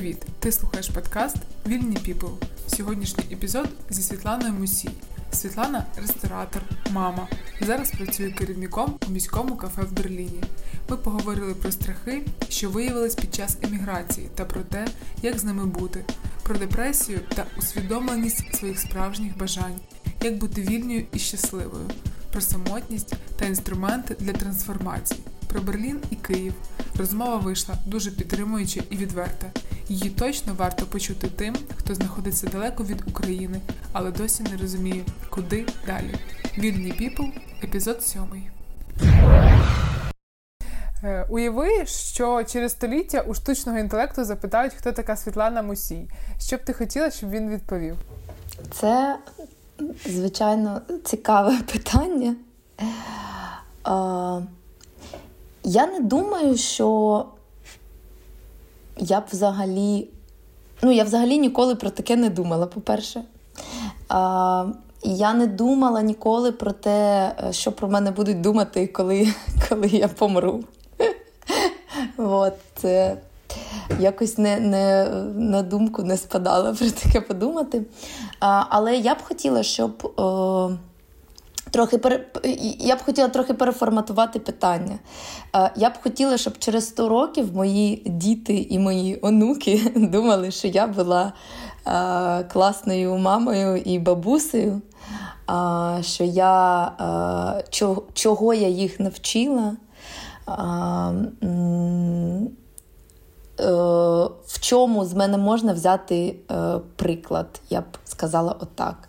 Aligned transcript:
Привіт! 0.00 0.26
Ти 0.38 0.52
слухаєш 0.52 0.88
подкаст 0.88 1.36
Вільні 1.66 1.96
Піпл. 1.96 2.26
Сьогоднішній 2.66 3.24
епізод 3.32 3.68
зі 3.90 4.02
Світланою 4.02 4.52
Мусій. 4.52 4.90
Світлана 5.32 5.86
ресторатор, 5.96 6.62
мама. 6.90 7.28
Зараз 7.60 7.90
працює 7.90 8.30
керівником 8.30 8.98
у 9.08 9.10
міському 9.10 9.56
кафе 9.56 9.82
в 9.82 9.92
Берліні. 9.92 10.42
Ми 10.88 10.96
поговорили 10.96 11.54
про 11.54 11.72
страхи, 11.72 12.22
що 12.48 12.70
виявились 12.70 13.14
під 13.14 13.34
час 13.34 13.56
еміграції, 13.62 14.28
та 14.34 14.44
про 14.44 14.60
те, 14.60 14.86
як 15.22 15.38
з 15.38 15.44
ними 15.44 15.66
бути, 15.66 16.04
про 16.42 16.54
депресію 16.54 17.20
та 17.34 17.46
усвідомленість 17.58 18.56
своїх 18.56 18.78
справжніх 18.78 19.38
бажань, 19.38 19.80
як 20.22 20.38
бути 20.38 20.60
вільною 20.60 21.04
і 21.12 21.18
щасливою, 21.18 21.90
про 22.32 22.40
самотність 22.40 23.14
та 23.36 23.46
інструменти 23.46 24.16
для 24.20 24.32
трансформації, 24.32 25.20
про 25.48 25.60
Берлін 25.60 26.00
і 26.10 26.16
Київ. 26.16 26.54
Розмова 26.96 27.36
вийшла 27.36 27.74
дуже 27.86 28.10
підтримуюча 28.10 28.82
і 28.90 28.96
відверта. 28.96 29.50
Її 29.90 30.10
точно 30.10 30.54
варто 30.54 30.86
почути 30.86 31.28
тим, 31.28 31.56
хто 31.76 31.94
знаходиться 31.94 32.46
далеко 32.46 32.84
від 32.84 33.08
України, 33.08 33.60
але 33.92 34.10
досі 34.10 34.42
не 34.42 34.56
розуміє, 34.56 35.04
куди 35.30 35.66
далі. 35.86 36.14
Вільні 36.58 36.92
Піпл, 36.92 37.22
епізод 37.64 38.02
7. 38.02 38.22
Е, 41.04 41.26
уяви, 41.30 41.86
що 41.86 42.44
через 42.44 42.72
століття 42.72 43.20
у 43.20 43.34
штучного 43.34 43.78
інтелекту 43.78 44.24
запитають, 44.24 44.74
хто 44.74 44.92
така 44.92 45.16
Світлана 45.16 45.62
Мусій. 45.62 46.08
Що 46.40 46.56
б 46.56 46.64
ти 46.64 46.72
хотіла, 46.72 47.10
щоб 47.10 47.30
він 47.30 47.50
відповів? 47.50 47.96
Це, 48.70 49.18
звичайно, 50.06 50.80
цікаве 51.04 51.58
питання. 51.72 52.36
Я 55.64 55.86
не 55.86 56.00
думаю, 56.00 56.56
що 56.56 57.26
я 59.00 59.20
б 59.20 59.24
взагалі. 59.32 60.08
Ну, 60.82 60.92
я 60.92 61.04
взагалі 61.04 61.38
ніколи 61.38 61.74
про 61.74 61.90
таке 61.90 62.16
не 62.16 62.30
думала, 62.30 62.66
по-перше. 62.66 63.22
А, 64.08 64.66
Я 65.02 65.34
не 65.34 65.46
думала 65.46 66.02
ніколи 66.02 66.52
про 66.52 66.72
те, 66.72 67.32
що 67.50 67.72
про 67.72 67.88
мене 67.88 68.10
будуть 68.10 68.40
думати, 68.40 68.86
коли 68.86 69.28
коли 69.68 69.88
я 69.88 70.08
помру. 70.08 70.64
От, 72.16 72.84
якось 73.98 74.38
не, 74.38 74.60
не, 74.60 75.04
на 75.34 75.62
думку 75.62 76.02
не 76.02 76.16
спадала 76.16 76.72
про 76.74 76.90
таке 76.90 77.20
подумати. 77.20 77.82
А, 78.40 78.64
Але 78.68 78.96
я 78.96 79.14
б 79.14 79.22
хотіла, 79.22 79.62
щоб. 79.62 80.12
О, 80.16 80.70
Трохи 81.70 81.98
пере... 81.98 82.26
Я 82.78 82.96
б 82.96 83.02
хотіла 83.02 83.28
трохи 83.28 83.54
переформатувати 83.54 84.38
питання. 84.38 84.98
Я 85.76 85.90
б 85.90 85.92
хотіла, 86.02 86.38
щоб 86.38 86.58
через 86.58 86.86
100 86.88 87.08
років 87.08 87.56
мої 87.56 88.02
діти 88.06 88.66
і 88.70 88.78
мої 88.78 89.18
онуки 89.22 89.92
думали, 89.96 90.50
що 90.50 90.68
я 90.68 90.86
була 90.86 91.32
класною 92.52 93.16
мамою 93.16 93.76
і 93.76 93.98
бабусею, 93.98 94.82
що 96.00 96.24
я 96.24 96.92
чого 98.14 98.54
я 98.54 98.68
їх 98.68 99.00
навчила. 99.00 99.76
Е, 103.60 103.72
в 104.46 104.60
чому 104.60 105.04
з 105.04 105.14
мене 105.14 105.38
можна 105.38 105.72
взяти 105.72 106.36
е, 106.50 106.78
приклад, 106.96 107.60
я 107.70 107.80
б 107.80 107.84
сказала 108.04 108.56
отак. 108.60 109.08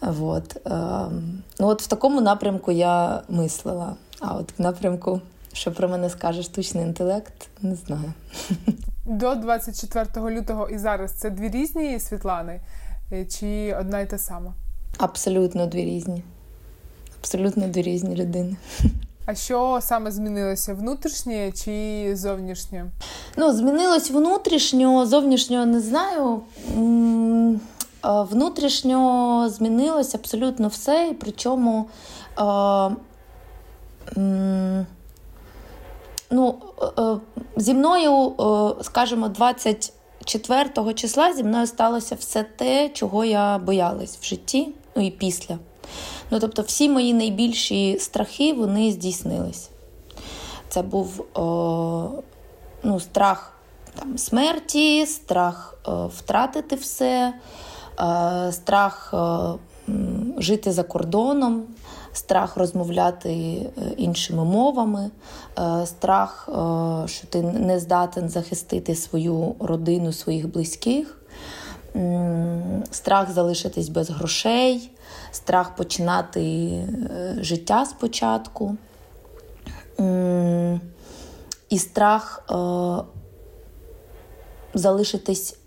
От. 0.00 0.56
Ем, 0.64 1.42
ну 1.58 1.66
от 1.66 1.82
В 1.82 1.86
такому 1.86 2.20
напрямку 2.20 2.70
я 2.70 3.22
мислила. 3.28 3.96
А 4.20 4.34
от 4.34 4.58
в 4.58 4.62
напрямку, 4.62 5.20
що 5.52 5.72
про 5.72 5.88
мене 5.88 6.10
скаже 6.10 6.42
штучний 6.42 6.84
інтелект, 6.84 7.48
не 7.62 7.74
знаю. 7.74 8.12
До 9.04 9.34
24 9.34 10.30
лютого 10.30 10.68
і 10.68 10.78
зараз 10.78 11.12
це 11.12 11.30
дві 11.30 11.48
різні 11.48 12.00
Світлани 12.00 12.60
е, 13.12 13.24
чи 13.24 13.76
одна 13.80 14.00
й 14.00 14.06
та 14.06 14.18
сама? 14.18 14.54
Абсолютно 14.98 15.66
дві 15.66 15.84
різні. 15.84 16.22
Абсолютно 17.20 17.68
дві 17.68 17.82
різні 17.82 18.16
людини. 18.16 18.56
А 19.28 19.34
що 19.34 19.78
саме 19.82 20.10
змінилося? 20.10 20.74
Внутрішнє 20.74 21.52
чи 21.52 22.10
зовнішнє? 22.16 22.86
Ну, 23.36 23.52
змінилось 23.52 24.10
внутрішньо, 24.10 25.06
зовнішнього 25.06 25.66
не 25.66 25.80
знаю. 25.80 26.40
Внутрішньо 28.06 29.48
змінилось 29.48 30.14
абсолютно 30.14 30.68
все, 30.68 31.08
і 31.10 31.14
причому 31.14 31.88
ну, 36.30 36.54
е, 36.98 37.16
зі 37.56 37.74
мною, 37.74 38.34
скажімо, 38.82 39.28
24 39.28 40.94
числа 40.94 41.32
зі 41.34 41.44
мною 41.44 41.66
сталося 41.66 42.14
все 42.14 42.42
те, 42.42 42.88
чого 42.88 43.24
я 43.24 43.58
боялась 43.58 44.18
в 44.20 44.24
житті, 44.24 44.68
ну 44.96 45.06
і 45.06 45.10
після. 45.10 45.58
Ну, 46.30 46.40
Тобто, 46.40 46.62
всі 46.62 46.88
мої 46.88 47.14
найбільші 47.14 47.98
страхи 47.98 48.52
вони 48.52 48.92
здійснились. 48.92 49.70
Це 50.68 50.82
був 50.82 51.24
о, 51.34 52.22
ну, 52.82 53.00
страх 53.00 53.52
там, 53.98 54.18
смерті, 54.18 55.06
страх 55.06 55.78
о, 55.84 56.06
втратити 56.06 56.76
все. 56.76 57.34
Е, 58.00 58.52
страх 58.52 59.14
е, 59.14 59.88
жити 60.38 60.72
за 60.72 60.82
кордоном, 60.82 61.64
страх 62.12 62.56
розмовляти 62.56 63.30
е, 63.30 63.70
іншими 63.96 64.44
мовами, 64.44 65.10
страх, 65.84 66.48
що 67.06 67.26
ти 67.26 67.42
не 67.42 67.78
здатен 67.80 68.28
захистити 68.28 68.94
свою 68.94 69.54
родину, 69.60 70.12
своїх 70.12 70.52
близьких, 70.52 71.22
страх 72.90 73.30
залишитись 73.30 73.88
без 73.88 74.10
грошей, 74.10 74.90
страх 75.32 75.76
починати 75.76 76.72
життя 77.40 77.86
спочатку. 77.86 78.76
І 81.68 81.78
страх 81.78 82.42
залишитись 84.74 85.58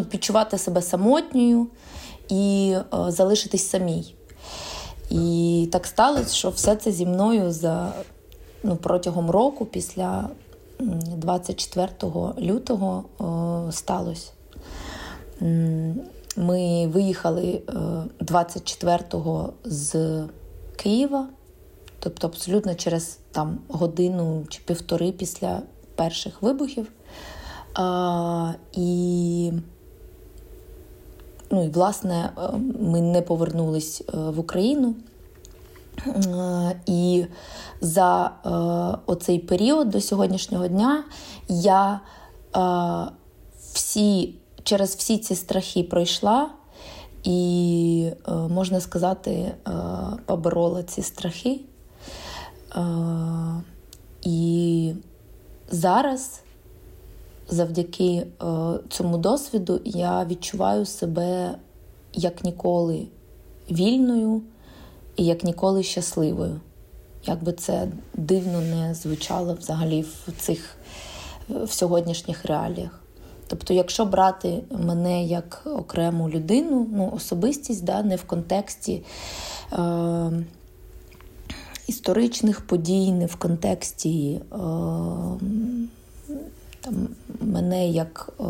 відчувати 0.00 0.58
себе 0.58 0.82
самотньою 0.82 1.66
і 2.28 2.74
е, 2.76 3.10
залишитись 3.10 3.70
самій. 3.70 4.14
І 5.10 5.68
так 5.72 5.86
сталося, 5.86 6.34
що 6.34 6.50
все 6.50 6.76
це 6.76 6.92
зі 6.92 7.06
мною 7.06 7.52
за 7.52 7.92
ну, 8.62 8.76
протягом 8.76 9.30
року, 9.30 9.64
після 9.66 10.28
24 10.78 11.88
лютого, 12.38 13.04
е, 13.20 13.72
сталося. 13.72 14.30
Ми 16.36 16.86
виїхали 16.86 17.62
24-го 18.20 19.52
е, 19.66 19.70
з 19.70 20.22
Києва, 20.76 21.26
тобто 21.98 22.26
абсолютно 22.26 22.74
через 22.74 23.18
там 23.32 23.58
годину 23.68 24.44
чи 24.48 24.60
півтори 24.64 25.12
після 25.12 25.62
перших 25.94 26.42
вибухів. 26.42 26.92
А, 27.74 28.52
І 28.72 29.52
Ну 31.50 31.64
і 31.64 31.68
власне 31.68 32.30
е, 32.38 32.40
ми 32.80 33.00
не 33.00 33.22
повернулись 33.22 34.02
е, 34.08 34.16
в 34.16 34.38
Україну. 34.38 34.94
Е, 36.06 36.80
і 36.86 37.26
за 37.80 38.30
оцей 39.06 39.38
період 39.38 39.90
до 39.90 40.00
сьогоднішнього 40.00 40.68
дня 40.68 41.04
я 41.48 42.00
всі, 43.72 44.34
через 44.62 44.96
всі 44.96 45.18
ці 45.18 45.34
страхи 45.34 45.82
пройшла 45.82 46.48
і, 47.24 48.10
можна 48.48 48.80
сказати, 48.80 49.54
поборола 50.26 50.82
ці 50.82 51.02
страхи. 51.02 51.60
І 54.22 54.92
зараз 55.70 56.43
завдяки 57.48 58.06
е, 58.06 58.26
цьому 58.88 59.18
досвіду 59.18 59.80
я 59.84 60.24
відчуваю 60.24 60.86
себе 60.86 61.54
як 62.12 62.44
ніколи 62.44 63.06
вільною 63.70 64.42
і 65.16 65.24
як 65.24 65.44
ніколи 65.44 65.82
щасливою. 65.82 66.60
Як 67.26 67.42
би 67.42 67.52
це 67.52 67.88
дивно 68.14 68.60
не 68.60 68.94
звучало 68.94 69.54
взагалі 69.54 70.02
в 70.02 70.32
цих 70.38 70.76
в 71.48 71.70
сьогоднішніх 71.70 72.44
реаліях. 72.44 73.00
Тобто, 73.46 73.74
якщо 73.74 74.04
брати 74.04 74.62
мене 74.70 75.24
як 75.24 75.62
окрему 75.66 76.30
людину, 76.30 76.88
ну, 76.92 77.12
особистість, 77.16 77.84
да, 77.84 78.02
не 78.02 78.16
в 78.16 78.24
контексті 78.24 79.02
е, 79.72 80.30
історичних 81.86 82.66
подій, 82.66 83.12
не 83.12 83.26
в 83.26 83.36
контексті 83.36 84.40
е, 84.52 84.56
там, 86.84 87.08
мене 87.40 87.88
як 87.88 88.32
е, 88.40 88.44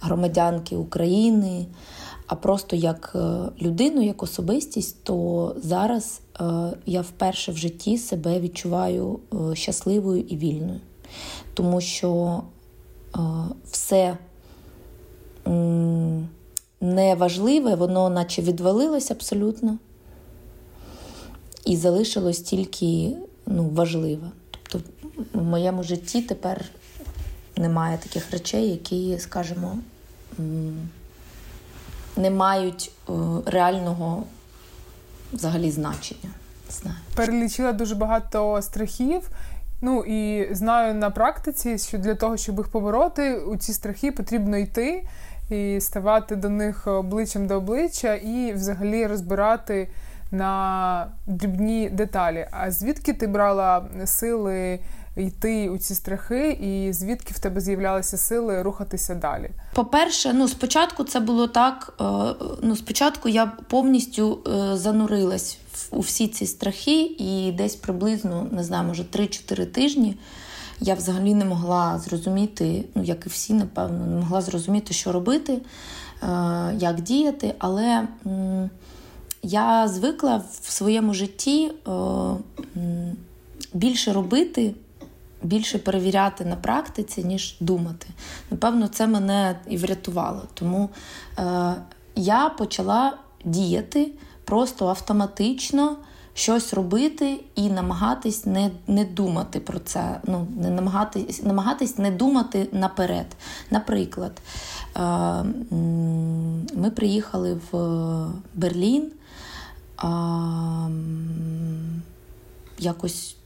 громадянки 0.00 0.76
України, 0.76 1.66
а 2.26 2.34
просто 2.34 2.76
як 2.76 3.12
е, 3.14 3.38
людину, 3.62 4.02
як 4.02 4.22
особистість, 4.22 5.04
то 5.04 5.56
зараз 5.62 6.20
е, 6.40 6.44
я 6.86 7.00
вперше 7.00 7.52
в 7.52 7.56
житті 7.56 7.98
себе 7.98 8.40
відчуваю 8.40 9.20
щасливою 9.54 10.20
і 10.20 10.36
вільною. 10.36 10.80
Тому 11.54 11.80
що 11.80 12.42
все 13.70 14.16
неважливе, 16.80 17.74
воно 17.74 18.10
наче 18.10 18.42
відвалилось 18.42 19.10
абсолютно. 19.10 19.78
І 21.64 21.76
залишилось 21.76 22.40
тільки 22.40 23.16
ну, 23.46 23.68
важливе. 23.68 24.30
Тобто 24.68 24.88
в 25.32 25.42
моєму 25.42 25.82
житті 25.82 26.22
тепер 26.22 26.64
немає 27.56 27.98
таких 27.98 28.30
речей, 28.30 28.70
які, 28.70 29.18
скажімо, 29.18 29.78
не 32.16 32.30
мають 32.30 32.92
е, 33.08 33.12
реального 33.46 34.24
взагалі 35.32 35.70
значення. 35.70 36.30
Знаю. 36.70 36.96
Перелічила 37.14 37.72
дуже 37.72 37.94
багато 37.94 38.62
страхів. 38.62 39.30
Ну 39.80 40.04
і 40.04 40.48
знаю 40.54 40.94
на 40.94 41.10
практиці, 41.10 41.78
що 41.78 41.98
для 41.98 42.14
того, 42.14 42.36
щоб 42.36 42.58
їх 42.58 42.68
побороти, 42.68 43.36
у 43.36 43.56
ці 43.56 43.72
страхи 43.72 44.12
потрібно 44.12 44.56
йти 44.56 45.06
і 45.50 45.80
ставати 45.80 46.36
до 46.36 46.48
них 46.48 46.86
обличчям 46.86 47.46
до 47.46 47.56
обличчя, 47.56 48.14
і 48.14 48.52
взагалі 48.52 49.06
розбирати 49.06 49.88
на 50.30 51.06
дрібні 51.26 51.90
деталі. 51.90 52.46
А 52.50 52.70
звідки 52.70 53.12
ти 53.12 53.26
брала 53.26 53.84
сили 54.04 54.80
йти 55.16 55.68
у 55.68 55.78
ці 55.78 55.94
страхи, 55.94 56.50
і 56.50 56.92
звідки 56.92 57.34
в 57.34 57.38
тебе 57.38 57.60
з'являлися 57.60 58.16
сили 58.16 58.62
рухатися 58.62 59.14
далі? 59.14 59.50
По-перше, 59.74 60.32
ну 60.32 60.48
спочатку 60.48 61.04
це 61.04 61.20
було 61.20 61.48
так. 61.48 61.94
Е, 62.00 62.04
ну, 62.62 62.76
спочатку 62.76 63.28
я 63.28 63.46
повністю 63.46 64.38
е, 64.46 64.76
занурилась 64.76 65.58
у 65.90 66.00
всі 66.00 66.28
ці 66.28 66.46
страхи, 66.46 67.02
і 67.18 67.52
десь 67.52 67.76
приблизно 67.76 68.46
не 68.52 68.64
знаю, 68.64 68.88
може 68.88 69.02
3-4 69.02 69.66
тижні. 69.66 70.16
Я 70.80 70.94
взагалі 70.94 71.34
не 71.34 71.44
могла 71.44 71.98
зрозуміти, 71.98 72.84
ну 72.94 73.02
як 73.02 73.26
і 73.26 73.28
всі, 73.28 73.52
напевно, 73.52 74.06
не 74.06 74.16
могла 74.16 74.40
зрозуміти, 74.40 74.94
що 74.94 75.12
робити, 75.12 75.52
е, 75.52 75.58
як 76.78 77.00
діяти. 77.00 77.54
Але 77.58 78.08
я 79.42 79.88
звикла 79.88 80.42
в 80.62 80.70
своєму 80.70 81.14
житті 81.14 81.72
більше 83.74 84.12
робити 84.12 84.74
більше 85.42 85.78
перевіряти 85.78 86.44
на 86.44 86.56
практиці, 86.56 87.24
ніж 87.24 87.56
думати. 87.60 88.06
Напевно, 88.50 88.88
це 88.88 89.06
мене 89.06 89.56
і 89.68 89.76
врятувало. 89.76 90.42
Тому 90.54 90.90
е, 91.38 91.74
я 92.14 92.48
почала 92.48 93.16
діяти 93.44 94.12
просто 94.44 94.88
автоматично. 94.88 95.96
Щось 96.34 96.74
робити 96.74 97.40
і 97.54 97.70
намагатись 97.70 98.46
не 98.46 98.70
не 98.86 99.04
думати 99.04 99.60
про 99.60 99.78
це. 99.78 100.20
Ну, 100.24 100.46
не 100.56 100.70
намагатись 100.70 101.42
намагатись 101.42 101.98
не 101.98 102.10
думати 102.10 102.68
наперед. 102.72 103.26
Наприклад, 103.70 104.32
е, 104.96 105.00
ми 106.74 106.90
приїхали 106.94 107.60
в 107.72 107.76
Берлін 108.54 109.12
якось 112.78 113.36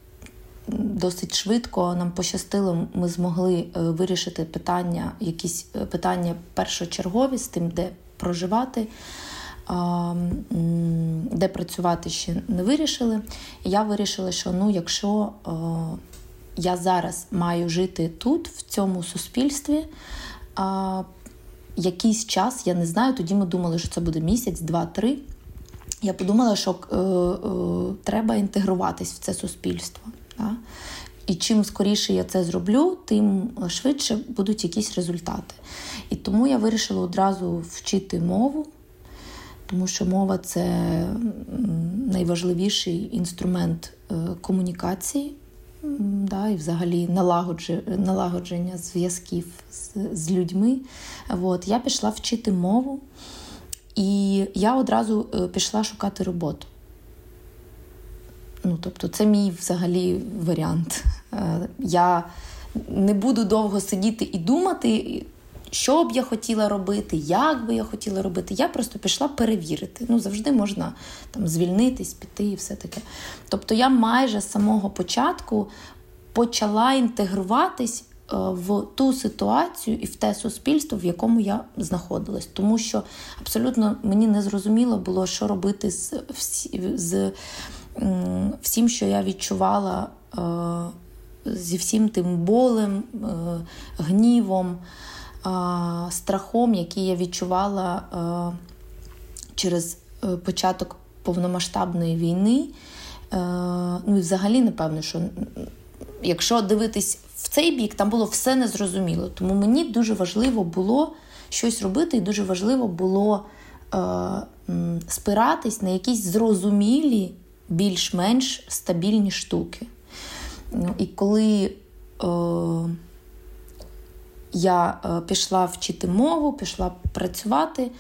досить 0.68 1.34
швидко 1.34 1.94
нам 1.94 2.10
пощастило, 2.10 2.86
ми 2.94 3.08
змогли 3.08 3.54
е, 3.54 3.80
вирішити 3.80 4.44
питання, 4.44 5.12
якісь 5.20 5.66
е, 5.76 5.78
питання 5.78 6.34
першочергові 6.54 7.38
з 7.38 7.48
тим, 7.48 7.68
де 7.68 7.90
проживати. 8.16 8.88
Де 11.30 11.48
працювати 11.48 12.10
ще 12.10 12.42
не 12.48 12.62
вирішили. 12.62 13.20
І 13.64 13.70
я 13.70 13.82
вирішила, 13.82 14.32
що 14.32 14.52
ну, 14.52 14.70
якщо 14.70 15.32
е, 15.46 15.50
я 16.56 16.76
зараз 16.76 17.26
маю 17.30 17.68
жити 17.68 18.08
тут, 18.18 18.48
в 18.48 18.62
цьому 18.62 19.02
суспільстві, 19.02 19.86
якийсь 21.76 22.26
час, 22.26 22.66
я 22.66 22.74
не 22.74 22.86
знаю, 22.86 23.14
тоді 23.14 23.34
ми 23.34 23.46
думали, 23.46 23.78
що 23.78 23.88
це 23.88 24.00
буде 24.00 24.20
місяць, 24.20 24.60
два-три. 24.60 25.18
Я 26.02 26.12
подумала, 26.12 26.56
що 26.56 26.74
треба 28.04 28.34
інтегруватись 28.34 29.12
в 29.12 29.18
це 29.18 29.34
суспільство. 29.34 30.02
Да? 30.38 30.56
І 31.26 31.34
чим 31.34 31.64
скоріше 31.64 32.12
я 32.12 32.24
це 32.24 32.44
зроблю, 32.44 32.98
тим 33.04 33.50
швидше 33.68 34.18
будуть 34.28 34.64
якісь 34.64 34.94
результати. 34.94 35.54
І 36.10 36.16
тому 36.16 36.46
я 36.46 36.58
вирішила 36.58 37.00
одразу 37.00 37.64
вчити 37.70 38.20
мову, 38.20 38.66
тому 39.66 39.86
що 39.86 40.04
мова 40.04 40.38
це 40.38 40.66
найважливіший 42.12 43.08
інструмент 43.12 43.92
е, 44.10 44.14
комунікації 44.40 45.34
да, 46.08 46.48
І 46.48 46.54
взагалі 46.54 47.08
налагодження 47.86 48.76
зв'язків 48.76 49.46
з, 49.70 49.90
з 50.12 50.30
людьми. 50.30 50.76
От, 51.42 51.68
Я 51.68 51.78
пішла 51.78 52.10
вчити 52.10 52.52
мову, 52.52 53.00
і 53.94 54.34
я 54.54 54.76
одразу 54.76 55.26
е, 55.34 55.48
пішла 55.48 55.84
шукати 55.84 56.24
роботу. 56.24 56.66
Ну, 58.66 58.78
тобто, 58.80 59.08
це 59.08 59.26
мій 59.26 59.52
взагалі 59.58 60.20
варіант. 60.46 61.04
Е, 61.32 61.68
я 61.78 62.24
не 62.88 63.14
буду 63.14 63.44
довго 63.44 63.80
сидіти 63.80 64.30
і 64.32 64.38
думати, 64.38 65.22
що 65.70 66.04
б 66.04 66.12
я 66.12 66.22
хотіла 66.22 66.68
робити, 66.68 67.16
як 67.16 67.66
би 67.66 67.74
я 67.74 67.84
хотіла 67.84 68.22
робити. 68.22 68.54
Я 68.54 68.68
просто 68.68 68.98
пішла 68.98 69.28
перевірити. 69.28 70.06
Ну, 70.08 70.20
завжди 70.20 70.52
можна 70.52 70.92
там 71.30 71.48
звільнитись, 71.48 72.14
піти 72.14 72.44
і 72.44 72.54
все 72.54 72.76
таке. 72.76 73.00
Тобто, 73.48 73.74
я 73.74 73.88
майже 73.88 74.40
з 74.40 74.50
самого 74.50 74.90
початку 74.90 75.68
почала 76.32 76.92
інтегруватись. 76.92 78.04
Е, 78.32 78.36
в 78.36 78.82
ту 78.94 79.12
ситуацію 79.12 79.98
і 80.00 80.06
в 80.06 80.16
те 80.16 80.34
суспільство, 80.34 80.98
в 80.98 81.04
якому 81.04 81.40
я 81.40 81.64
знаходилась, 81.76 82.46
тому 82.46 82.78
що 82.78 83.02
абсолютно 83.40 83.96
мені 84.02 84.26
не 84.26 84.42
зрозуміло 84.42 84.98
було, 84.98 85.26
що 85.26 85.48
робити 85.48 85.90
з 85.90 86.14
з 86.94 87.32
всім, 88.62 88.88
що 88.88 89.06
я 89.06 89.22
відчувала 89.22 90.08
е, 90.38 90.40
зі 91.52 91.76
всім 91.76 92.08
тим 92.08 92.36
болем, 92.36 93.02
е, 93.14 93.26
гнівом, 93.98 94.68
е, 94.68 94.78
страхом, 96.10 96.74
який 96.74 97.06
я 97.06 97.16
відчувала 97.16 98.02
через 99.54 99.98
початок 100.44 100.96
повномасштабної 101.22 102.16
війни. 102.16 102.68
Ну 104.06 104.16
і 104.16 104.20
взагалі, 104.20 104.62
напевно, 104.62 105.02
що 105.02 105.20
якщо 106.22 106.60
дивитись 106.60 107.18
в 107.36 107.48
цей 107.48 107.76
бік, 107.76 107.94
там 107.94 108.10
було 108.10 108.24
все 108.24 108.56
незрозуміло. 108.56 109.28
Тому 109.28 109.54
мені 109.54 109.84
дуже 109.84 110.14
важливо 110.14 110.64
було 110.64 111.12
щось 111.48 111.82
робити, 111.82 112.16
і 112.16 112.20
дуже 112.20 112.44
важливо 112.44 112.88
було 112.88 113.44
спиратись 115.08 115.82
на 115.82 115.88
якісь 115.88 116.24
зрозумілі 116.24 117.34
більш-менш 117.68 118.64
стабільні 118.68 119.30
штуки. 119.30 119.86
Ну, 120.72 120.94
І 120.98 121.06
коли 121.06 121.64
е, 121.64 122.26
я 124.52 124.98
е, 125.04 125.20
пішла 125.20 125.64
вчити 125.64 126.06
мову, 126.06 126.52
пішла 126.52 126.92
працювати, 127.12 127.90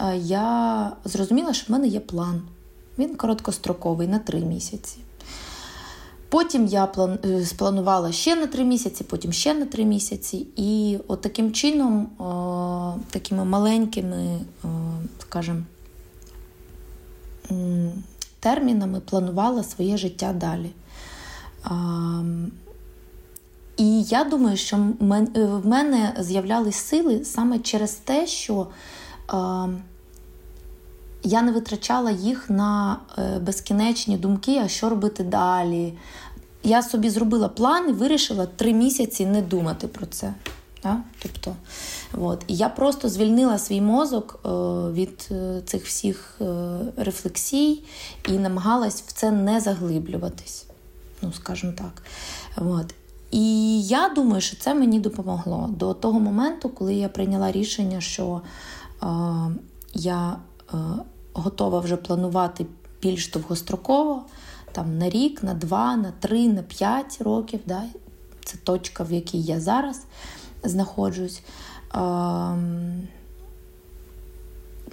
е, 0.00 0.16
я 0.16 0.92
зрозуміла, 1.04 1.54
що 1.54 1.66
в 1.68 1.72
мене 1.72 1.86
є 1.86 2.00
план. 2.00 2.42
Він 2.98 3.16
короткостроковий 3.16 4.08
на 4.08 4.18
три 4.18 4.40
місяці. 4.40 4.96
Потім 6.28 6.66
я 6.66 6.86
план... 6.86 7.18
Е, 7.24 7.44
спланувала 7.44 8.12
ще 8.12 8.36
на 8.36 8.46
три 8.46 8.64
місяці, 8.64 9.04
потім 9.04 9.32
ще 9.32 9.54
на 9.54 9.66
три 9.66 9.84
місяці. 9.84 10.46
І 10.56 10.98
от 11.08 11.20
таким 11.20 11.52
чином, 11.52 12.06
о, 12.18 12.94
такими 13.10 13.44
маленькими, 13.44 14.38
о, 14.64 14.68
скажімо, 15.18 15.62
термінами 18.44 19.00
планувала 19.00 19.62
своє 19.62 19.96
життя 19.96 20.32
далі. 20.32 20.70
І 23.76 24.02
я 24.02 24.24
думаю, 24.24 24.56
що 24.56 24.76
в 25.34 25.66
мене 25.66 26.14
з'являлись 26.18 26.76
сили 26.76 27.24
саме 27.24 27.58
через 27.58 27.92
те, 27.92 28.26
що 28.26 28.66
я 31.22 31.42
не 31.42 31.52
витрачала 31.52 32.10
їх 32.10 32.50
на 32.50 32.96
е, 33.18 33.38
безкінечні 33.38 34.16
думки, 34.16 34.60
а 34.64 34.68
що 34.68 34.88
робити 34.88 35.24
далі. 35.24 35.94
Я 36.62 36.82
собі 36.82 37.10
зробила 37.10 37.48
план 37.48 37.90
і 37.90 37.92
вирішила 37.92 38.46
три 38.46 38.72
місяці 38.72 39.26
не 39.26 39.42
думати 39.42 39.88
про 39.88 40.06
це. 40.06 40.34
Да? 40.84 40.96
Тобто, 41.22 41.56
от. 42.12 42.44
І 42.46 42.56
я 42.56 42.68
просто 42.68 43.08
звільнила 43.08 43.58
свій 43.58 43.80
мозок 43.80 44.40
е, 44.44 44.48
від 44.92 45.28
е, 45.30 45.62
цих 45.66 45.86
всіх 45.86 46.36
е, 46.40 46.78
рефлексій 46.96 47.82
і 48.28 48.32
намагалась 48.32 49.02
в 49.02 49.12
це 49.12 49.30
не 49.30 49.60
заглиблюватись, 49.60 50.66
ну, 51.22 51.32
скажімо 51.32 51.72
так. 51.76 52.02
От. 52.56 52.94
І 53.30 53.82
я 53.82 54.08
думаю, 54.08 54.40
що 54.40 54.56
це 54.56 54.74
мені 54.74 55.00
допомогло 55.00 55.70
до 55.78 55.94
того 55.94 56.20
моменту, 56.20 56.68
коли 56.68 56.94
я 56.94 57.08
прийняла 57.08 57.52
рішення, 57.52 58.00
що 58.00 58.40
е, 59.02 59.06
я 59.94 60.36
е, 60.74 60.76
готова 61.32 61.80
вже 61.80 61.96
планувати 61.96 62.66
більш 63.02 63.30
довгостроково, 63.30 64.24
там 64.72 64.98
на 64.98 65.10
рік, 65.10 65.42
на 65.42 65.54
два, 65.54 65.96
на 65.96 66.12
три, 66.20 66.48
на 66.48 66.62
п'ять 66.62 67.18
років. 67.20 67.60
Да? 67.66 67.82
Це 68.44 68.58
точка, 68.58 69.04
в 69.04 69.12
якій 69.12 69.42
я 69.42 69.60
зараз. 69.60 70.02
Знаходжусь. 70.64 71.42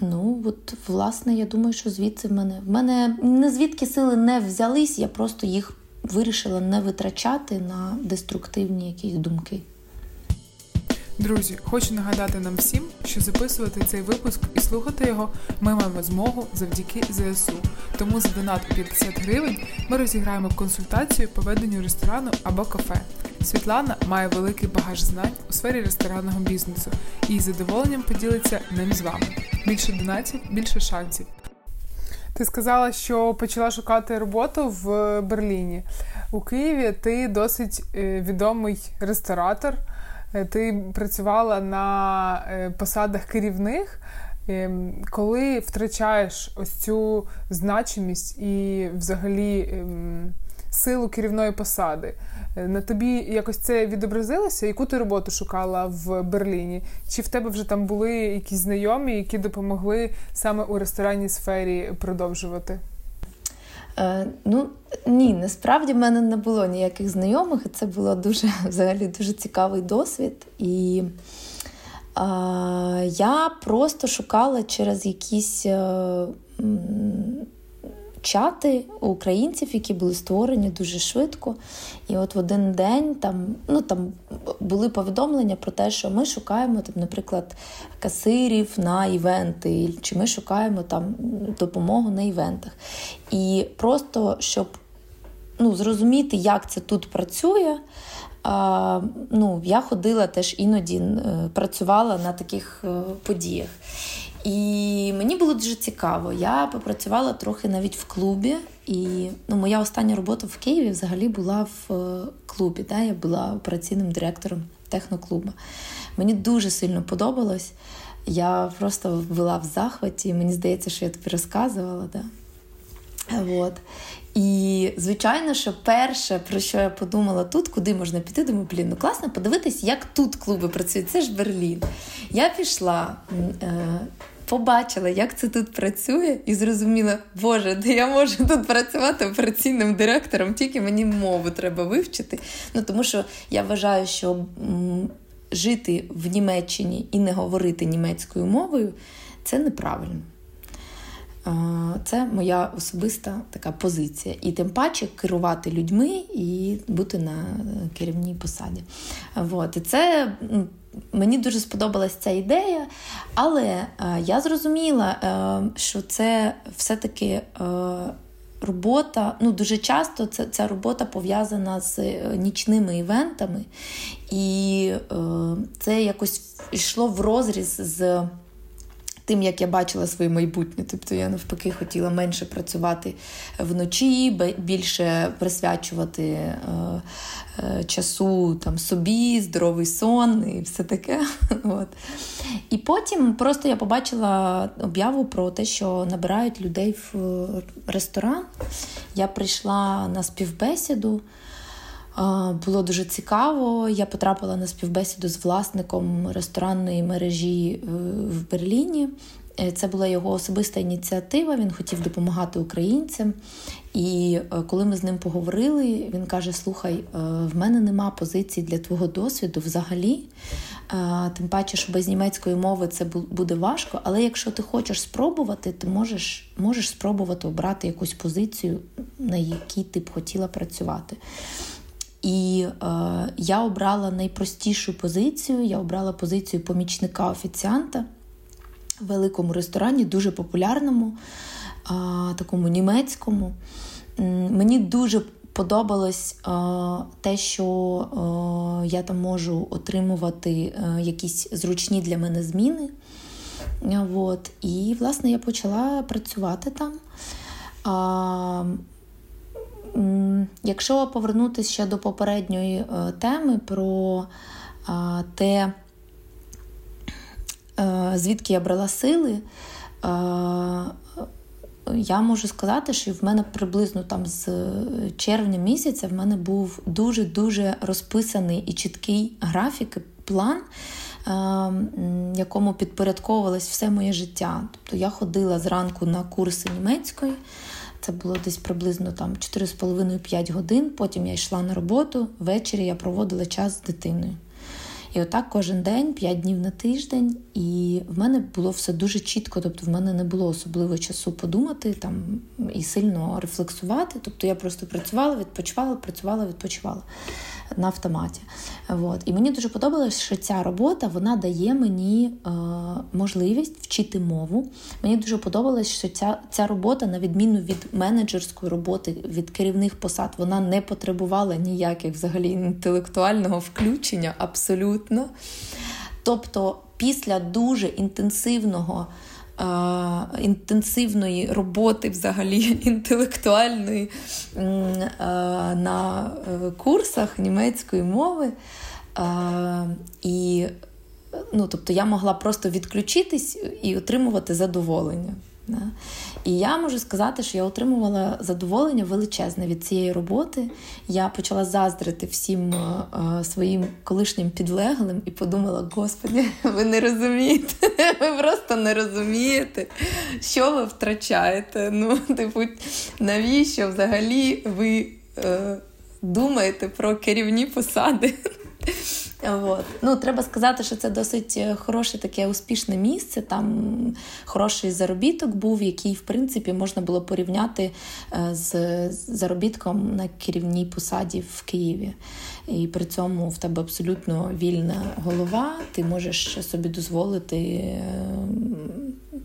Ну, 0.00 0.42
от, 0.44 0.74
власне, 0.88 1.34
я 1.34 1.44
думаю, 1.44 1.72
що 1.72 1.90
звідси 1.90 2.28
в 2.28 2.32
мене. 2.32 2.60
В 2.66 2.70
мене 2.70 3.16
не 3.22 3.50
звідки 3.50 3.86
сили 3.86 4.16
не 4.16 4.40
взялись, 4.40 4.98
я 4.98 5.08
просто 5.08 5.46
їх 5.46 5.72
вирішила 6.02 6.60
не 6.60 6.80
витрачати 6.80 7.58
на 7.58 7.98
деструктивні 8.02 8.88
якісь 8.88 9.14
думки. 9.14 9.60
Друзі, 11.22 11.58
хочу 11.64 11.94
нагадати 11.94 12.38
нам 12.38 12.56
всім, 12.56 12.82
що 13.04 13.20
записувати 13.20 13.80
цей 13.86 14.00
випуск 14.00 14.40
і 14.54 14.60
слухати 14.60 15.04
його 15.06 15.28
ми 15.60 15.74
маємо 15.74 16.02
змогу 16.02 16.46
завдяки 16.54 17.02
ЗСУ. 17.10 17.52
Тому 17.98 18.20
за 18.20 18.28
донат 18.28 18.60
у 18.70 18.74
50 18.74 19.20
гривень 19.20 19.56
ми 19.88 19.96
розіграємо 19.96 20.50
консультацію 20.54 21.28
по 21.28 21.42
веденню 21.42 21.82
ресторану 21.82 22.30
або 22.42 22.64
кафе. 22.64 23.00
Світлана 23.44 23.96
має 24.06 24.28
великий 24.28 24.68
багаж 24.68 25.00
знань 25.00 25.32
у 25.50 25.52
сфері 25.52 25.80
ресторанного 25.80 26.40
бізнесу 26.40 26.90
і 27.28 27.40
з 27.40 27.42
задоволенням 27.42 28.02
поділиться 28.02 28.60
ним 28.70 28.92
з 28.92 29.00
вами. 29.00 29.26
Більше 29.66 29.92
донатів, 29.92 30.40
більше 30.50 30.80
шансів. 30.80 31.26
Ти 32.34 32.44
сказала, 32.44 32.92
що 32.92 33.34
почала 33.34 33.70
шукати 33.70 34.18
роботу 34.18 34.68
в 34.68 35.20
Берліні. 35.20 35.82
У 36.30 36.40
Києві 36.40 36.92
ти 36.92 37.28
досить 37.28 37.82
е, 37.94 38.20
відомий 38.20 38.78
ресторатор. 39.00 39.74
Е, 40.34 40.44
ти 40.44 40.84
працювала 40.94 41.60
на 41.60 42.34
е, 42.50 42.70
посадах 42.70 43.24
керівних. 43.24 44.00
Ем, 44.48 44.94
коли 45.10 45.58
втрачаєш 45.58 46.52
ось 46.56 46.70
цю 46.70 47.26
значимість 47.50 48.38
і 48.38 48.88
взагалі 48.94 49.68
ем, 49.72 50.32
силу 50.70 51.08
керівної 51.08 51.52
посади, 51.52 52.14
е, 52.56 52.68
на 52.68 52.80
тобі 52.80 53.12
якось 53.12 53.58
це 53.58 53.86
відобразилося? 53.86 54.66
Яку 54.66 54.86
ти 54.86 54.98
роботу 54.98 55.30
шукала 55.30 55.86
в 55.86 56.22
Берліні? 56.22 56.82
Чи 57.08 57.22
в 57.22 57.28
тебе 57.28 57.50
вже 57.50 57.68
там 57.68 57.86
були 57.86 58.12
якісь 58.12 58.58
знайомі, 58.58 59.16
які 59.16 59.38
допомогли 59.38 60.10
саме 60.32 60.64
у 60.64 60.78
ресторанній 60.78 61.28
сфері 61.28 61.92
продовжувати? 62.00 62.80
Е, 63.98 64.26
Ну 64.44 64.66
ні, 65.06 65.34
насправді 65.34 65.92
в 65.92 65.96
мене 65.96 66.20
не 66.20 66.36
було 66.36 66.66
ніяких 66.66 67.08
знайомих, 67.08 67.62
і 67.66 67.68
це 67.68 67.86
було 67.86 68.14
дуже 68.14 68.52
взагалі 68.68 69.06
дуже 69.18 69.32
цікавий 69.32 69.82
досвід. 69.82 70.46
І 70.58 71.02
е, 72.18 72.22
я 73.06 73.50
просто 73.62 74.06
шукала 74.06 74.62
через 74.62 75.06
якісь. 75.06 75.66
Е, 75.66 76.26
чати 78.22 78.84
українців, 79.00 79.68
які 79.72 79.94
були 79.94 80.14
створені 80.14 80.70
дуже 80.70 80.98
швидко. 80.98 81.54
І 82.08 82.16
от 82.16 82.34
в 82.34 82.38
один 82.38 82.72
день 82.72 83.14
там 83.14 83.54
ну, 83.68 83.82
там 83.82 84.12
були 84.60 84.88
повідомлення 84.88 85.56
про 85.56 85.72
те, 85.72 85.90
що 85.90 86.10
ми 86.10 86.24
шукаємо, 86.24 86.80
там, 86.80 86.94
наприклад, 86.96 87.56
касирів 87.98 88.70
на 88.76 89.06
івенти, 89.06 89.94
чи 90.00 90.18
ми 90.18 90.26
шукаємо 90.26 90.82
там 90.82 91.14
допомогу 91.58 92.10
на 92.10 92.22
івентах. 92.22 92.72
І 93.30 93.66
просто 93.76 94.36
щоб 94.38 94.66
ну, 95.58 95.76
зрозуміти, 95.76 96.36
як 96.36 96.70
це 96.70 96.80
тут 96.80 97.10
працює. 97.10 97.78
А, 98.42 99.00
ну, 99.30 99.60
Я 99.64 99.80
ходила 99.80 100.26
теж 100.26 100.54
іноді 100.58 100.96
е, 100.96 101.50
працювала 101.52 102.18
на 102.18 102.32
таких 102.32 102.84
е, 102.84 103.00
подіях. 103.22 103.68
І 104.44 105.12
мені 105.12 105.36
було 105.36 105.54
дуже 105.54 105.74
цікаво. 105.74 106.32
Я 106.32 106.68
попрацювала 106.72 107.32
трохи 107.32 107.68
навіть 107.68 107.96
в 107.96 108.04
клубі. 108.04 108.56
І 108.86 109.28
ну, 109.48 109.56
моя 109.56 109.80
остання 109.80 110.16
робота 110.16 110.46
в 110.46 110.56
Києві 110.56 110.90
взагалі 110.90 111.28
була 111.28 111.66
в 111.88 111.92
е, 111.92 112.26
клубі. 112.46 112.84
Да? 112.88 112.98
Я 112.98 113.12
була 113.12 113.52
операційним 113.52 114.12
директором 114.12 114.62
техноклубу. 114.88 115.52
Мені 116.16 116.34
дуже 116.34 116.70
сильно 116.70 117.02
подобалось. 117.02 117.72
Я 118.26 118.72
просто 118.78 119.24
була 119.30 119.58
в 119.58 119.64
захваті, 119.64 120.34
мені 120.34 120.52
здається, 120.52 120.90
що 120.90 121.04
я 121.04 121.10
тобі 121.10 121.30
розказувала. 121.30 122.08
Да? 122.12 122.22
От. 123.50 123.72
І, 124.34 124.90
звичайно, 124.96 125.54
що 125.54 125.74
перше, 125.84 126.40
про 126.50 126.60
що 126.60 126.78
я 126.78 126.90
подумала 126.90 127.44
тут, 127.44 127.68
куди 127.68 127.94
можна 127.94 128.20
піти, 128.20 128.44
думаю, 128.44 128.68
блін, 128.70 128.88
ну 128.88 128.96
класно 128.96 129.30
подивитись, 129.30 129.82
як 129.82 130.04
тут 130.04 130.36
клуби 130.36 130.68
працюють. 130.68 131.10
Це 131.10 131.20
ж 131.20 131.32
Берлін. 131.32 131.82
Я 132.30 132.48
пішла. 132.48 133.16
Побачила, 134.52 135.08
як 135.08 135.38
це 135.38 135.48
тут 135.48 135.72
працює, 135.72 136.38
і 136.46 136.54
зрозуміла, 136.54 137.18
Боже, 137.40 137.74
де 137.74 137.92
я 137.92 138.06
можу 138.06 138.46
тут 138.46 138.66
працювати 138.66 139.26
операційним 139.26 139.94
директором, 139.94 140.54
тільки 140.54 140.80
мені 140.80 141.04
мову 141.04 141.50
треба 141.50 141.84
вивчити. 141.84 142.38
Ну 142.74 142.82
тому 142.82 143.04
що 143.04 143.24
я 143.50 143.62
вважаю, 143.62 144.06
що 144.06 144.46
жити 145.52 146.04
в 146.10 146.26
Німеччині 146.26 147.06
і 147.12 147.18
не 147.18 147.32
говорити 147.32 147.84
німецькою 147.84 148.46
мовою 148.46 148.94
це 149.44 149.58
неправильно. 149.58 150.20
Це 152.04 152.24
моя 152.24 152.72
особиста 152.76 153.40
така 153.50 153.72
позиція. 153.72 154.34
І 154.40 154.52
тим 154.52 154.70
паче 154.70 155.06
керувати 155.16 155.70
людьми 155.70 156.08
і 156.34 156.76
бути 156.88 157.18
на 157.18 157.44
керівній 157.98 158.34
посаді. 158.34 158.82
От. 159.50 159.76
І 159.76 159.80
це 159.80 160.32
Мені 161.12 161.38
дуже 161.38 161.60
сподобалась 161.60 162.14
ця 162.14 162.30
ідея, 162.30 162.86
але 163.34 163.62
е, 163.62 163.86
я 164.24 164.40
зрозуміла, 164.40 165.10
е, 165.10 165.78
що 165.80 166.02
це 166.02 166.54
все-таки 166.76 167.26
е, 167.26 167.42
робота. 168.60 169.36
Ну, 169.40 169.52
дуже 169.52 169.78
часто 169.78 170.26
ця 170.26 170.68
робота 170.68 171.04
пов'язана 171.04 171.80
з 171.80 171.98
нічними 172.36 172.98
івентами, 172.98 173.64
і 174.30 174.92
це 175.80 176.02
якось 176.02 176.42
йшло 176.72 177.08
в 177.08 177.20
розріз 177.20 177.76
з 177.76 178.22
тим, 179.24 179.42
як 179.42 179.60
я 179.60 179.66
бачила 179.66 180.06
своє 180.06 180.30
майбутнє. 180.30 180.84
Тобто 180.90 181.14
я 181.14 181.28
навпаки 181.28 181.70
хотіла 181.70 182.10
менше 182.10 182.44
працювати 182.44 183.14
вночі, 183.58 184.30
більше 184.58 185.34
присвячувати 185.38 186.22
е, 186.22 186.58
е, 187.58 187.84
часу 187.84 188.54
там 188.54 188.78
собі, 188.78 189.40
здоровий 189.40 189.86
сон 189.86 190.48
і 190.56 190.60
все 190.60 190.84
таке. 190.84 191.20
От. 191.64 191.88
І 192.70 192.78
потім 192.78 193.34
просто 193.34 193.68
я 193.68 193.76
побачила 193.76 194.68
об'яву 194.80 195.24
про 195.24 195.50
те, 195.50 195.64
що 195.64 196.06
набирають 196.10 196.60
людей 196.60 196.96
в 197.12 197.46
ресторан. 197.86 198.44
Я 199.14 199.26
прийшла 199.26 200.08
на 200.08 200.22
співбесіду. 200.22 201.20
Було 202.66 202.82
дуже 202.82 203.04
цікаво. 203.04 203.88
Я 203.88 204.06
потрапила 204.06 204.56
на 204.56 204.66
співбесіду 204.66 205.28
з 205.28 205.44
власником 205.44 206.28
ресторанної 206.28 207.02
мережі 207.02 207.80
е, 207.82 207.86
в 208.26 208.50
Берліні. 208.50 209.08
Е, 209.60 209.72
це 209.72 209.86
була 209.86 210.06
його 210.06 210.30
особиста 210.30 210.80
ініціатива. 210.80 211.56
Він 211.56 211.72
хотів 211.72 212.02
допомагати 212.02 212.58
українцям. 212.58 213.32
І 213.94 214.38
е, 214.52 214.62
коли 214.62 214.84
ми 214.84 214.96
з 214.96 215.02
ним 215.02 215.18
поговорили, 215.18 216.10
він 216.14 216.26
каже: 216.26 216.52
Слухай, 216.52 217.04
в 217.52 217.56
мене 217.56 217.80
нема 217.80 218.10
позиції 218.10 218.66
для 218.66 218.78
твого 218.78 219.06
досвіду 219.06 219.60
взагалі. 219.60 220.24
Тим 221.36 221.48
паче, 221.48 221.76
що 221.76 221.92
без 221.92 222.08
німецької 222.08 222.56
мови 222.56 222.88
це 222.88 223.04
буде 223.30 223.54
важко. 223.54 224.00
Але 224.04 224.22
якщо 224.22 224.50
ти 224.50 224.62
хочеш 224.62 225.00
спробувати, 225.00 225.72
ти 225.72 225.86
можеш 225.86 226.52
можеш 226.56 226.88
спробувати 226.88 227.48
обрати 227.48 227.86
якусь 227.86 228.12
позицію, 228.12 228.78
на 229.18 229.36
якій 229.36 229.82
ти 229.82 230.00
б 230.00 230.10
хотіла 230.10 230.48
працювати. 230.48 231.16
І 232.22 232.66
е, 232.82 232.86
я 233.36 233.64
обрала 233.64 234.10
найпростішу 234.10 234.98
позицію. 234.98 235.64
Я 235.64 235.78
обрала 235.78 236.12
позицію 236.12 236.62
помічника 236.64 237.30
офіціанта 237.30 238.04
в 239.00 239.06
великому 239.06 239.52
ресторані, 239.52 240.04
дуже 240.04 240.30
популярному, 240.30 241.12
е, 241.16 241.94
такому 242.34 242.68
німецькому. 242.68 243.52
Мені 244.50 244.78
дуже 244.78 245.22
подобалось 245.52 246.36
е, 246.46 246.50
те, 247.20 247.36
що 247.36 247.64
е, 248.82 248.86
я 248.86 249.02
там 249.02 249.20
можу 249.20 249.66
отримувати 249.70 250.50
е, 250.50 251.00
якісь 251.00 251.48
зручні 251.52 252.00
для 252.00 252.18
мене 252.18 252.42
зміни. 252.42 252.88
От. 254.14 254.50
І, 254.60 254.96
власне, 255.00 255.30
я 255.30 255.38
почала 255.38 256.02
працювати 256.02 256.70
там. 256.70 256.92
Якщо 260.62 261.06
повернутися 261.06 261.72
ще 261.72 261.86
до 261.86 261.98
попередньої 261.98 262.76
е, 262.76 263.12
теми 263.18 263.58
про 263.58 264.26
те, 265.34 265.72
е, 267.80 268.12
звідки 268.14 268.52
я 268.52 268.60
брала 268.60 268.88
сили, 268.88 269.38
я 271.94 272.20
можу 272.20 272.48
сказати, 272.48 272.92
що 272.92 273.12
в 273.12 273.24
мене 273.24 273.42
приблизно 273.42 274.02
там 274.02 274.26
з 274.26 274.48
червня 275.16 275.58
місяця 275.58 276.08
в 276.08 276.12
мене 276.12 276.36
був 276.36 276.80
дуже-дуже 276.86 277.76
розписаний 277.80 278.58
і 278.66 278.72
чіткий 278.72 279.32
графік, 279.40 279.98
план, 280.24 280.62
якому 282.34 282.74
підпорядковувалось 282.74 283.68
все 283.68 283.90
моє 283.90 284.12
життя. 284.12 284.62
Тобто 284.72 284.96
я 284.96 285.10
ходила 285.10 285.58
зранку 285.58 286.06
на 286.06 286.22
курси 286.22 286.70
німецької. 286.78 287.32
Це 288.02 288.12
було 288.12 288.36
десь 288.44 288.56
приблизно 288.56 289.12
там 289.12 289.32
4,5-5 289.32 290.52
годин. 290.52 290.90
Потім 290.90 291.26
я 291.26 291.32
йшла 291.32 291.62
на 291.62 291.74
роботу. 291.74 292.28
Ввечері 292.38 292.86
я 292.86 292.94
проводила 292.94 293.46
час 293.46 293.78
з 293.78 293.82
дитиною. 293.82 294.36
І 295.14 295.20
отак 295.20 295.50
кожен 295.50 295.82
день, 295.82 296.14
5 296.14 296.40
днів 296.40 296.58
на 296.58 296.70
тиждень, 296.70 297.36
і 297.54 298.00
в 298.08 298.18
мене 298.18 298.44
було 298.54 298.70
все 298.70 298.92
дуже 298.92 299.20
чітко. 299.20 299.60
Тобто, 299.60 299.86
в 299.86 299.88
мене 299.88 300.12
не 300.12 300.24
було 300.24 300.46
особливо 300.46 300.98
часу 300.98 301.32
подумати 301.32 301.92
там 301.92 302.40
і 302.74 302.82
сильно 302.82 303.40
рефлексувати. 303.40 304.18
Тобто 304.22 304.46
я 304.46 304.54
просто 304.54 304.86
працювала, 304.86 305.36
відпочивала, 305.36 305.96
працювала, 305.96 306.46
відпочивала 306.46 307.02
на 307.76 307.86
автоматі. 307.86 308.40
От. 308.88 309.20
І 309.24 309.32
мені 309.32 309.50
дуже 309.50 309.68
подобалось, 309.68 310.20
що 310.20 310.36
ця 310.36 310.62
робота 310.62 311.06
вона 311.06 311.36
дає 311.36 311.74
мені 311.74 312.30
е, 312.46 312.50
можливість 313.12 313.78
вчити 313.78 314.20
мову. 314.20 314.68
Мені 315.02 315.16
дуже 315.16 315.38
подобалось, 315.38 315.88
що 315.88 316.08
ця 316.08 316.38
ця 316.50 316.66
робота, 316.66 317.06
на 317.06 317.18
відміну 317.18 317.60
від 317.60 317.86
менеджерської 317.92 318.70
роботи, 318.70 319.16
від 319.28 319.50
керівних 319.50 319.94
посад, 319.94 320.34
вона 320.38 320.60
не 320.60 320.80
потребувала 320.80 321.56
ніяких 321.56 322.14
взагалі 322.14 322.50
інтелектуального 322.50 323.58
включення 323.58 324.34
абсолютно. 324.38 325.26
Тобто, 326.22 326.78
після 326.96 327.40
дуже 327.40 327.86
інтенсивного 327.86 329.06
інтенсивної 330.40 331.52
роботи, 331.52 332.10
взагалі 332.10 332.78
інтелектуальної 332.84 334.10
на 334.56 336.30
е, 336.48 336.70
курсах 336.70 337.38
німецької 337.38 338.02
мови. 338.02 338.52
І 340.22 340.66
ну, 341.52 341.66
тобто 341.66 341.92
я 341.92 342.04
могла 342.04 342.34
просто 342.34 342.70
відключитись 342.70 343.58
і 343.82 343.96
отримувати 343.96 344.54
задоволення. 344.54 345.34
І 346.44 346.58
я 346.58 346.78
можу 346.78 346.98
сказати, 346.98 347.42
що 347.42 347.58
я 347.58 347.64
отримувала 347.64 348.38
задоволення 348.40 349.04
величезне 349.04 349.66
від 349.66 349.84
цієї 349.84 350.12
роботи. 350.12 350.70
Я 351.08 351.28
почала 351.28 351.64
заздрити 351.64 352.26
всім 352.26 352.74
е, 352.74 353.44
своїм 353.44 353.86
колишнім 354.04 354.50
підлеглим 354.50 355.22
і 355.24 355.30
подумала: 355.30 355.88
Господи, 355.92 356.44
ви 356.64 356.84
не 356.84 357.00
розумієте, 357.00 357.90
ви 358.20 358.38
просто 358.38 358.76
не 358.76 358.94
розумієте, 358.94 359.86
що 360.40 360.70
ви 360.70 360.84
втрачаєте. 360.84 361.90
Ну, 361.92 362.18
типу, 362.36 362.60
навіщо 363.20 363.88
взагалі 363.88 364.62
ви 364.76 365.06
е, 365.38 365.76
думаєте 366.22 366.88
про 366.88 367.16
керівні 367.16 367.66
посади? 367.66 368.34
От. 369.42 369.84
Ну, 370.02 370.16
Треба 370.16 370.42
сказати, 370.42 370.82
що 370.82 370.96
це 370.96 371.10
досить 371.10 371.54
е, 371.56 371.74
хороше 371.74 372.18
таке 372.18 372.46
успішне 372.46 372.96
місце. 372.96 373.42
Там 373.42 373.92
хороший 374.44 374.90
заробіток 374.90 375.50
був, 375.50 375.82
який, 375.82 376.14
в 376.14 376.20
принципі, 376.20 376.72
можна 376.72 377.02
було 377.02 377.20
порівняти 377.20 377.90
е, 378.32 378.54
з 378.54 379.10
заробітком 379.10 380.16
на 380.16 380.28
керівній 380.28 380.86
посаді 380.86 381.44
в 381.54 381.62
Києві. 381.62 382.12
І 382.68 382.86
при 382.86 383.04
цьому 383.04 383.48
в 383.48 383.58
тебе 383.58 383.82
абсолютно 383.82 384.50
вільна 384.58 385.02
голова, 385.24 385.74
ти 385.92 386.04
можеш 386.04 386.58
собі 386.70 386.88
дозволити 386.88 387.56
е, 387.56 388.04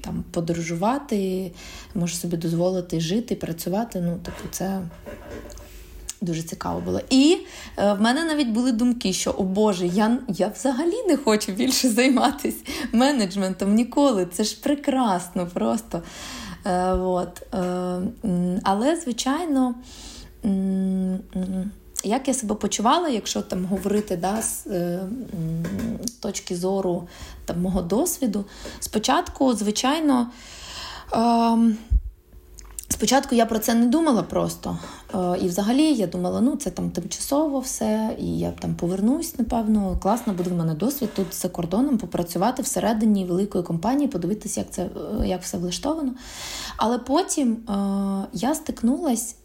там 0.01 0.23
подорожувати, 0.31 1.51
можеш 1.95 2.17
собі 2.17 2.37
дозволити 2.37 2.99
жити, 2.99 3.35
працювати. 3.35 4.01
Ну, 4.01 4.19
тобто, 4.23 4.43
це 4.51 4.81
Дуже 6.21 6.43
цікаво 6.43 6.79
було. 6.79 7.01
І 7.09 7.37
е, 7.77 7.93
в 7.93 8.01
мене 8.01 8.25
навіть 8.25 8.47
були 8.47 8.71
думки, 8.71 9.13
що 9.13 9.31
о 9.31 9.43
Боже, 9.43 9.87
я 9.87 10.17
я 10.27 10.47
взагалі 10.47 11.03
не 11.07 11.17
хочу 11.17 11.51
більше 11.51 11.89
займатися 11.89 12.57
менеджментом 12.91 13.73
ніколи. 13.73 14.27
Це 14.31 14.43
ж 14.43 14.61
прекрасно 14.61 15.47
просто. 15.53 16.03
Е, 16.65 16.93
от. 16.93 17.41
Е, 17.53 18.01
але, 18.63 18.95
звичайно, 18.95 19.75
як 22.03 22.27
я 22.27 22.33
себе 22.33 22.55
почувала, 22.55 23.09
якщо 23.09 23.41
там 23.41 23.65
говорити 23.65 24.17
да, 24.17 24.41
з 24.41 24.67
е, 24.67 24.99
точки 26.19 26.55
зору 26.55 27.07
там, 27.45 27.61
мого 27.61 27.81
досвіду, 27.81 28.45
спочатку, 28.79 29.53
звичайно. 29.53 30.27
Е, 31.13 31.57
Спочатку 32.89 33.35
я 33.35 33.45
про 33.45 33.59
це 33.59 33.73
не 33.73 33.85
думала 33.85 34.23
просто. 34.23 34.77
Е, 35.15 35.37
і 35.41 35.47
взагалі 35.47 35.93
я 35.93 36.07
думала, 36.07 36.41
ну 36.41 36.55
це 36.55 36.69
там 36.69 36.89
тимчасово 36.89 37.59
все, 37.59 38.15
і 38.19 38.39
я 38.39 38.51
там 38.51 38.75
повернусь, 38.75 39.39
напевно, 39.39 39.97
класно 40.01 40.33
буде 40.33 40.49
в 40.49 40.53
мене 40.53 40.73
досвід 40.73 41.09
тут 41.15 41.33
за 41.35 41.49
кордоном 41.49 41.97
попрацювати 41.97 42.61
всередині 42.61 43.25
великої 43.25 43.63
компанії, 43.63 44.07
подивитися, 44.07 44.59
як 44.59 44.71
це 44.71 44.83
е, 44.83 45.27
як 45.27 45.41
все 45.41 45.57
влаштовано. 45.57 46.13
Але 46.77 46.99
потім 46.99 47.53
е, 47.53 47.73
я 48.33 48.55
стикнулась. 48.55 49.35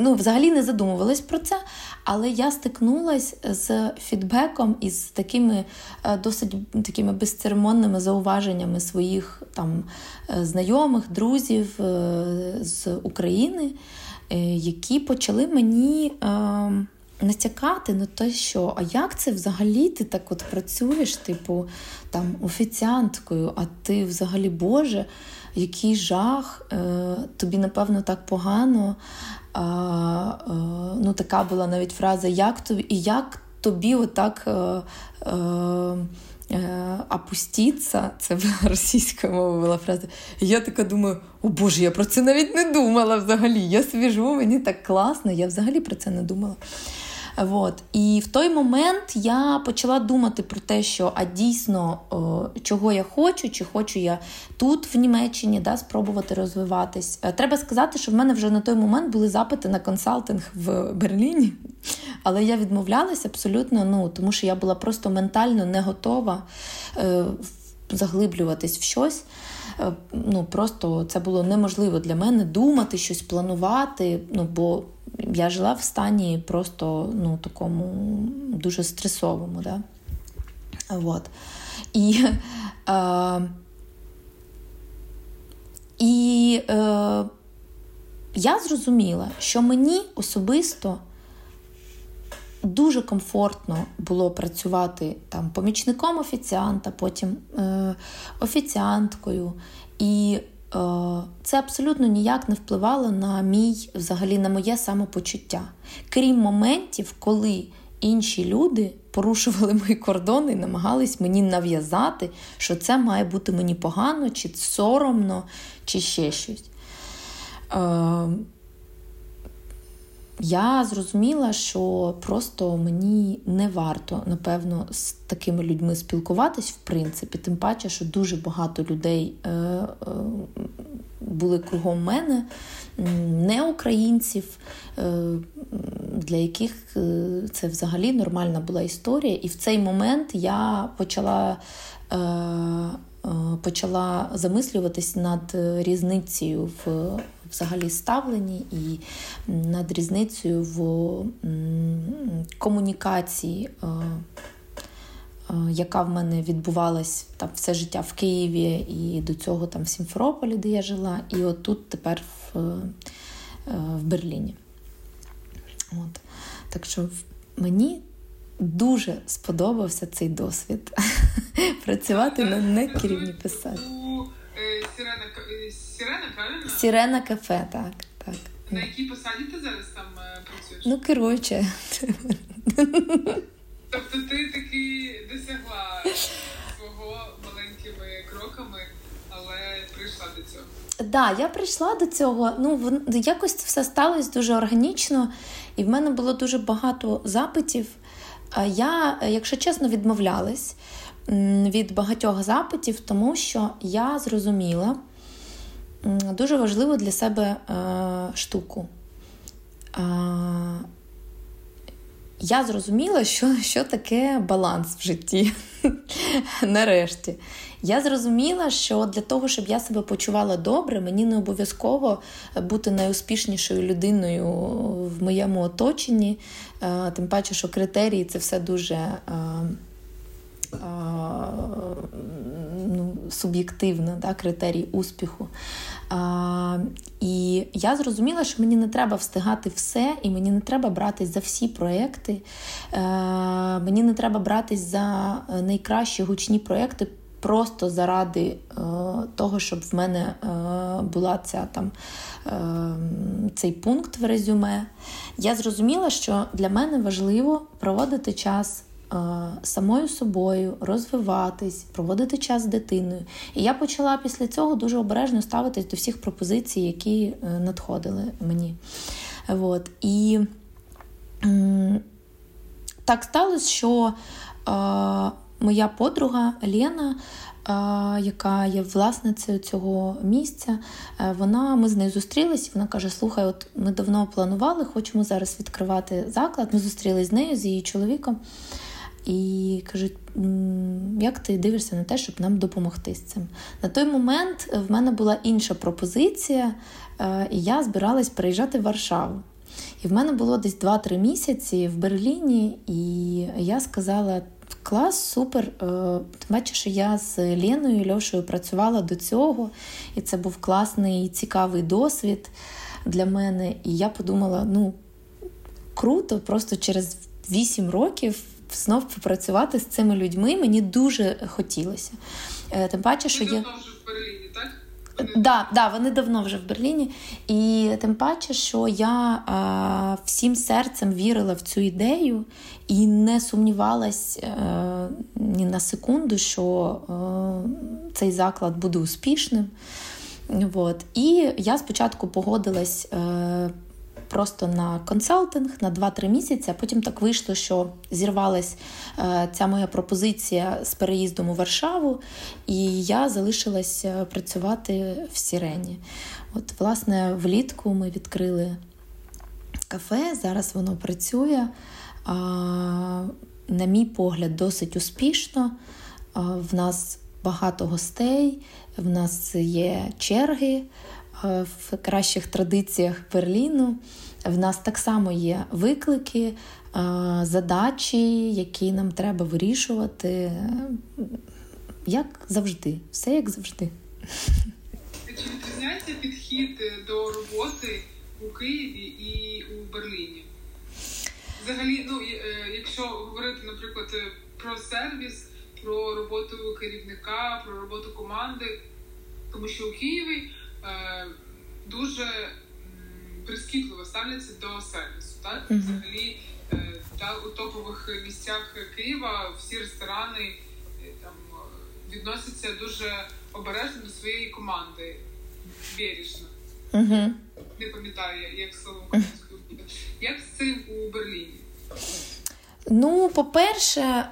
Ну, 0.00 0.14
взагалі 0.14 0.50
не 0.50 0.62
задумувалась 0.62 1.20
про 1.20 1.38
це, 1.38 1.56
але 2.04 2.30
я 2.30 2.50
стикнулася 2.50 3.36
з 3.44 3.90
фідбеком 3.90 4.76
і 4.80 4.90
з 4.90 5.04
такими 5.04 5.64
е, 6.04 6.16
досить 6.16 6.72
такими 6.72 7.12
безцеремонними 7.12 8.00
зауваженнями 8.00 8.80
своїх 8.80 9.42
там 9.54 9.84
е, 10.30 10.44
знайомих, 10.44 11.04
друзів 11.10 11.80
е, 11.80 12.24
з 12.60 12.94
України, 12.94 13.70
які 14.54 15.00
почали 15.00 15.46
мені. 15.46 16.12
Натякати 17.20 17.94
на 17.94 18.06
те, 18.06 18.30
що 18.30 18.74
а 18.76 18.82
як 18.82 19.18
це 19.18 19.32
взагалі 19.32 19.88
ти 19.88 20.04
так 20.04 20.32
от 20.32 20.44
працюєш, 20.50 21.16
типу 21.16 21.66
там 22.10 22.34
офіціанткою, 22.42 23.52
а 23.56 23.62
ти 23.82 24.04
взагалі 24.04 24.48
Боже, 24.48 25.04
який 25.54 25.96
жах, 25.96 26.70
тобі 27.36 27.58
напевно 27.58 28.02
так 28.02 28.26
погано. 28.26 28.96
А, 29.58 29.60
а, 29.60 30.52
ну, 31.02 31.12
Така 31.12 31.44
була 31.44 31.66
навіть 31.66 31.92
фраза, 31.92 32.28
як 32.28 32.60
тобі 32.60 32.86
і 32.88 33.00
як 33.00 33.42
тобі 33.60 33.94
отак 33.94 34.42
а, 34.46 34.82
е, 36.50 36.56
е, 36.56 38.12
це 38.18 38.38
російською 38.62 39.32
мовою 39.32 39.60
була 39.60 39.78
фраза. 39.78 40.02
І 40.40 40.46
я 40.46 40.60
така 40.60 40.84
думаю, 40.84 41.16
о 41.42 41.48
Боже, 41.48 41.82
я 41.82 41.90
про 41.90 42.04
це 42.04 42.22
навіть 42.22 42.54
не 42.54 42.72
думала 42.72 43.16
взагалі. 43.16 43.60
Я 43.60 43.82
свіжу, 43.82 44.34
мені 44.34 44.58
так 44.58 44.82
класно, 44.82 45.32
я 45.32 45.46
взагалі 45.46 45.80
про 45.80 45.96
це 45.96 46.10
не 46.10 46.22
думала. 46.22 46.56
От. 47.38 47.82
І 47.92 48.22
в 48.24 48.28
той 48.28 48.50
момент 48.50 49.02
я 49.14 49.62
почала 49.66 49.98
думати 49.98 50.42
про 50.42 50.60
те, 50.60 50.82
що 50.82 51.12
а 51.14 51.24
дійсно 51.24 51.98
чого 52.62 52.92
я 52.92 53.02
хочу, 53.02 53.50
чи 53.50 53.64
хочу 53.64 53.98
я 53.98 54.18
тут, 54.56 54.94
в 54.94 54.98
Німеччині, 54.98 55.60
да, 55.60 55.76
спробувати 55.76 56.34
розвиватись. 56.34 57.18
Е, 57.22 57.32
треба 57.32 57.56
сказати, 57.56 57.98
що 57.98 58.12
в 58.12 58.14
мене 58.14 58.34
вже 58.34 58.50
на 58.50 58.60
той 58.60 58.74
момент 58.74 59.12
були 59.12 59.28
запити 59.28 59.68
на 59.68 59.78
консалтинг 59.78 60.42
в 60.54 60.92
Берліні, 60.92 61.52
але 62.22 62.44
я 62.44 62.56
відмовлялася 62.56 63.28
абсолютно, 63.28 63.84
ну, 63.84 64.08
тому 64.08 64.32
що 64.32 64.46
я 64.46 64.54
була 64.54 64.74
просто 64.74 65.10
ментально 65.10 65.66
не 65.66 65.80
готова 65.80 66.42
е, 66.96 67.24
заглиблюватись 67.90 68.78
в 68.78 68.82
щось. 68.82 69.24
Е, 69.80 69.92
ну, 70.12 70.44
Просто 70.44 71.04
це 71.04 71.20
було 71.20 71.42
неможливо 71.42 71.98
для 71.98 72.14
мене 72.14 72.44
думати, 72.44 72.98
щось 72.98 73.22
планувати. 73.22 74.20
ну, 74.32 74.44
бо 74.44 74.82
я 75.18 75.50
жила 75.50 75.72
в 75.72 75.82
стані 75.82 76.42
просто 76.46 77.10
ну, 77.14 77.38
такому 77.42 77.84
дуже 78.48 78.84
стресовому. 78.84 79.62
Да? 79.62 79.80
Вот. 80.90 81.22
І 81.92 82.24
е, 82.88 83.48
і 85.98 86.60
е, 86.70 86.74
я 88.34 88.58
зрозуміла, 88.58 89.28
що 89.38 89.62
мені 89.62 90.00
особисто 90.14 90.98
дуже 92.62 93.02
комфортно 93.02 93.84
було 93.98 94.30
працювати 94.30 95.16
там 95.28 95.50
помічником 95.50 96.18
офіціанта, 96.18 96.90
потім 96.90 97.36
е, 97.58 97.94
офіціанткою. 98.40 99.52
І 99.98 100.38
це 101.42 101.58
абсолютно 101.58 102.06
ніяк 102.06 102.48
не 102.48 102.54
впливало 102.54 103.10
на 103.10 103.42
мій 103.42 103.90
взагалі 103.94 104.38
на 104.38 104.48
моє 104.48 104.76
самопочуття. 104.76 105.62
Крім 106.08 106.36
моментів, 106.36 107.14
коли 107.18 107.66
інші 108.00 108.44
люди 108.44 108.94
порушували 109.10 109.74
мої 109.82 109.94
кордони 109.94 110.52
і 110.52 110.56
намагались 110.56 111.20
мені 111.20 111.42
нав'язати, 111.42 112.30
що 112.56 112.76
це 112.76 112.98
має 112.98 113.24
бути 113.24 113.52
мені 113.52 113.74
погано, 113.74 114.30
чи 114.30 114.48
соромно, 114.54 115.42
чи 115.84 116.00
ще 116.00 116.32
щось. 116.32 116.64
Е, 120.40 120.44
я 120.44 120.84
зрозуміла, 120.84 121.52
що 121.52 122.14
просто 122.20 122.76
мені 122.76 123.40
не 123.46 123.68
варто, 123.68 124.22
напевно, 124.26 124.86
з 124.90 125.12
такими 125.12 125.62
людьми 125.62 125.96
спілкуватись, 125.96 126.70
в 126.70 126.76
принципі, 126.76 127.38
тим 127.38 127.56
паче, 127.56 127.88
що 127.88 128.04
дуже 128.04 128.36
багато 128.36 128.82
людей 128.82 129.34
е, 129.44 129.50
е, 129.50 129.86
були 131.20 131.58
кругом 131.58 132.04
мене, 132.04 132.44
не 133.28 133.62
українців, 133.62 134.44
е, 134.98 135.12
для 136.12 136.36
яких 136.36 136.96
е, 136.96 137.42
це 137.52 137.68
взагалі 137.68 138.12
нормальна 138.12 138.60
була 138.60 138.82
історія. 138.82 139.34
І 139.34 139.48
в 139.48 139.54
цей 139.54 139.78
момент 139.78 140.30
я 140.32 140.88
почала. 140.96 141.56
Е, 142.12 142.16
почала 143.62 144.30
замислюватись 144.34 145.16
над 145.16 145.40
різницею 145.78 146.70
в 146.84 147.10
взагалі 147.50 147.90
ставленні 147.90 148.66
і 148.70 149.00
над 149.46 149.92
різницею 149.92 150.62
в 150.62 151.24
комунікації. 152.58 153.70
Яка 155.70 156.02
в 156.02 156.10
мене 156.10 156.42
відбувалась 156.42 157.26
там 157.36 157.48
все 157.54 157.74
життя 157.74 158.00
в 158.00 158.12
Києві 158.12 158.86
і 158.88 159.20
до 159.20 159.34
цього 159.34 159.66
там 159.66 159.82
в 159.82 159.88
Сімферополі, 159.88 160.56
де 160.56 160.68
я 160.68 160.82
жила, 160.82 161.20
і 161.28 161.44
от 161.44 161.62
тут 161.62 161.88
тепер 161.88 162.22
в 162.54 162.60
в 163.66 164.02
Берліні. 164.02 164.54
От. 165.92 166.20
Так 166.68 166.84
що 166.84 167.08
мені 167.56 168.02
дуже 168.58 169.22
сподобався 169.26 170.06
цей 170.06 170.28
досвід 170.28 170.92
працювати 171.84 172.44
на 172.44 172.56
некерівні 172.56 173.32
писати. 173.32 173.80
Сірена, 175.98 176.26
правильно? 176.36 176.70
Сірена 176.70 177.20
кафе, 177.20 177.68
так. 177.72 177.92
так. 178.24 178.34
На 178.70 178.80
якій 178.80 179.04
посаді 179.04 179.44
ти 179.44 179.60
зараз 179.60 179.86
там 179.94 180.04
е, 180.18 180.40
працюєш? 180.50 180.86
Ну, 180.86 181.00
керуюче. 181.00 181.66
Тобто 183.90 184.18
ти 184.30 184.50
таки 184.52 185.14
досягла 185.32 186.02
свого 186.76 187.28
маленькими 187.44 188.24
кроками, 188.30 188.78
але 189.28 189.56
прийшла 189.96 190.26
до 190.36 190.42
цього. 190.42 190.64
Так, 190.96 191.08
да, 191.08 191.36
я 191.38 191.48
прийшла 191.48 191.94
до 191.94 192.06
цього. 192.06 192.52
Ну, 192.58 193.00
якось 193.08 193.54
все 193.54 193.84
сталося 193.84 194.30
дуже 194.30 194.54
органічно, 194.54 195.32
і 195.76 195.84
в 195.84 195.88
мене 195.88 196.10
було 196.10 196.32
дуже 196.32 196.58
багато 196.58 197.20
запитів. 197.24 197.86
Я, 198.66 199.18
якщо 199.22 199.56
чесно, 199.56 199.88
відмовлялась 199.88 200.74
від 201.68 201.94
багатьох 201.94 202.42
запитів, 202.42 203.00
тому 203.00 203.36
що 203.36 203.70
я 203.80 204.18
зрозуміла 204.18 204.96
дуже 206.32 206.56
важливу 206.56 206.96
для 206.96 207.12
себе 207.12 207.42
е, 207.42 207.56
штуку. 208.34 208.88
Я 212.40 212.64
зрозуміла, 212.64 213.24
що 213.24 213.56
що 213.56 213.84
таке 213.84 214.42
баланс 214.48 214.96
в 214.98 215.02
житті. 215.02 215.52
Нарешті. 216.62 217.34
Я 217.82 218.00
зрозуміла, 218.00 218.70
що 218.70 219.06
для 219.06 219.20
того, 219.20 219.48
щоб 219.48 219.66
я 219.68 219.80
себе 219.80 220.02
почувала 220.02 220.56
добре, 220.56 221.00
мені 221.00 221.24
не 221.24 221.36
обов'язково 221.36 222.22
бути 222.62 222.90
найуспішнішою 222.90 223.82
людиною 223.82 224.46
в 225.18 225.22
моєму 225.22 225.60
оточенні. 225.60 226.38
Е, 226.82 227.10
тим 227.10 227.28
паче, 227.28 227.54
що 227.54 227.68
критерії 227.68 228.24
це 228.24 228.38
все 228.38 228.60
дуже. 228.60 228.98
Е, 230.72 230.76
е, 230.76 231.96
ну, 232.86 233.16
Суб'єктивно, 233.30 234.16
да, 234.22 234.34
критерій 234.34 234.88
успіху. 234.92 235.48
А, 236.10 236.78
І 237.20 237.66
я 237.72 237.96
зрозуміла, 237.96 238.44
що 238.44 238.62
мені 238.62 238.76
не 238.76 238.88
треба 238.88 239.16
встигати 239.16 239.70
все, 239.74 240.14
і 240.22 240.30
мені 240.30 240.50
не 240.50 240.60
треба 240.60 240.90
братись 240.90 241.34
за 241.34 241.40
всі 241.40 241.68
проекти. 241.68 242.42
А, 242.92 243.78
Мені 243.84 244.02
не 244.02 244.14
треба 244.14 244.40
братись 244.40 244.80
за 244.80 245.36
найкращі 245.62 246.22
гучні 246.22 246.58
проекти 246.58 247.06
просто 247.40 247.90
заради 247.90 248.56
а, 248.76 248.80
того, 249.34 249.58
щоб 249.58 249.80
в 249.80 249.94
мене 249.94 250.34
а, 250.40 251.02
була 251.02 251.38
ця 251.38 251.68
там 251.72 251.90
а, 252.46 252.96
цей 253.54 253.72
пункт 253.72 254.16
в 254.16 254.24
резюме. 254.24 254.86
Я 255.38 255.54
зрозуміла, 255.54 256.10
що 256.10 256.44
для 256.52 256.68
мене 256.68 256.98
важливо 256.98 257.62
проводити 257.78 258.32
час 258.32 258.84
самою 259.62 260.08
собою, 260.08 260.76
розвиватись, 260.80 261.82
проводити 261.82 262.38
час 262.38 262.62
з 262.62 262.66
дитиною. 262.66 263.22
І 263.54 263.62
я 263.62 263.74
почала 263.74 264.16
після 264.16 264.46
цього 264.46 264.74
дуже 264.74 264.98
обережно 264.98 265.42
ставитись 265.42 265.88
до 265.88 265.96
всіх 265.96 266.20
пропозицій, 266.20 266.80
які 266.80 267.24
е, 267.24 267.58
надходили 267.58 268.24
мені. 268.40 268.74
От. 269.48 269.90
І 270.00 270.40
так 273.04 273.24
сталося, 273.24 273.68
що 273.68 274.12
моя 275.60 275.88
подруга 275.88 276.52
Лена. 276.62 277.16
Яка 278.20 278.66
є 278.66 278.82
власницею 278.82 279.58
цього 279.58 280.16
місця, 280.22 280.78
е, 281.20 281.34
вона 281.38 281.76
ми 281.76 281.88
з 281.88 281.96
нею 281.96 282.10
зустрілись, 282.10 282.70
вона 282.74 282.86
каже: 282.86 283.10
Слухай, 283.10 283.44
от 283.44 283.66
ми 283.76 283.92
давно 283.92 284.28
планували, 284.34 284.84
хочемо 284.84 285.24
зараз 285.24 285.56
відкривати 285.60 286.24
заклад. 286.28 286.68
Ми 286.72 286.78
зустрілись 286.78 287.28
з 287.28 287.32
нею, 287.32 287.56
з 287.56 287.64
її 287.64 287.82
чоловіком 287.82 288.36
і 289.28 289.82
кажуть, 289.92 290.16
як 291.20 291.38
ти 291.38 291.58
дивишся 291.58 291.96
на 291.96 292.04
те, 292.04 292.18
щоб 292.18 292.34
нам 292.38 292.58
допомогти 292.58 293.14
з 293.14 293.20
цим? 293.20 293.48
На 293.82 293.88
той 293.88 294.04
момент 294.04 294.70
в 294.88 294.92
мене 294.92 295.10
була 295.10 295.38
інша 295.42 295.74
пропозиція, 295.74 296.74
е, 297.20 297.48
і 297.50 297.62
я 297.62 297.82
збиралась 297.82 298.28
переїжджати 298.28 298.78
в 298.78 298.82
Варшаву. 298.82 299.40
І 300.04 300.08
в 300.08 300.12
мене 300.12 300.32
було 300.32 300.58
десь 300.58 300.78
2-3 300.78 301.18
місяці 301.18 301.88
в 301.88 301.96
Берліні, 301.96 302.78
і 302.86 303.36
я 303.56 303.80
сказала: 303.80 304.42
клас, 304.82 305.24
супер. 305.24 305.64
Е, 305.64 305.70
тим 306.38 306.48
паче, 306.48 306.74
що 306.74 306.90
я 306.90 307.18
з 307.18 307.38
Леною 307.38 308.02
і 308.02 308.12
Льошою 308.12 308.42
працювала 308.42 309.02
до 309.02 309.16
цього, 309.16 309.70
і 310.14 310.20
це 310.20 310.36
був 310.36 310.56
класний 310.56 311.24
і 311.24 311.28
цікавий 311.28 311.82
досвід 311.82 312.50
для 313.06 313.26
мене. 313.26 313.74
І 313.84 313.96
я 313.96 314.08
подумала: 314.08 314.64
ну, 314.64 314.94
круто, 315.94 316.38
просто 316.38 316.76
через 316.76 317.16
8 317.50 317.90
років 317.90 318.44
знов 318.72 319.08
попрацювати 319.08 319.78
з 319.78 319.86
цими 319.86 320.16
людьми 320.16 320.56
мені 320.56 320.80
дуже 320.80 321.36
хотілося. 321.46 322.12
Е, 322.70 322.88
тим 322.88 323.02
паче, 323.02 323.28
що 323.28 323.44
Берліні. 324.06 324.50
Вони... 325.18 325.32
Да, 325.36 325.68
да, 325.74 325.88
вони 325.88 326.10
давно 326.10 326.42
вже 326.42 326.56
в 326.56 326.68
Берліні. 326.68 327.10
І 327.46 327.90
тим 328.00 328.14
паче, 328.14 328.54
що 328.54 328.88
я 328.88 329.42
а, 329.46 330.16
всім 330.24 330.56
серцем 330.56 331.12
вірила 331.12 331.54
в 331.54 331.60
цю 331.60 331.80
ідею 331.80 332.44
і 332.88 333.06
не 333.06 333.40
сумнівалась 333.40 334.38
а, 334.42 334.46
е, 334.46 335.08
ні 335.34 335.64
на 335.64 335.80
секунду, 335.80 336.38
що 336.38 337.00
а, 337.08 337.12
е, 337.12 338.12
цей 338.14 338.32
заклад 338.32 338.76
буде 338.76 338.98
успішним. 338.98 339.70
От. 340.74 341.04
І 341.14 341.50
я 341.56 341.78
спочатку 341.78 342.28
погодилась 342.28 343.08
просто 344.28 344.66
на 344.66 344.98
консалтинг 344.98 345.70
на 345.80 345.90
2-3 345.90 346.28
місяці. 346.28 346.70
а 346.70 346.74
Потім 346.74 347.02
так 347.02 347.22
вийшло, 347.22 347.54
що 347.54 347.92
зірвалась 348.10 348.76
е, 349.18 349.48
ця 349.52 349.66
моя 349.66 349.86
пропозиція 349.86 350.78
з 350.82 350.94
переїздом 350.94 351.48
у 351.48 351.54
Варшаву, 351.54 352.20
і 352.66 353.02
я 353.02 353.28
залишилась 353.28 354.04
е, 354.04 354.24
працювати 354.24 355.16
в 355.32 355.38
Сірені. 355.38 355.98
От, 356.54 356.80
власне, 356.80 357.34
влітку 357.34 357.94
ми 357.94 358.10
відкрили 358.10 358.76
кафе, 359.88 360.34
зараз 360.42 360.74
воно 360.74 360.96
працює. 360.96 361.68
На 363.68 363.84
мій 363.84 364.04
погляд, 364.04 364.56
досить 364.56 364.96
успішно. 364.96 365.70
В 366.34 366.74
нас 366.74 367.18
багато 367.44 367.86
гостей, 367.86 368.58
в 368.96 369.08
нас 369.08 369.54
є 369.54 370.12
черги. 370.18 370.82
Е, 371.44 371.62
в 371.62 371.96
кращих 371.96 372.46
традиціях 372.46 373.16
Берліну. 373.32 373.98
В 374.44 374.58
нас 374.58 374.78
так 374.78 374.98
само 374.98 375.32
є 375.32 375.64
виклики, 375.70 376.40
е, 376.48 376.54
задачі, 377.42 378.52
які 378.52 378.92
нам 378.92 379.12
треба 379.12 379.44
вирішувати. 379.44 380.52
Як 382.06 382.26
завжди, 382.48 382.98
все 383.10 383.34
як 383.34 383.50
завжди. 383.50 383.88
Чи 385.26 385.50
відрізняється 385.50 386.12
підхід 386.20 386.80
до 387.06 387.32
роботи 387.32 388.02
у 388.40 388.48
Києві 388.48 389.04
і 389.04 389.64
у 389.64 389.92
Берліні? 389.92 390.44
Взагалі, 391.64 392.06
ну 392.08 392.20
е, 392.20 392.70
якщо 392.74 393.02
говорити, 393.02 393.58
наприклад, 393.66 394.06
про 394.56 394.76
сервіс, 394.76 395.48
про 395.82 396.14
роботу 396.14 396.56
керівника, 396.80 397.62
про 397.66 397.80
роботу 397.80 398.12
команди, 398.16 398.80
тому 399.52 399.68
що 399.68 399.88
у 399.88 399.92
Києві 399.92 400.50
Е, 400.57 400.57
дуже 401.86 402.48
прискіпливо 403.46 404.04
ставляться 404.04 404.52
до 404.60 404.80
сервісу. 404.80 405.36
Так? 405.42 405.66
Взагалі, 405.70 406.40
е, 406.72 406.94
та, 407.18 407.36
у 407.36 407.50
топових 407.50 408.22
місцях 408.24 408.76
Києва 408.96 409.54
всі 409.58 409.78
ресторани 409.78 410.54
е, 411.02 411.10
там 411.22 411.32
відносяться 412.12 412.72
дуже 412.74 413.28
обережно 413.52 414.02
до 414.04 414.10
своєї 414.10 414.50
команди. 414.50 415.16
Вірішно. 415.98 416.46
Mm-hmm. 416.92 417.30
Не 417.80 417.86
пам'ятаю, 417.86 418.58
як 418.58 418.74
слово 418.74 419.02
українською 419.06 419.60
буде. 419.70 419.82
Як 420.20 420.38
з 420.40 420.58
цим 420.58 420.84
у 420.88 421.10
Берліні? 421.10 421.60
Ну, 422.90 423.30
по-перше, 423.34 424.24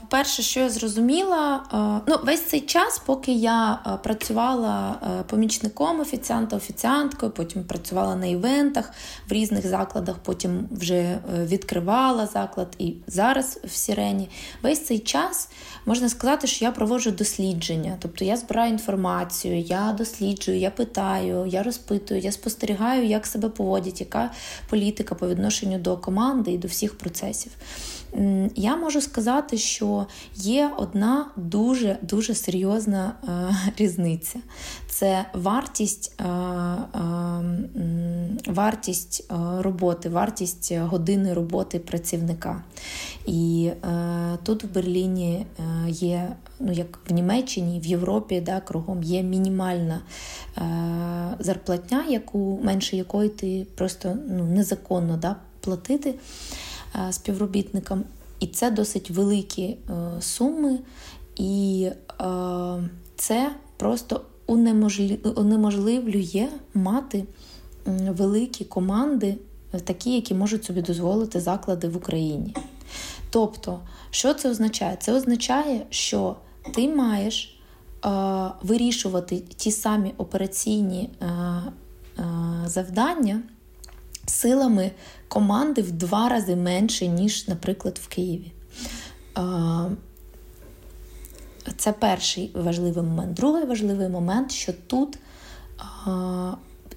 по-перше, 0.00 0.42
що 0.42 0.60
я 0.60 0.70
зрозуміла, 0.70 1.62
ну, 2.06 2.16
весь 2.24 2.46
цей 2.46 2.60
час, 2.60 3.02
поки 3.06 3.32
я 3.32 3.78
працювала 4.02 4.96
помічником 5.26 6.00
офіціанта, 6.00 6.56
офіціанткою, 6.56 7.32
потім 7.32 7.64
працювала 7.64 8.16
на 8.16 8.26
івентах 8.26 8.92
в 9.28 9.32
різних 9.32 9.66
закладах, 9.66 10.16
потім 10.18 10.68
вже 10.70 10.94
е, 10.94 11.20
відкривала 11.44 12.26
заклад 12.26 12.68
і 12.78 12.94
зараз 13.06 13.60
в 13.64 13.70
Сірені. 13.70 14.28
Весь 14.62 14.84
цей 14.84 14.98
час 14.98 15.48
можна 15.86 16.08
сказати, 16.08 16.46
що 16.46 16.64
я 16.64 16.70
проводжу 16.70 17.10
дослідження. 17.10 17.96
Тобто 18.00 18.24
я 18.24 18.36
збираю 18.36 18.72
інформацію, 18.72 19.58
я 19.58 19.94
досліджую, 19.98 20.58
я 20.58 20.70
питаю, 20.70 21.46
я 21.46 21.62
розпитую, 21.62 22.20
я 22.20 22.32
спостерігаю, 22.32 23.06
як 23.06 23.26
себе 23.26 23.48
поводять, 23.48 24.00
яка 24.00 24.30
політика 24.70 25.14
по 25.14 25.28
відношенню 25.28 25.78
до 25.78 25.96
команди 25.96 26.52
і 26.52 26.58
до 26.58 26.68
всіх 26.68 26.98
процесів. 26.98 27.52
Я 28.54 28.76
можу 28.76 29.00
сказати, 29.00 29.56
що 29.58 30.06
є 30.34 30.70
одна 30.76 31.26
дуже 31.36 31.98
дуже 32.02 32.34
серйозна 32.34 33.12
е, 33.28 33.54
різниця. 33.76 34.38
Це 34.88 35.24
вартість 35.34 36.14
е, 36.20 36.24
е, 36.24 36.88
вартість 38.46 39.32
роботи, 39.58 40.08
вартість 40.08 40.72
години 40.76 41.34
роботи 41.34 41.78
працівника. 41.78 42.62
І 43.26 43.70
тут 44.42 44.64
в 44.64 44.74
Берліні 44.74 45.46
є, 45.88 46.36
ну 46.60 46.72
як 46.72 46.98
в 47.08 47.12
Німеччині, 47.12 47.80
в 47.80 47.86
Європі, 47.86 48.40
да, 48.40 48.60
кругом 48.60 49.02
є 49.02 49.22
мінімальна 49.22 50.00
зарплатня, 51.38 52.04
яку 52.08 52.60
менше 52.62 52.96
якої 52.96 53.28
ти 53.28 53.66
просто 53.74 54.16
ну, 54.28 54.44
незаконно 54.44 55.16
да, 55.16 55.36
платити. 55.60 56.14
Е, 56.94 57.12
співробітникам. 57.12 58.04
І 58.40 58.46
це 58.46 58.70
досить 58.70 59.10
великі 59.10 59.62
е, 59.62 59.76
суми, 60.20 60.78
і 61.36 61.88
е, 62.20 62.24
це 63.16 63.52
просто 63.76 64.20
унеможливлює 65.36 66.48
мати 66.74 67.24
великі 68.08 68.64
команди, 68.64 69.36
такі, 69.84 70.14
які 70.14 70.34
можуть 70.34 70.64
собі 70.64 70.82
дозволити 70.82 71.40
заклади 71.40 71.88
в 71.88 71.96
Україні. 71.96 72.54
Тобто, 73.30 73.80
що 74.10 74.34
це 74.34 74.50
означає? 74.50 74.96
Це 75.00 75.12
означає, 75.12 75.86
що 75.90 76.36
ти 76.74 76.88
маєш 76.88 77.60
вирішувати 78.62 79.42
ті 79.56 79.72
самі 79.72 80.14
операційні 80.18 81.10
завдання 82.66 83.42
силами 84.30 84.90
команди 85.28 85.82
в 85.82 85.92
два 85.92 86.28
рази 86.28 86.56
менше, 86.56 87.06
ніж, 87.06 87.48
наприклад, 87.48 88.00
в 88.02 88.08
Києві. 88.08 88.52
Це 91.76 91.92
перший 91.92 92.50
важливий 92.54 93.04
момент. 93.04 93.34
Другий 93.34 93.64
важливий 93.64 94.08
момент, 94.08 94.52
що 94.52 94.72
тут 94.86 95.18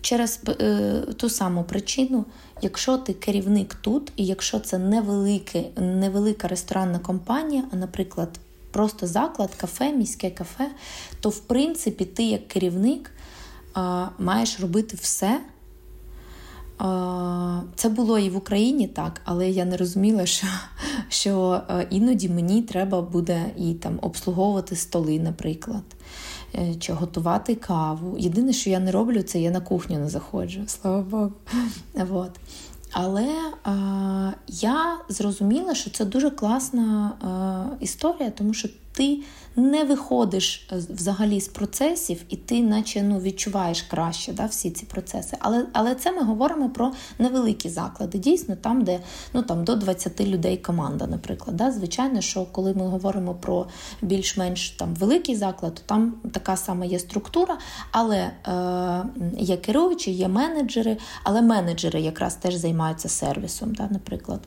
через 0.02 0.40
е, 0.62 1.02
ту 1.18 1.30
саму 1.30 1.64
причину, 1.64 2.26
якщо 2.62 2.98
ти 2.98 3.14
керівник 3.14 3.74
тут, 3.74 4.12
і 4.16 4.26
якщо 4.26 4.60
це 4.60 4.78
невелике, 4.78 5.64
невелика 5.76 6.48
ресторанна 6.48 7.00
компанія, 7.00 7.64
а, 7.72 7.76
наприклад, 7.76 8.30
просто 8.72 9.08
заклад, 9.08 9.56
кафе, 9.56 9.92
міське 9.92 10.30
кафе, 10.30 10.72
то 11.20 11.30
в 11.30 11.40
принципі 11.40 12.06
ти 12.06 12.24
як 12.24 12.48
керівник 12.48 13.12
маєш 14.20 14.60
робити 14.60 14.98
все. 15.02 15.42
Це 17.76 17.90
було 17.90 18.20
і 18.20 18.30
в 18.30 18.38
Україні 18.38 18.88
так, 18.88 19.22
але 19.26 19.50
я 19.50 19.66
не 19.66 19.78
розуміла, 19.78 20.26
що 20.26 20.48
що 21.10 21.62
е, 21.70 21.88
іноді 21.90 22.30
мені 22.30 22.62
треба 22.62 23.02
буде 23.02 23.46
і 23.58 23.74
там 23.74 24.00
обслуговувати 24.02 24.76
столи, 24.76 25.20
наприклад, 25.20 25.84
е, 26.56 26.76
чи 26.76 26.94
готувати 26.94 27.56
каву. 27.56 28.18
Єдине, 28.18 28.54
що 28.54 28.70
я 28.70 28.80
не 28.80 28.92
роблю, 28.92 29.22
це 29.22 29.42
я 29.42 29.52
на 29.52 29.62
кухню 29.62 30.00
не 30.00 30.10
заходжу, 30.10 30.62
слава 30.68 31.02
Богу. 31.02 31.32
От. 32.12 32.32
Але 32.94 33.36
а, 33.64 34.32
я 34.48 34.98
зрозуміла, 35.10 35.76
що 35.76 35.90
це 35.90 36.06
дуже 36.06 36.30
класна 36.30 37.12
а, 37.22 37.84
історія, 37.84 38.30
тому 38.30 38.54
що 38.54 38.70
ти 38.94 39.20
не 39.56 39.84
виходиш 39.84 40.68
е, 40.72 40.76
взагалі 40.90 41.42
з 41.42 41.48
процесів, 41.48 42.24
і 42.30 42.36
ти, 42.36 42.62
наче 42.62 43.04
ну, 43.04 43.20
відчуваєш 43.20 43.82
краще 43.82 44.34
да, 44.34 44.46
всі 44.46 44.72
ці 44.72 44.86
процеси. 44.86 45.38
Але 45.40 45.66
але 45.74 45.96
це 45.96 46.12
ми 46.12 46.24
говоримо 46.24 46.70
про 46.70 46.92
невеликі 47.20 47.70
заклади. 47.70 48.18
Дійсно, 48.18 48.56
там, 48.56 48.84
де 48.84 49.00
ну, 49.34 49.42
там, 49.42 49.64
до 49.64 49.76
20 49.76 50.22
людей 50.22 50.58
команда, 50.58 51.08
наприклад. 51.08 51.58
Да. 51.58 51.72
Звичайно, 51.72 52.22
що 52.22 52.46
коли 52.46 52.74
ми 52.74 52.88
говоримо 52.88 53.34
про 53.34 53.68
більш-менш 54.02 54.70
там 54.70 54.96
великий 54.96 55.36
заклад, 55.36 55.76
то 55.76 55.82
там 55.86 56.14
така 56.32 56.58
сама 56.58 56.86
є 56.86 57.00
структура, 57.00 57.58
але 57.92 58.18
е, 58.18 58.32
є 59.38 59.58
керуючі, 59.58 60.12
є 60.12 60.28
менеджери, 60.28 60.98
але 61.24 61.42
менеджери 61.42 62.02
якраз 62.02 62.36
теж 62.36 62.56
займаються 62.56 63.10
сервісом, 63.10 63.76
да, 63.76 63.88
наприклад. 63.92 64.40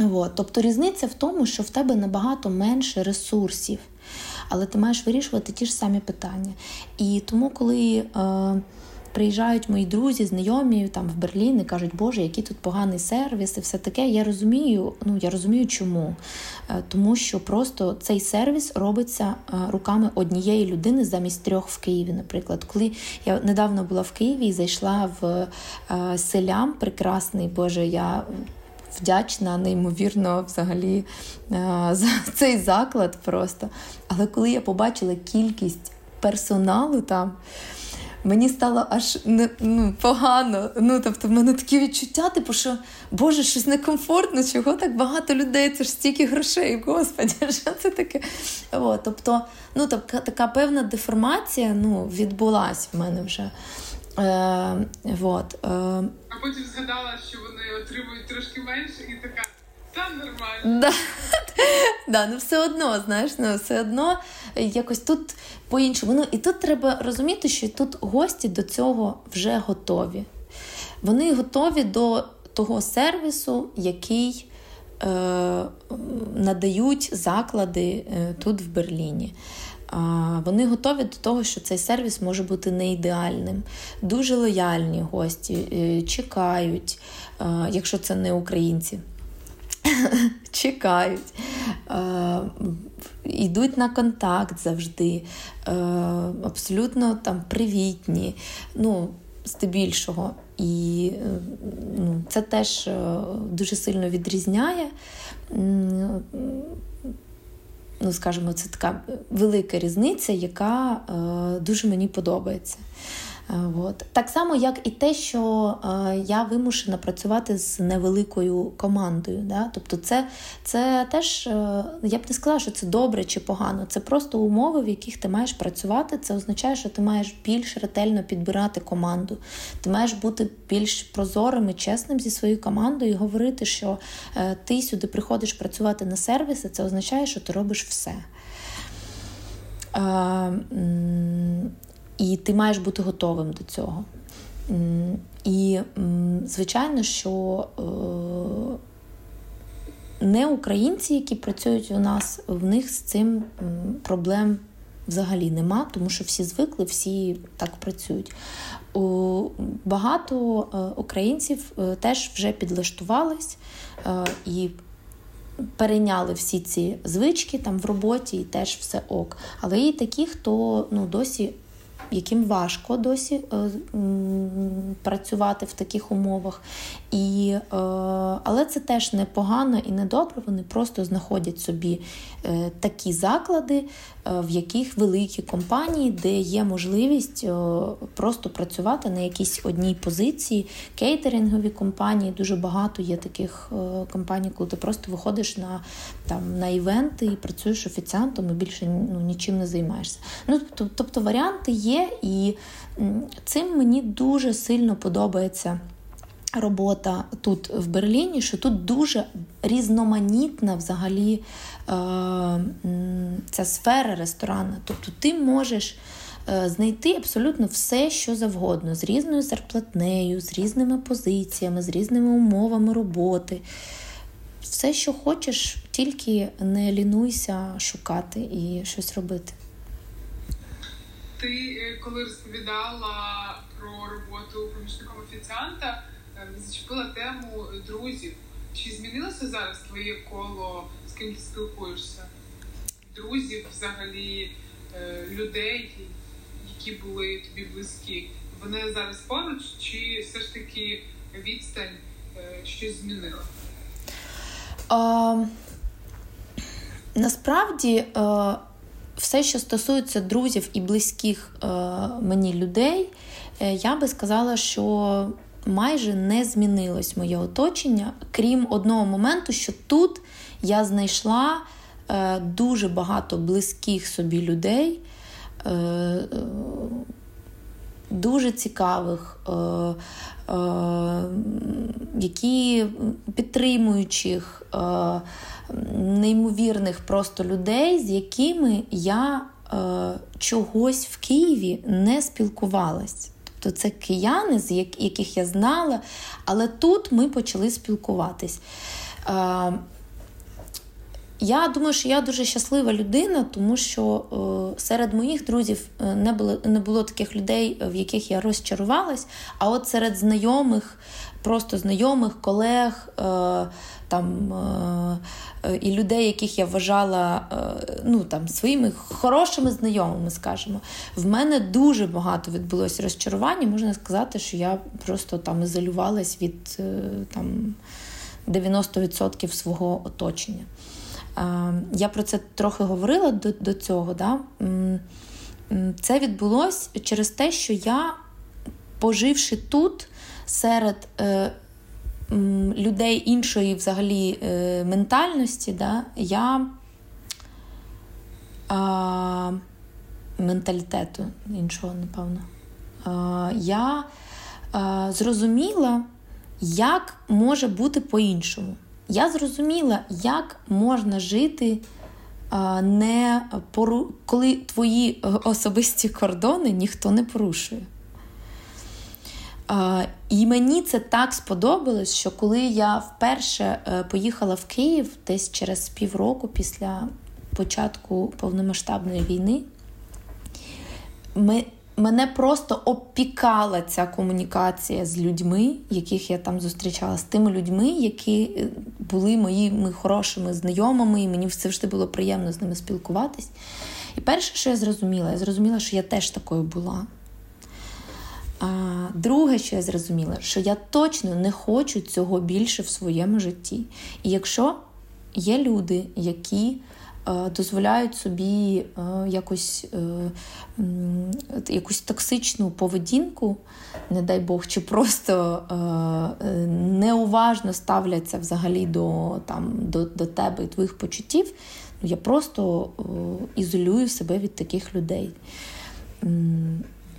От. 0.00 0.34
Тобто 0.34 0.60
різниця 0.60 1.06
в 1.06 1.14
тому, 1.14 1.46
що 1.46 1.62
в 1.62 1.70
тебе 1.70 1.96
набагато 1.96 2.50
менше 2.50 3.02
ресурсів, 3.02 3.78
але 4.48 4.66
ти 4.66 4.78
маєш 4.78 5.06
вирішувати 5.06 5.52
ті 5.52 5.66
ж 5.66 5.72
самі 5.72 6.00
питання. 6.00 6.52
І 6.98 7.22
тому, 7.26 7.50
коли 7.50 7.96
е, 7.96 8.60
приїжджають 9.12 9.68
мої 9.68 9.86
друзі, 9.86 10.26
знайомі 10.26 10.88
там 10.88 11.08
в 11.08 11.16
Берлін 11.16 11.60
і 11.60 11.64
кажуть, 11.64 11.90
Боже, 11.94 12.22
який 12.22 12.44
тут 12.44 12.56
поганий 12.56 12.98
сервіс, 12.98 13.56
і 13.56 13.60
все 13.60 13.78
таке, 13.78 14.08
я 14.08 14.24
розумію, 14.24 14.92
ну 15.04 15.18
я 15.22 15.30
розумію, 15.30 15.66
чому. 15.66 16.16
Е, 16.70 16.82
тому 16.88 17.16
що 17.16 17.40
просто 17.40 17.96
цей 18.00 18.20
сервіс 18.20 18.72
робиться 18.74 19.34
е, 19.48 19.56
руками 19.70 20.10
однієї 20.14 20.66
людини 20.66 21.04
замість 21.04 21.42
трьох 21.42 21.68
в 21.68 21.78
Києві. 21.78 22.12
Наприклад, 22.12 22.64
коли 22.64 22.92
я 23.26 23.40
недавно 23.40 23.84
була 23.84 24.02
в 24.02 24.12
Києві 24.12 24.46
і 24.46 24.52
зайшла 24.52 25.10
в 25.20 25.46
е, 25.90 26.18
селям, 26.18 26.72
прекрасний 26.72 27.48
Боже, 27.48 27.86
я 27.86 28.22
вдячна, 29.00 29.58
неймовірно, 29.58 30.44
взагалі 30.46 31.04
е, 31.52 31.88
за 31.92 32.08
цей 32.34 32.58
заклад 32.58 33.18
просто. 33.24 33.68
Але 34.08 34.26
коли 34.26 34.50
я 34.50 34.60
побачила 34.60 35.14
кількість 35.14 35.92
персоналу 36.20 37.00
там. 37.00 37.32
Мені 38.24 38.48
стало 38.48 38.86
аж 38.90 39.18
ну, 39.24 39.94
погано. 40.00 40.70
Ну, 40.76 41.00
тобто, 41.00 41.28
в 41.28 41.30
мене 41.30 41.52
такі 41.52 41.78
відчуття, 41.78 42.28
типу, 42.28 42.52
що 42.52 42.76
Боже, 43.10 43.42
щось 43.42 43.66
некомфортно, 43.66 44.44
чого 44.44 44.72
так 44.72 44.96
багато 44.96 45.34
людей, 45.34 45.70
це 45.70 45.84
ж 45.84 45.90
стільки 45.90 46.26
грошей, 46.26 46.82
господі, 46.86 47.34
що 47.40 47.70
це 47.70 47.90
таке? 47.90 48.20
О, 48.72 48.96
тобто, 48.96 49.40
ну, 49.74 49.86
така, 49.86 50.20
така 50.20 50.46
певна 50.46 50.82
деформація 50.82 51.74
ну, 51.74 52.04
відбулась 52.04 52.88
в 52.92 52.98
мене 52.98 53.22
вже. 53.22 53.50
Е, 54.18 54.86
вот, 55.04 55.54
е. 55.54 55.68
А 56.28 56.40
потім 56.42 56.64
згадала, 56.74 57.18
що 57.28 57.38
вони 57.38 57.82
отримують 57.82 58.26
трошки 58.26 58.60
менше, 58.60 59.02
і 59.08 59.14
така. 59.22 59.42
Та 59.94 60.08
нормально. 60.10 60.80
Да. 60.80 60.92
да, 62.08 62.26
ну 62.26 62.36
все 62.36 62.58
одно, 62.64 63.00
знаєш, 63.06 63.32
ну 63.38 63.56
все 63.56 63.80
одно 63.80 64.20
якось 64.56 64.98
тут 64.98 65.34
по-іншому. 65.68 66.12
Ну 66.12 66.26
і 66.30 66.38
тут 66.38 66.60
треба 66.60 66.98
розуміти, 67.04 67.48
що 67.48 67.68
тут 67.68 67.96
гості 68.00 68.48
до 68.48 68.62
цього 68.62 69.18
вже 69.32 69.62
готові. 69.66 70.24
Вони 71.02 71.34
готові 71.34 71.84
до 71.84 72.24
того 72.54 72.80
сервісу, 72.80 73.70
який 73.76 74.46
е, 75.02 75.06
надають 76.34 77.10
заклади 77.12 78.06
е, 78.12 78.34
тут 78.38 78.60
в 78.60 78.66
Берліні. 78.66 79.34
Вони 80.44 80.66
готові 80.66 81.04
до 81.04 81.16
того, 81.20 81.44
що 81.44 81.60
цей 81.60 81.78
сервіс 81.78 82.20
може 82.20 82.42
бути 82.42 82.70
не 82.70 82.92
ідеальним. 82.92 83.62
Дуже 84.02 84.36
лояльні 84.36 85.02
гості, 85.10 85.58
е, 85.72 86.02
чекають, 86.02 86.98
якщо 87.70 87.98
це 87.98 88.14
не 88.14 88.32
українці. 88.32 88.98
Чекають, 90.50 91.34
йдуть 93.24 93.78
на 93.78 93.88
контакт 93.88 94.58
завжди, 94.58 95.22
абсолютно 96.44 97.14
там 97.14 97.42
привітні, 97.48 98.34
ну, 98.74 99.08
здебільшого. 99.44 100.30
І 100.58 101.12
ну, 101.98 102.22
це 102.28 102.42
теж 102.42 102.88
е, 102.88 103.16
дуже 103.50 103.76
сильно 103.76 104.08
відрізняє 104.08 104.86
ну 108.02 108.12
скажімо, 108.12 108.52
це 108.52 108.68
така 108.68 109.00
велика 109.30 109.78
різниця, 109.78 110.32
яка 110.32 110.92
е, 110.92 111.60
дуже 111.60 111.88
мені 111.88 112.08
подобається. 112.08 112.76
От. 113.78 114.04
Так 114.12 114.28
само, 114.28 114.54
як 114.54 114.80
і 114.84 114.90
те, 114.90 115.14
що 115.14 115.74
е, 115.84 116.16
я 116.26 116.42
вимушена 116.42 116.96
працювати 116.96 117.58
з 117.58 117.80
невеликою 117.80 118.72
командою. 118.76 119.38
Да? 119.38 119.70
Тобто, 119.74 119.96
це 119.96 120.28
це 120.64 121.06
теж, 121.10 121.46
е, 121.46 121.84
я 122.02 122.18
б 122.18 122.22
не 122.28 122.34
сказала, 122.34 122.60
що 122.60 122.70
це 122.70 122.86
добре 122.86 123.24
чи 123.24 123.40
погано. 123.40 123.86
Це 123.88 124.00
просто 124.00 124.38
умови, 124.38 124.82
в 124.82 124.88
яких 124.88 125.16
ти 125.16 125.28
маєш 125.28 125.52
працювати. 125.52 126.18
Це 126.18 126.34
означає, 126.34 126.76
що 126.76 126.88
ти 126.88 127.02
маєш 127.02 127.34
більш 127.44 127.76
ретельно 127.76 128.22
підбирати 128.22 128.80
команду. 128.80 129.36
Ти 129.80 129.90
маєш 129.90 130.12
бути 130.12 130.48
більш 130.68 131.02
прозорим 131.02 131.70
і 131.70 131.74
чесним 131.74 132.20
зі 132.20 132.30
своєю 132.30 132.60
командою 132.60 133.10
і 133.10 133.14
говорити, 133.14 133.64
що 133.64 133.98
е, 134.36 134.56
ти 134.64 134.82
сюди 134.82 135.06
приходиш 135.06 135.52
працювати 135.52 136.04
на 136.04 136.16
сервіси, 136.16 136.68
це 136.68 136.84
означає, 136.84 137.26
що 137.26 137.40
ти 137.40 137.52
робиш 137.52 137.84
все. 137.84 138.14
І 142.22 142.36
ти 142.36 142.54
маєш 142.54 142.78
бути 142.78 143.02
готовим 143.02 143.52
до 143.52 143.64
цього. 143.64 144.04
І, 145.44 145.80
звичайно, 146.44 147.02
що 147.02 147.66
е, 147.78 147.82
не 150.26 150.46
українці, 150.46 151.14
які 151.14 151.34
працюють 151.34 151.90
у 151.90 151.98
нас, 151.98 152.40
в 152.46 152.64
них 152.64 152.90
з 152.90 153.00
цим 153.00 153.44
проблем 154.02 154.58
взагалі 155.08 155.50
нема, 155.50 155.86
тому 155.92 156.10
що 156.10 156.24
всі 156.24 156.44
звикли, 156.44 156.84
всі 156.84 157.36
так 157.56 157.70
працюють. 157.76 158.32
Багато 159.84 160.66
е, 160.74 160.78
українців 161.00 161.72
е, 161.78 161.96
теж 162.00 162.30
вже 162.34 162.52
підлаштувались 162.52 163.56
і 164.46 164.70
перейняли 165.76 166.34
всі 166.34 166.60
ці 166.60 166.96
звички 167.04 167.58
там 167.58 167.78
в 167.78 167.84
роботі 167.84 168.36
і 168.36 168.44
теж 168.44 168.76
все 168.80 169.02
ок. 169.08 169.36
Але 169.60 169.78
є 169.78 169.92
такі, 169.92 170.26
хто 170.26 170.86
ну, 170.90 171.06
досі 171.06 171.52
яким 172.12 172.44
важко 172.44 172.96
досі 172.96 173.34
е, 173.34 173.70
працювати 175.02 175.66
в 175.66 175.72
таких 175.72 176.12
умовах. 176.12 176.62
І, 177.10 177.54
е, 177.54 177.76
Але 178.44 178.64
це 178.64 178.80
теж 178.80 179.12
непогано 179.12 179.78
і 179.78 179.92
недобре. 179.92 180.42
Вони 180.46 180.62
просто 180.62 181.04
знаходять 181.04 181.60
собі 181.60 182.00
такі 182.80 183.12
заклади, 183.12 183.84
в 184.26 184.50
яких 184.50 184.98
великі 184.98 185.42
компанії, 185.42 186.10
де 186.10 186.38
є 186.38 186.64
можливість 186.64 187.46
просто 188.14 188.50
працювати 188.50 189.10
на 189.10 189.20
якійсь 189.20 189.60
одній 189.64 189.94
позиції. 189.94 190.66
Кейтерингові 190.94 191.70
компанії, 191.70 192.32
дуже 192.36 192.56
багато 192.56 193.02
є 193.02 193.16
таких 193.16 193.70
компаній, 194.12 194.50
коли 194.56 194.70
ти 194.70 194.76
просто 194.76 195.12
виходиш 195.12 195.56
на 195.56 195.80
там, 196.26 196.58
на 196.58 196.68
івенти 196.68 197.26
і 197.26 197.36
працюєш 197.36 197.86
офіціантом 197.86 198.50
і 198.50 198.52
більше 198.52 198.86
ну, 198.86 199.20
нічим 199.20 199.58
не 199.58 199.66
займаєшся. 199.66 200.18
Ну, 200.48 200.60
Тобто 200.94 201.20
варіанти 201.20 201.72
є 201.72 202.08
і 202.22 202.56
цим 203.44 203.78
мені 203.78 204.02
дуже 204.02 204.54
сильно 204.54 204.96
подобається. 204.96 205.80
Робота 206.54 207.24
тут 207.40 207.70
в 207.70 207.86
Берліні, 207.86 208.42
що 208.42 208.56
тут 208.56 208.84
дуже 208.84 209.24
різноманітна 209.62 210.74
взагалі 210.74 211.34
е, 211.34 211.42
ця 213.50 213.64
сфера 213.64 214.14
ресторану. 214.14 214.76
Тобто 214.84 215.12
ти 215.18 215.34
можеш 215.34 215.96
е, 216.48 216.68
знайти 216.68 217.16
абсолютно 217.16 217.66
все, 217.66 218.10
що 218.10 218.36
завгодно, 218.36 218.94
з 218.94 219.04
різною 219.04 219.42
зарплатнею, 219.42 220.40
з 220.40 220.52
різними 220.52 220.98
позиціями, 220.98 221.82
з 221.82 221.88
різними 221.88 222.30
умовами 222.30 222.92
роботи. 222.92 223.60
Все, 224.62 224.92
що 224.92 225.12
хочеш, 225.12 225.76
тільки 225.90 226.48
не 226.60 226.92
лінуйся 226.92 227.74
шукати 227.78 228.40
і 228.40 228.80
щось 228.84 229.14
робити. 229.14 229.52
Ти 231.40 231.48
е, 231.48 232.00
коли 232.04 232.24
розповідала 232.24 233.14
про 233.78 233.90
роботу 233.90 234.74
помічником 234.74 235.16
офіціанта, 235.28 236.02
зачепила 236.66 237.04
тему 237.04 237.66
друзів. 237.86 238.32
Чи 238.74 238.90
змінилося 238.90 239.48
зараз 239.48 239.78
твоє 239.88 240.14
коло, 240.30 240.88
з 241.08 241.12
ким 241.12 241.34
ти 241.34 241.40
спілкуєшся? 241.40 242.24
Друзів, 243.16 243.66
взагалі, 243.76 244.50
е, 244.96 245.26
людей, 245.30 245.90
які 246.78 246.92
були 246.92 247.42
тобі 247.48 247.64
близькі? 247.64 248.30
Вони 248.60 248.92
зараз 248.92 249.16
поруч, 249.16 249.62
чи 249.80 250.26
все 250.28 250.40
ж 250.40 250.54
таки 250.54 251.02
відстань 251.44 251.96
щось 252.64 253.00
змінила? 253.00 253.42
А, 254.88 255.44
Насправді 257.14 258.04
все, 259.16 259.42
що 259.42 259.58
стосується 259.58 260.20
друзів 260.20 260.68
і 260.72 260.80
близьких 260.80 261.50
е, 261.62 261.66
мені 262.22 262.54
людей, 262.54 263.10
е, 263.60 263.74
я 263.74 263.96
би 263.96 264.08
сказала, 264.08 264.56
що 264.56 265.28
майже 265.66 266.14
не 266.14 266.44
змінилось 266.44 267.16
моє 267.16 267.38
оточення, 267.38 268.12
крім 268.30 268.66
одного 268.70 269.06
моменту, 269.06 269.52
що 269.52 269.72
тут 269.86 270.20
я 270.62 270.84
знайшла 270.84 271.56
е, 272.10 272.40
дуже 272.40 272.88
багато 272.88 273.36
близьких 273.36 274.06
собі 274.06 274.42
людей. 274.42 275.00
Дуже 278.10 278.52
цікавих, 278.52 279.38
які 282.18 282.86
підтримуючих, 283.34 284.62
неймовірних 285.98 287.00
просто 287.00 287.44
людей, 287.44 287.98
з 287.98 288.10
якими 288.10 288.82
я 288.90 289.40
е, 289.72 290.20
чогось 290.38 291.06
в 291.06 291.18
Києві 291.18 291.84
не 291.86 292.22
спілкувалась. 292.22 293.31
Тобто 293.62 293.78
це 293.78 293.90
кияни, 293.90 294.58
з 294.58 294.70
яких 294.98 295.36
я 295.36 295.46
знала, 295.46 296.00
але 296.44 296.68
тут 296.68 297.12
ми 297.12 297.28
почали 297.28 297.70
спілкуватись. 297.70 298.60
Е, 299.28 299.72
я 301.40 301.68
думаю, 301.68 301.92
що 301.92 302.08
я 302.08 302.20
дуже 302.20 302.44
щаслива 302.44 302.92
людина, 302.92 303.44
тому 303.54 303.76
що 303.76 304.24
е, 304.76 304.80
серед 304.80 305.14
моїх 305.14 305.44
друзів 305.44 305.86
е, 306.00 306.14
не 306.14 306.32
було 306.32 306.58
не 306.64 306.80
було 306.80 307.02
таких 307.02 307.36
людей, 307.36 307.82
в 307.90 307.94
яких 307.94 308.30
я 308.30 308.40
розчарувалась. 308.40 309.26
А 309.58 309.70
от 309.70 309.88
серед 309.88 310.16
знайомих, 310.16 310.98
просто 311.42 311.78
знайомих, 311.78 312.40
колег, 312.40 313.08
е, 313.18 313.22
там 314.08 314.52
е, 315.64 315.76
і 315.76 315.92
людей, 315.92 316.26
яких 316.26 316.58
я 316.58 316.64
вважала 316.64 317.46
е, 317.52 318.02
ну, 318.04 318.20
там, 318.20 318.48
своїми 318.48 318.90
хорошими 318.90 319.70
знайомими, 319.70 320.30
скажімо. 320.30 320.80
В 321.16 321.26
мене 321.26 321.60
дуже 321.60 322.06
багато 322.06 322.50
відбулося 322.50 323.02
розчарування. 323.02 323.66
Можна 323.66 323.94
сказати, 323.94 324.38
що 324.38 324.56
я 324.56 324.78
просто 325.06 325.38
там 325.38 325.62
ізолювалась 325.62 326.42
від 326.42 326.78
там, 327.34 327.74
90% 328.48 329.52
свого 329.52 330.00
оточення. 330.04 330.64
Я 331.92 332.08
про 332.08 332.22
це 332.22 332.40
трохи 332.54 332.84
говорила 332.84 333.30
до 333.30 333.52
до 333.60 333.74
цього. 333.74 334.14
Да? 334.14 334.38
Це 336.00 336.18
відбулося 336.18 336.88
через 337.02 337.30
те, 337.30 337.52
що 337.52 337.72
я, 337.72 338.14
поживши 338.98 339.56
тут 339.56 340.08
серед 340.52 341.08
людей 342.76 343.22
іншої 343.26 343.74
взагалі 343.74 344.38
е, 344.42 344.84
ментальності, 344.84 345.72
да, 345.72 346.04
я 346.16 346.66
а, 348.68 349.52
менталітету 350.38 351.26
іншого, 351.50 351.94
напевно, 351.94 352.40
я 353.54 354.04
зрозуміла, 355.12 356.02
як 356.60 357.14
може 357.28 357.68
бути 357.68 358.00
по-іншому. 358.00 358.76
Я 359.08 359.30
зрозуміла, 359.30 360.00
як 360.10 360.60
можна 360.68 361.20
жити, 361.20 361.78
не 362.82 363.42
пору... 363.70 364.12
коли 364.26 364.56
твої 364.56 365.24
особисті 365.44 366.08
кордони 366.08 366.70
ніхто 366.70 367.10
не 367.10 367.24
порушує. 367.24 367.86
І 370.28 370.46
мені 370.46 370.82
це 370.82 370.98
так 370.98 371.32
сподобалось, 371.32 372.14
що 372.14 372.30
коли 372.30 372.60
я 372.60 372.98
вперше 372.98 373.78
е, 373.86 374.04
поїхала 374.04 374.54
в 374.54 374.64
Київ 374.64 375.16
десь 375.26 375.52
через 375.52 375.88
півроку 375.88 376.48
після 376.48 377.08
початку 377.56 378.32
повномасштабної 378.36 379.20
війни, 379.20 379.60
ми, 381.34 381.64
мене 381.96 382.26
просто 382.26 382.82
опікала 382.84 383.82
ця 383.82 384.06
комунікація 384.06 385.06
з 385.06 385.18
людьми, 385.18 385.74
яких 385.90 386.30
я 386.30 386.38
там 386.38 386.60
зустрічала, 386.60 387.18
з 387.18 387.22
тими 387.22 387.50
людьми, 387.50 387.88
які 387.88 388.42
е, 388.42 388.68
були 388.98 389.36
моїми 389.36 389.92
хорошими 389.92 390.54
знайомими, 390.54 391.22
і 391.22 391.28
мені 391.28 391.48
завжди 391.48 391.86
було 391.86 392.08
приємно 392.08 392.52
з 392.52 392.60
ними 392.60 392.74
спілкуватись. 392.74 393.50
І 394.16 394.20
перше, 394.20 394.54
що 394.54 394.70
я 394.70 394.76
зрозуміла, 394.76 395.30
я 395.30 395.38
зрозуміла, 395.38 395.80
що 395.80 395.96
я 395.96 396.02
теж 396.02 396.30
такою 396.30 396.62
була. 396.62 397.06
А 398.62 399.08
друге, 399.14 399.58
що 399.58 399.76
я 399.76 399.82
зрозуміла, 399.82 400.36
що 400.40 400.60
я 400.60 400.74
точно 400.90 401.34
не 401.34 401.50
хочу 401.50 402.00
цього 402.00 402.40
більше 402.40 402.82
в 402.82 402.88
своєму 402.88 403.40
житті. 403.40 403.84
І 404.22 404.30
якщо 404.30 404.76
є 405.34 405.58
люди, 405.58 406.04
які 406.16 406.76
дозволяють 407.56 408.14
собі 408.14 408.84
якось 409.26 409.86
якусь 411.68 412.00
токсичну 412.00 412.70
поведінку, 412.70 413.56
не 414.10 414.22
дай 414.22 414.40
Бог, 414.40 414.66
чи 414.66 414.80
просто 414.80 415.62
неуважно 416.78 417.72
ставляться 417.72 418.38
взагалі 418.38 418.86
до 418.86 419.36
там, 419.46 419.72
до, 419.78 420.04
до 420.04 420.26
тебе 420.26 420.64
і 420.64 420.66
твоїх 420.66 420.98
почуттів, 420.98 421.52
ну, 422.02 422.08
я 422.08 422.16
просто 422.16 422.90
ізолюю 423.56 424.08
себе 424.08 424.38
від 424.38 424.54
таких 424.54 424.94
людей. 424.94 425.30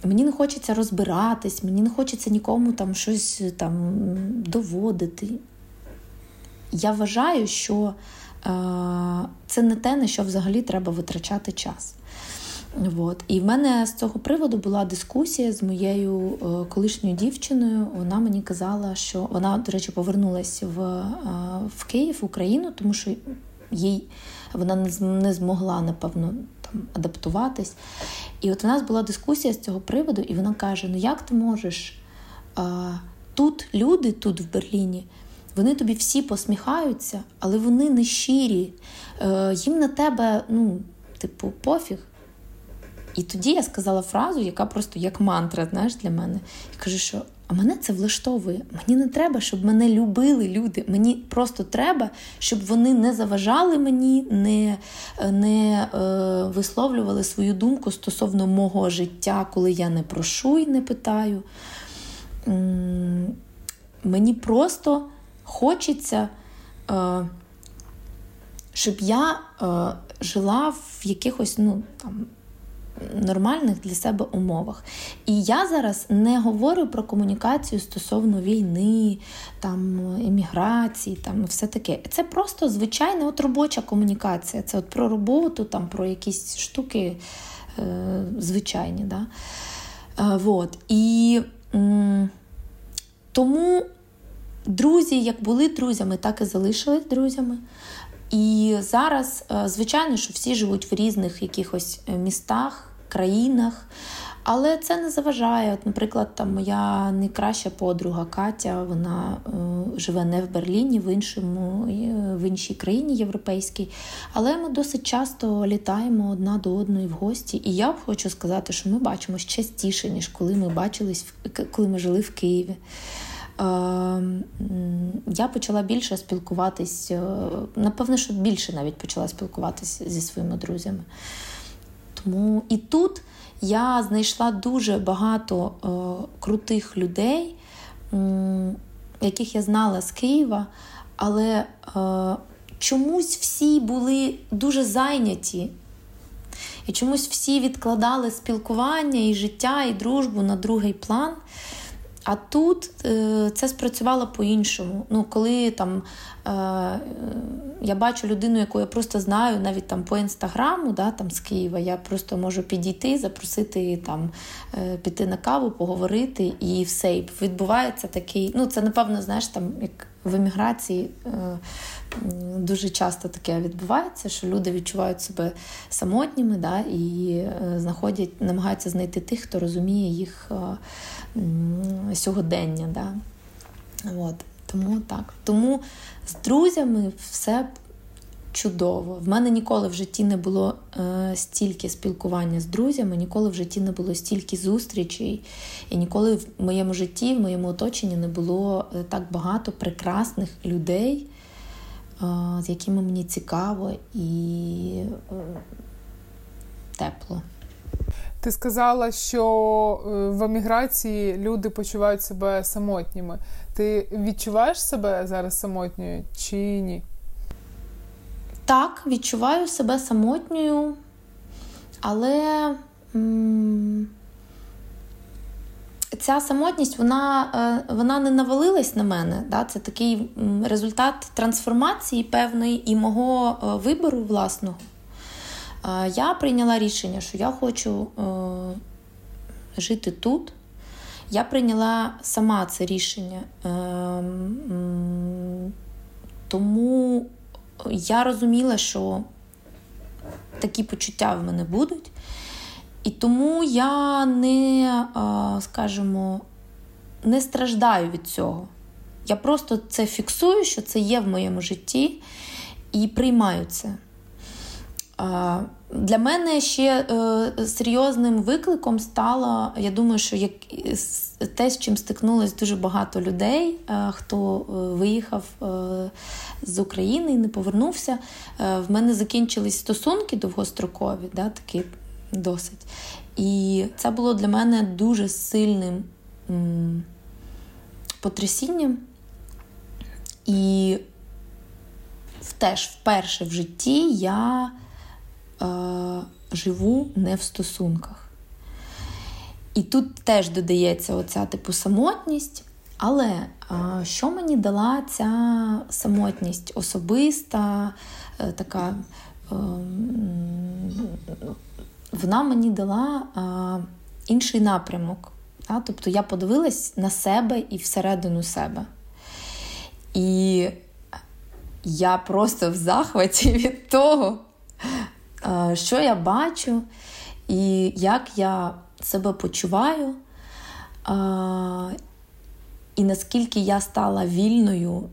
Мені 0.05 0.23
не 0.23 0.31
хочеться 0.31 0.73
розбиратись, 0.73 1.63
мені 1.63 1.81
не 1.81 1.89
хочеться 1.89 2.29
нікому 2.29 2.73
там 2.73 2.95
щось 2.95 3.43
там 3.57 3.93
доводити. 4.27 5.27
Я 6.71 6.91
вважаю, 6.91 7.47
що 7.47 7.93
е, 8.45 8.49
це 9.47 9.61
не 9.61 9.75
те, 9.75 9.95
на 9.95 10.07
що 10.07 10.23
взагалі 10.23 10.61
треба 10.61 10.91
витрачати 10.91 11.51
час. 11.51 11.95
От. 12.97 13.23
І 13.27 13.39
в 13.39 13.45
мене 13.45 13.85
з 13.85 13.93
цього 13.93 14.19
приводу 14.19 14.57
була 14.57 14.85
дискусія 14.85 15.51
з 15.51 15.63
моєю 15.63 16.39
е, 16.41 16.65
колишньою 16.69 17.15
дівчиною. 17.15 17.87
Вона 17.95 18.19
мені 18.19 18.41
казала, 18.41 18.95
що 18.95 19.27
вона, 19.31 19.57
до 19.57 19.71
речі, 19.71 19.91
повернулася 19.91 20.67
в 20.67 20.81
е, 20.81 21.05
в 21.77 21.83
Київ, 21.83 22.17
в 22.21 22.25
Україну, 22.25 22.71
тому 22.75 22.93
що 22.93 23.11
їй 23.71 24.03
вона 24.53 24.75
не 24.99 25.33
змогла, 25.33 25.81
напевно, 25.81 26.33
адаптуватись. 26.93 27.73
І 28.41 28.51
от 28.51 28.63
у 28.63 28.67
нас 28.67 28.81
була 28.81 29.03
дискусія 29.03 29.53
з 29.53 29.59
цього 29.59 29.79
приводу, 29.79 30.21
і 30.21 30.35
вона 30.35 30.53
каже: 30.53 30.87
Ну 30.87 30.97
як 30.97 31.21
ти 31.21 31.35
можеш? 31.35 31.99
Тут 33.33 33.67
люди, 33.73 34.11
тут 34.11 34.41
в 34.41 34.53
Берліні, 34.53 35.05
вони 35.55 35.75
тобі 35.75 35.93
всі 35.93 36.21
посміхаються, 36.21 37.23
але 37.39 37.57
вони 37.57 37.89
не 37.89 38.03
щирі. 38.03 38.73
Е, 39.21 39.53
Їм 39.57 39.79
на 39.79 39.87
тебе, 39.87 40.43
ну, 40.49 40.79
типу, 41.17 41.53
пофіг. 41.61 41.97
І 43.15 43.23
тоді 43.23 43.51
я 43.51 43.63
сказала 43.63 44.01
фразу, 44.01 44.39
яка 44.39 44.65
просто 44.65 44.99
як 44.99 45.19
мантра 45.19 45.67
знаєш, 45.71 45.95
для 45.95 46.09
мене. 46.09 46.39
Я 46.77 46.83
кажу, 46.83 46.97
що 46.97 47.21
а 47.47 47.53
мене 47.53 47.77
це 47.77 47.93
влаштовує. 47.93 48.61
Мені 48.71 49.01
не 49.01 49.07
треба, 49.07 49.39
щоб 49.39 49.65
мене 49.65 49.89
любили 49.89 50.47
люди. 50.47 50.85
Мені 50.87 51.15
просто 51.15 51.63
треба, 51.63 52.09
щоб 52.39 52.65
вони 52.65 52.93
не 52.93 53.13
заважали 53.13 53.77
мені, 53.77 54.27
не 54.31 54.77
не 55.31 55.87
е, 55.93 55.97
висловлювали 56.47 57.23
свою 57.23 57.53
думку 57.53 57.91
стосовно 57.91 58.47
мого 58.47 58.89
життя, 58.89 59.47
коли 59.53 59.71
я 59.71 59.89
не 59.89 60.03
прошу 60.03 60.59
і 60.59 60.65
не 60.65 60.81
питаю. 60.81 61.43
Мені 64.03 64.33
просто 64.33 65.05
хочеться, 65.43 66.29
е, 66.91 67.25
щоб 68.73 68.95
я 68.99 69.39
е, 69.61 69.65
жила 70.21 70.69
в 70.69 71.01
якихось, 71.03 71.57
ну, 71.57 71.83
там, 71.97 72.25
нормальних 73.15 73.79
для 73.81 73.95
себе 73.95 74.25
умовах. 74.31 74.83
І 75.25 75.43
я 75.43 75.67
зараз 75.67 76.05
не 76.09 76.39
говорю 76.39 76.87
про 76.87 77.03
комунікацію 77.03 77.81
стосовно 77.81 78.41
війни, 78.41 79.17
там 79.59 79.99
еміграції, 80.27 81.15
там 81.15 81.45
все 81.45 81.67
таке. 81.67 81.99
Це 82.09 82.23
просто 82.23 82.69
звичайна 82.69 83.25
от 83.27 83.39
робоча 83.39 83.81
комунікація. 83.81 84.63
Це 84.63 84.77
от 84.77 84.89
про 84.89 85.09
роботу, 85.09 85.63
там 85.63 85.87
про 85.87 86.05
якісь 86.05 86.57
штуки 86.57 87.17
е, 87.79 88.25
звичайні. 88.37 89.03
Да? 89.03 89.25
Е, 90.19 90.37
вот. 90.37 90.77
І 90.87 91.41
м, 91.75 92.29
тому 93.31 93.85
друзі, 94.65 95.23
як 95.23 95.43
були 95.43 95.67
друзями, 95.67 96.17
так 96.17 96.41
і 96.41 96.45
залишились 96.45 97.05
друзями. 97.05 97.57
І 98.33 98.75
зараз, 98.79 99.45
е, 99.51 99.67
звичайно, 99.69 100.17
що 100.17 100.33
всі 100.33 100.55
живуть 100.55 100.91
в 100.91 100.95
різних 100.95 101.41
якихось 101.41 101.99
е, 102.07 102.17
містах, 102.17 102.89
країнах. 103.07 103.85
Але 104.43 104.77
це 104.77 104.97
не 104.97 105.09
заважає. 105.09 105.73
От, 105.73 105.85
Наприклад, 105.85 106.35
там 106.35 106.53
моя 106.53 107.11
найкраща 107.11 107.69
подруга 107.69 108.25
Катя, 108.25 108.83
вона 108.83 109.37
е, 109.47 109.99
живе 109.99 110.25
не 110.25 110.41
в 110.41 110.51
Берліні, 110.51 110.99
в 110.99 111.13
іншому, 111.13 111.87
е, 111.89 112.35
в 112.35 112.41
іншій 112.41 112.73
країні 112.73 113.15
європейській. 113.15 113.89
Але 114.33 114.57
ми 114.57 114.69
досить 114.69 115.03
часто 115.03 115.67
літаємо 115.67 116.29
одна 116.31 116.57
до 116.57 116.75
одної 116.75 117.07
в 117.07 117.11
гості. 117.11 117.61
І 117.65 117.75
я 117.75 117.95
хочу 118.05 118.29
сказати, 118.29 118.73
що 118.73 118.89
ми 118.89 118.99
бачимося 118.99 119.47
частіше, 119.47 120.09
ніж 120.09 120.27
коли 120.27 120.55
ми 120.55 120.69
бачились, 120.69 121.25
коли 121.71 121.87
ми 121.87 121.99
жили 121.99 122.19
в 122.19 122.35
Києві. 122.35 122.75
Ем, 123.59 124.43
я 125.27 125.47
почала 125.47 125.81
більше 125.81 126.17
спілкуватись, 126.17 127.11
е, 127.11 127.21
напевно, 127.75 128.17
що 128.17 128.33
більше 128.33 128.73
навіть 128.73 128.95
почала 128.95 129.27
спілкуватися 129.27 130.09
зі 130.09 130.21
своїми 130.21 130.57
друзями. 130.57 131.03
Тому 132.23 132.63
і 132.69 132.77
тут 132.77 133.21
я 133.61 134.05
знайшла 134.07 134.51
дуже 134.51 134.97
багато 134.97 135.71
е, 135.71 135.87
крутих 136.39 136.97
людей, 136.97 137.55
яких 139.21 139.55
я 139.55 139.61
знала 139.61 140.01
з 140.01 140.11
Києва, 140.11 140.67
але 141.15 141.65
е, 141.95 142.35
чомусь 142.79 143.37
всі 143.37 143.79
були 143.79 144.35
дуже 144.51 144.83
зайняті. 144.83 145.69
І 146.87 146.91
чомусь 146.91 147.27
всі 147.27 147.59
відкладали 147.59 148.31
спілкування 148.31 149.19
і 149.19 149.33
життя, 149.33 149.83
і 149.83 149.93
дружбу 149.93 150.41
на 150.41 150.55
другий 150.55 150.93
план. 150.93 151.33
А 152.23 152.35
тут 152.35 152.89
е, 153.05 153.51
це 153.55 153.67
спрацювало 153.67 154.27
по-іншому. 154.27 155.05
Ну, 155.09 155.23
Коли 155.23 155.71
там 155.71 156.03
е, 156.47 156.51
я 157.81 157.95
бачу 157.95 158.27
людину, 158.27 158.59
яку 158.59 158.79
я 158.79 158.85
просто 158.85 159.19
знаю, 159.19 159.59
навіть 159.59 159.87
там 159.87 160.03
по 160.03 160.17
інстаграму, 160.17 160.91
да, 160.91 161.11
там 161.11 161.31
з 161.31 161.39
Києва, 161.39 161.79
я 161.79 161.97
просто 161.97 162.37
можу 162.37 162.63
підійти, 162.63 163.17
запросити 163.17 163.97
там, 163.97 164.29
е, 164.77 164.97
піти 164.97 165.27
на 165.27 165.37
каву, 165.37 165.71
поговорити, 165.71 166.53
і 166.59 166.83
все. 166.83 167.15
І 167.15 167.29
відбувається 167.41 168.07
такий. 168.07 168.51
Ну, 168.55 168.65
це, 168.65 168.81
напевно, 168.81 169.21
знаєш, 169.21 169.47
там 169.47 169.71
як 169.81 170.07
в 170.23 170.35
еміграції 170.35 171.09
е, 171.25 171.57
дуже 172.57 172.89
часто 172.89 173.29
таке 173.29 173.59
відбувається, 173.59 174.29
що 174.29 174.47
люди 174.47 174.71
відчувають 174.71 175.21
себе 175.21 175.51
самотніми 175.89 176.57
да, 176.57 176.79
і 176.79 177.31
е, 177.37 177.73
знаходять, 177.77 178.41
намагаються 178.41 178.89
знайти 178.89 179.19
тих, 179.19 179.39
хто 179.39 179.59
розуміє 179.59 180.09
їх 180.09 180.51
е, 180.51 182.15
сьогодення. 182.15 182.87
Да. 182.87 183.13
От. 184.17 184.35
Тому 184.65 184.99
так. 184.99 185.33
Тому 185.43 185.81
з 186.27 186.35
друзями 186.45 187.11
все 187.31 187.67
чудово. 188.53 189.15
В 189.15 189.27
мене 189.27 189.49
ніколи 189.49 189.87
в 189.87 189.93
житті 189.93 190.23
не 190.23 190.37
було 190.37 190.75
е, 190.97 191.31
стільки 191.35 191.89
спілкування 191.89 192.59
з 192.59 192.65
друзями, 192.65 193.17
ніколи 193.17 193.49
в 193.49 193.53
житті 193.53 193.81
не 193.81 193.91
було 193.91 194.15
стільки 194.15 194.57
зустрічей, 194.57 195.43
і 195.89 195.97
ніколи 195.97 196.35
в 196.35 196.45
моєму 196.59 196.93
житті, 196.93 197.35
в 197.35 197.39
моєму 197.39 197.67
оточенні 197.67 198.17
не 198.17 198.27
було 198.27 198.85
е, 198.95 199.03
так 199.09 199.23
багато 199.31 199.71
прекрасних 199.71 200.49
людей, 200.65 201.27
е, 202.21 202.25
з 202.61 202.69
якими 202.69 203.01
мені 203.01 203.23
цікаво 203.23 203.91
і 204.13 205.03
е, 205.31 205.35
тепло. 206.97 207.41
Ти 208.43 208.51
сказала, 208.51 209.11
що 209.11 209.43
е, 210.05 210.09
в 210.29 210.43
еміграції 210.43 211.37
люди 211.37 211.69
почувають 211.69 212.21
себе 212.21 212.63
самотніми. 212.63 213.39
Ти 213.73 214.07
відчуваєш 214.11 214.81
себе 214.81 215.27
зараз 215.27 215.59
самотньою 215.59 216.23
чи 216.37 216.55
ні? 216.81 217.03
Так, 218.65 219.03
відчуваю 219.07 219.67
себе 219.67 219.99
самотньою, 219.99 220.95
але 222.01 222.75
м- 223.15 224.07
ця 226.19 226.39
самотність 226.41 226.97
вона 226.97 227.51
е, 227.89 227.93
вона 227.93 228.19
не 228.19 228.31
навалилась 228.31 228.95
на 228.95 229.03
мене. 229.03 229.43
Да? 229.49 229.63
Це 229.63 229.79
такий 229.79 230.29
результат 230.65 231.31
трансформації 231.33 232.23
певної 232.23 232.91
і 232.91 232.95
мого 232.95 233.57
е, 233.63 233.65
вибору 233.75 234.23
власного. 234.23 234.75
Я 236.15 236.33
прийняла 236.33 236.79
рішення, 236.79 237.21
що 237.21 237.37
я 237.37 237.51
хочу 237.51 238.07
е, 238.19 238.23
жити 239.81 240.11
тут. 240.11 240.53
Я 241.31 241.43
прийняла 241.43 242.13
сама 242.21 242.65
це 242.65 242.85
рішення. 242.85 243.41
Тому 246.47 247.25
я 247.91 248.23
розуміла, 248.23 248.77
що 248.77 249.23
такі 250.59 250.83
почуття 250.83 251.35
в 251.35 251.43
мене 251.43 251.63
будуть. 251.63 252.11
І 253.03 253.09
тому 253.09 253.63
я 253.63 254.25
не, 254.25 255.05
скажімо, 255.61 256.41
не 257.23 257.41
страждаю 257.41 258.11
від 258.11 258.27
цього. 258.27 258.67
Я 259.27 259.35
просто 259.35 259.77
це 259.77 260.05
фіксую, 260.05 260.63
що 260.63 260.81
це 260.81 260.99
є 260.99 261.19
в 261.19 261.27
моєму 261.27 261.61
житті, 261.61 262.21
і 262.91 263.07
приймаю 263.07 263.65
це. 263.65 263.95
Для 265.95 266.17
мене 266.17 266.61
ще 266.61 267.05
е, 267.59 267.67
серйозним 267.67 268.43
викликом 268.43 268.99
стало, 268.99 269.71
я 269.77 269.91
думаю, 269.91 270.19
що 270.19 270.35
як 270.35 270.51
те, 271.55 271.69
з 271.69 271.79
чим 271.79 271.97
стикнулось 271.97 272.55
дуже 272.55 272.75
багато 272.75 273.21
людей, 273.21 273.77
е, 273.89 274.11
хто 274.11 274.65
е, 274.69 274.73
виїхав 274.97 275.43
е, 275.61 276.11
з 276.61 276.79
України 276.79 277.31
і 277.31 277.37
не 277.37 277.47
повернувся. 277.47 278.17
Е, 278.59 278.79
в 278.79 278.91
мене 278.91 279.13
закінчились 279.13 279.77
стосунки 279.77 280.35
довгострокові, 280.35 281.29
да, 281.33 281.49
такі 281.49 281.83
досить. 282.31 282.85
І 283.35 283.85
це 283.95 284.11
було 284.11 284.33
для 284.33 284.47
мене 284.47 284.83
дуже 284.83 285.29
сильним 285.29 286.03
м, 286.49 287.03
потрясінням. 288.19 288.97
І 290.45 290.97
теж 292.57 292.85
вперше 292.85 293.45
в 293.45 293.51
житті 293.51 294.13
я 294.13 294.71
живу 296.51 297.07
не 297.15 297.35
в 297.35 297.41
стосунках. 297.41 298.29
І 299.73 299.83
тут 299.83 300.15
теж 300.15 300.49
додається 300.49 301.15
оця 301.15 301.45
типу 301.45 301.73
самотність. 301.73 302.63
Але 302.97 303.25
е, 303.25 303.45
що 304.05 304.31
мені 304.31 304.57
дала 304.57 305.01
ця 305.09 305.81
самотність 305.89 306.71
особиста, 306.75 307.93
е, 308.39 308.51
така, 308.51 308.95
е, 309.51 309.55
вона 312.11 312.43
мені 312.43 312.69
дала 312.69 313.23
інший 314.27 314.61
напрямок. 314.61 315.31
Тобто 315.85 316.09
я 316.09 316.23
подивилась 316.23 316.97
на 316.97 317.09
себе 317.09 317.63
і 317.69 317.77
всередину 317.77 318.43
себе. 318.43 318.85
І 320.13 320.69
я 321.83 322.17
просто 322.17 322.71
в 322.71 322.75
захваті 322.75 323.51
від 323.51 323.89
того, 323.89 324.37
що 325.73 326.01
я 326.01 326.15
бачу, 326.15 326.81
і 327.47 327.93
як 327.95 328.31
я 328.35 328.73
себе 329.01 329.33
почуваю, 329.33 330.15
і 332.95 333.03
наскільки 333.03 333.59
я 333.59 333.81
стала 333.81 334.25
вільною 334.25 335.09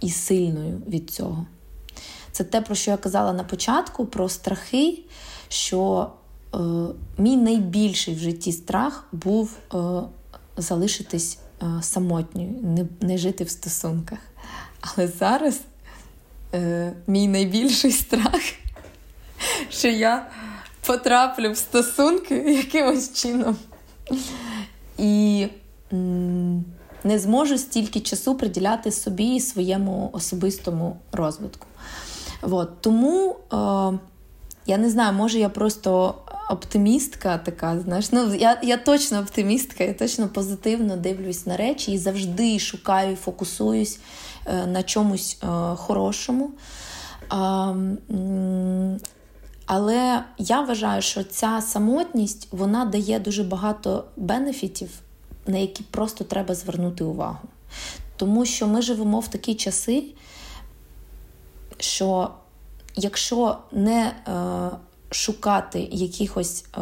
і 0.00 0.10
сильною 0.10 0.82
від 0.88 1.10
цього. 1.10 1.46
Це 2.32 2.44
те, 2.44 2.60
про 2.60 2.74
що 2.74 2.90
я 2.90 2.96
казала 2.96 3.32
на 3.32 3.44
початку, 3.44 4.06
про 4.06 4.28
страхи, 4.28 4.98
що 5.48 6.10
е, 6.54 6.58
мій 7.18 7.36
найбільший 7.36 8.14
в 8.14 8.18
житті 8.18 8.52
страх 8.52 9.08
був 9.12 9.56
е, 9.74 9.78
залишитись 10.56 11.38
е, 11.62 11.82
самотньою, 11.82 12.50
не, 12.62 12.86
не 13.00 13.18
жити 13.18 13.44
в 13.44 13.50
стосунках. 13.50 14.18
Але 14.80 15.08
зараз 15.08 15.60
е, 16.54 16.92
мій 17.06 17.28
найбільший 17.28 17.92
страх, 18.02 18.42
що 19.70 19.88
я 19.88 20.26
потраплю 20.86 21.52
в 21.52 21.56
стосунки 21.56 22.34
якимось 22.56 23.12
чином. 23.12 23.56
І 24.98 25.46
не 27.04 27.18
зможу 27.18 27.58
стільки 27.58 28.00
часу 28.00 28.34
приділяти 28.34 28.92
собі 28.92 29.34
і 29.34 29.40
своєму 29.40 30.10
особистому 30.12 30.96
розвитку. 31.12 31.66
От. 32.42 32.80
Тому 32.80 33.30
е, 33.30 33.56
я 34.66 34.78
не 34.78 34.90
знаю, 34.90 35.12
може 35.12 35.38
я 35.38 35.48
просто 35.48 36.14
оптимістка 36.50 37.38
така, 37.38 37.80
знаєш, 37.80 38.12
ну 38.12 38.34
я 38.34 38.60
я 38.62 38.76
точно 38.76 39.18
оптимістка, 39.18 39.84
я 39.84 39.94
точно 39.94 40.28
позитивно 40.28 40.96
дивлюсь 40.96 41.46
на 41.46 41.56
речі 41.56 41.92
і 41.92 41.98
завжди 41.98 42.58
шукаю, 42.58 43.16
фокусуюсь 43.16 43.98
е, 44.46 44.66
на 44.66 44.82
чомусь 44.82 45.38
е, 45.42 45.46
хорошому. 45.76 46.50
Але 49.72 50.24
я 50.38 50.60
вважаю, 50.60 51.02
що 51.02 51.24
ця 51.24 51.60
самотність 51.60 52.48
вона 52.50 52.84
дає 52.84 53.20
дуже 53.20 53.44
багато 53.44 54.04
бенефітів, 54.16 54.90
на 55.46 55.58
які 55.58 55.82
просто 55.82 56.24
треба 56.24 56.54
звернути 56.54 57.04
увагу. 57.04 57.48
Тому 58.16 58.46
що 58.46 58.66
ми 58.66 58.82
живемо 58.82 59.20
в 59.20 59.28
такі 59.28 59.54
часи, 59.54 60.04
що 61.78 62.30
якщо 62.96 63.58
не 63.72 64.00
е, 64.06 64.12
шукати 65.10 65.88
якихось, 65.92 66.64
е, 66.78 66.80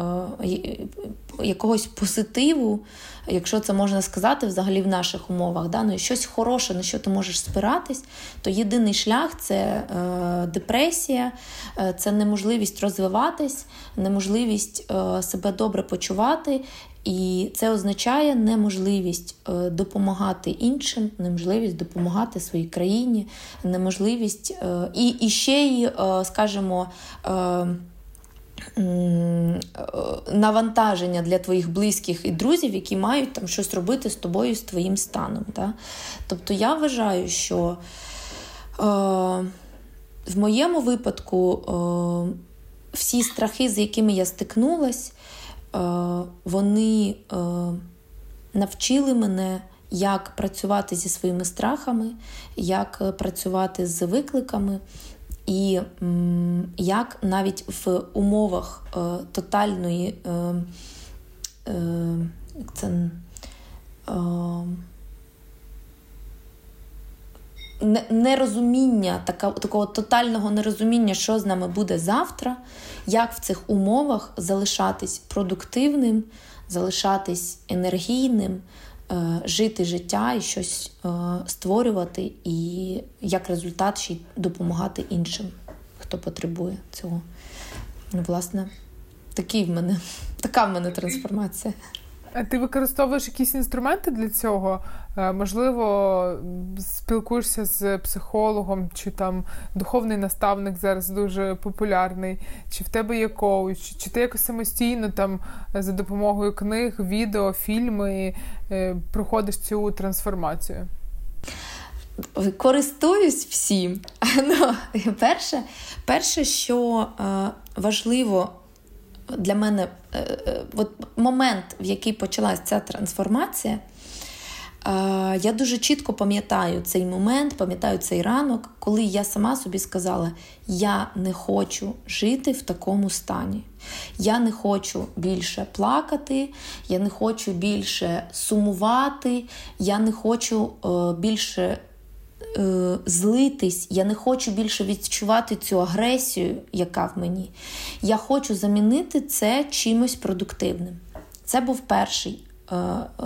якогось 1.43 1.87
позитиву, 1.87 2.79
якщо 3.27 3.59
це 3.59 3.73
можна 3.73 4.01
сказати, 4.01 4.47
взагалі 4.47 4.81
в 4.81 4.87
наших 4.87 5.29
умовах, 5.29 5.67
да? 5.67 5.83
ну, 5.83 5.97
щось 5.97 6.25
хороше, 6.25 6.73
на 6.73 6.83
що 6.83 6.99
ти 6.99 7.09
можеш 7.09 7.39
спиратись, 7.39 8.03
то 8.41 8.49
єдиний 8.49 8.93
шлях 8.93 9.31
це 9.39 9.55
е, 9.55 10.47
депресія, 10.53 11.31
е, 11.77 11.93
це 11.97 12.11
неможливість 12.11 12.81
розвиватись, 12.81 13.65
неможливість 13.97 14.91
е, 14.91 15.21
себе 15.23 15.51
добре 15.51 15.83
почувати. 15.83 16.61
І 17.05 17.51
це 17.55 17.69
означає 17.69 18.35
неможливість 18.35 19.35
е, 19.49 19.69
допомагати 19.69 20.49
іншим, 20.49 21.11
неможливість 21.17 21.77
допомагати 21.77 22.39
своїй 22.39 22.65
країні, 22.65 23.27
неможливість 23.63 24.57
е, 24.61 24.91
і, 24.93 25.09
і 25.09 25.29
ще 25.29 25.51
й, 25.51 25.85
е, 25.85 26.25
скажімо, 26.25 26.87
навантаження 30.33 31.21
для 31.21 31.39
твоїх 31.39 31.69
близьких 31.69 32.25
і 32.25 32.31
друзів, 32.31 32.75
які 32.75 32.97
мають 32.97 33.33
там 33.33 33.47
щось 33.47 33.73
робити 33.73 34.09
з 34.09 34.15
тобою, 34.15 34.55
з 34.55 34.61
твоїм 34.61 34.97
станом. 34.97 35.45
Да? 35.55 35.73
Тобто 36.27 36.53
я 36.53 36.73
вважаю, 36.73 37.29
що 37.29 37.77
е, 38.79 38.83
в 40.29 40.37
моєму 40.37 40.81
випадку 40.81 41.59
е, 41.59 41.71
всі 42.93 43.23
страхи, 43.23 43.69
з 43.69 43.77
якими 43.77 44.11
я 44.13 44.25
стикнулась, 44.25 45.11
е, 45.75 45.79
вони 46.45 47.15
е, 47.31 47.35
навчили 48.53 49.13
мене. 49.13 49.61
Як 49.91 50.35
працювати 50.35 50.95
зі 50.95 51.09
своїми 51.09 51.45
страхами, 51.45 52.11
як 52.55 53.17
працювати 53.17 53.87
з 53.87 54.05
викликами, 54.05 54.79
і 55.49 55.81
як 56.77 57.17
навіть 57.21 57.85
в 57.85 58.01
умовах 58.13 58.83
е, 58.97 58.99
тотальної 59.31 60.15
е, 60.25 60.31
е, 61.67 61.73
це, 62.73 62.87
е, 62.87 64.13
нерозуміння, 68.09 69.21
такого 69.25 69.85
тотального 69.85 70.51
нерозуміння, 70.51 71.13
що 71.13 71.39
з 71.39 71.45
нами 71.45 71.67
буде 71.67 71.99
завтра, 71.99 72.57
як 73.07 73.33
в 73.33 73.39
цих 73.39 73.69
умовах 73.69 74.33
залишатись 74.37 75.17
продуктивним, 75.17 76.23
залишатись 76.67 77.59
енергійним. 77.69 78.61
Е, 79.11 79.41
жити 79.45 79.85
життя 79.85 80.33
і 80.33 80.41
щось 80.41 80.91
е, 81.05 81.09
створювати, 81.45 82.31
і 82.43 83.01
як 83.21 83.49
результат 83.49 83.97
ще 83.97 84.13
й 84.13 84.19
допомагати 84.35 85.03
іншим, 85.09 85.45
хто 85.99 86.17
потребує 86.17 86.77
цього. 86.91 87.21
Ну, 88.13 88.23
власне, 88.27 88.69
такий 89.33 89.65
в 89.65 89.69
мене, 89.69 89.99
така 90.41 90.65
в 90.65 90.69
мене 90.69 90.91
трансформація. 90.91 91.73
А 92.33 92.43
ти 92.43 92.57
використовуєш 92.59 93.27
якісь 93.27 93.55
інструменти 93.55 94.11
для 94.11 94.29
цього? 94.29 94.83
Е, 95.17 95.31
можливо, 95.31 96.39
спілкуєшся 96.79 97.65
з 97.65 97.97
психологом, 97.97 98.89
чи 98.93 99.11
там 99.11 99.43
духовний 99.75 100.17
наставник 100.17 100.77
зараз 100.77 101.09
дуже 101.09 101.55
популярний, 101.55 102.39
чи 102.71 102.83
в 102.83 102.89
тебе 102.89 103.17
є 103.17 103.27
коуч, 103.27 103.77
чи 103.97 104.09
ти 104.09 104.19
якось 104.19 104.45
самостійно 104.45 105.09
там 105.09 105.39
за 105.73 105.91
допомогою 105.91 106.55
книг, 106.55 106.95
відео, 106.99 107.53
фільми 107.53 108.35
е, 108.71 108.95
проходиш 109.13 109.57
цю 109.57 109.91
трансформацію? 109.91 110.87
Користуюсь 112.57 113.45
всім. 113.45 114.01
Ну, 114.43 114.75
Перше, 115.19 115.63
перше, 116.05 116.45
що 116.45 117.07
е, 117.19 117.49
важливо 117.75 118.49
для 119.37 119.55
мене 119.55 119.87
е, 120.13 120.19
е, 120.47 120.61
от 120.75 120.91
момент, 121.17 121.65
в 121.79 121.85
який 121.85 122.13
почалась 122.13 122.59
ця 122.63 122.79
трансформація, 122.79 123.73
е, 123.73 123.79
я 125.41 125.53
дуже 125.53 125.77
чітко 125.77 126.13
пам'ятаю 126.13 126.81
цей 126.81 127.05
момент, 127.05 127.57
пам'ятаю 127.57 127.97
цей 127.97 128.21
ранок, 128.21 128.69
коли 128.79 129.03
я 129.03 129.23
сама 129.23 129.55
собі 129.55 129.79
сказала: 129.79 130.31
я 130.67 131.07
не 131.15 131.33
хочу 131.33 131.93
жити 132.07 132.51
в 132.51 132.61
такому 132.61 133.09
стані. 133.09 133.63
Я 134.17 134.39
не 134.39 134.51
хочу 134.51 135.05
більше 135.15 135.65
плакати, 135.71 136.49
я 136.87 136.99
не 136.99 137.09
хочу 137.09 137.51
більше 137.51 138.27
сумувати, 138.31 139.43
я 139.79 139.99
не 139.99 140.11
хочу 140.11 140.71
більше 141.19 141.77
е, 142.57 142.97
злитись, 143.05 143.87
я 143.89 144.03
не 144.03 144.15
хочу 144.15 144.51
більше 144.51 144.83
відчувати 144.83 145.55
цю 145.55 145.81
агресію, 145.81 146.55
яка 146.71 147.05
в 147.15 147.19
мені. 147.19 147.51
Я 148.01 148.17
хочу 148.17 148.55
замінити 148.55 149.21
це 149.21 149.65
чимось 149.69 150.15
продуктивним. 150.15 150.99
Це 151.45 151.61
був 151.61 151.79
перший 151.79 152.43
е, 152.71 152.75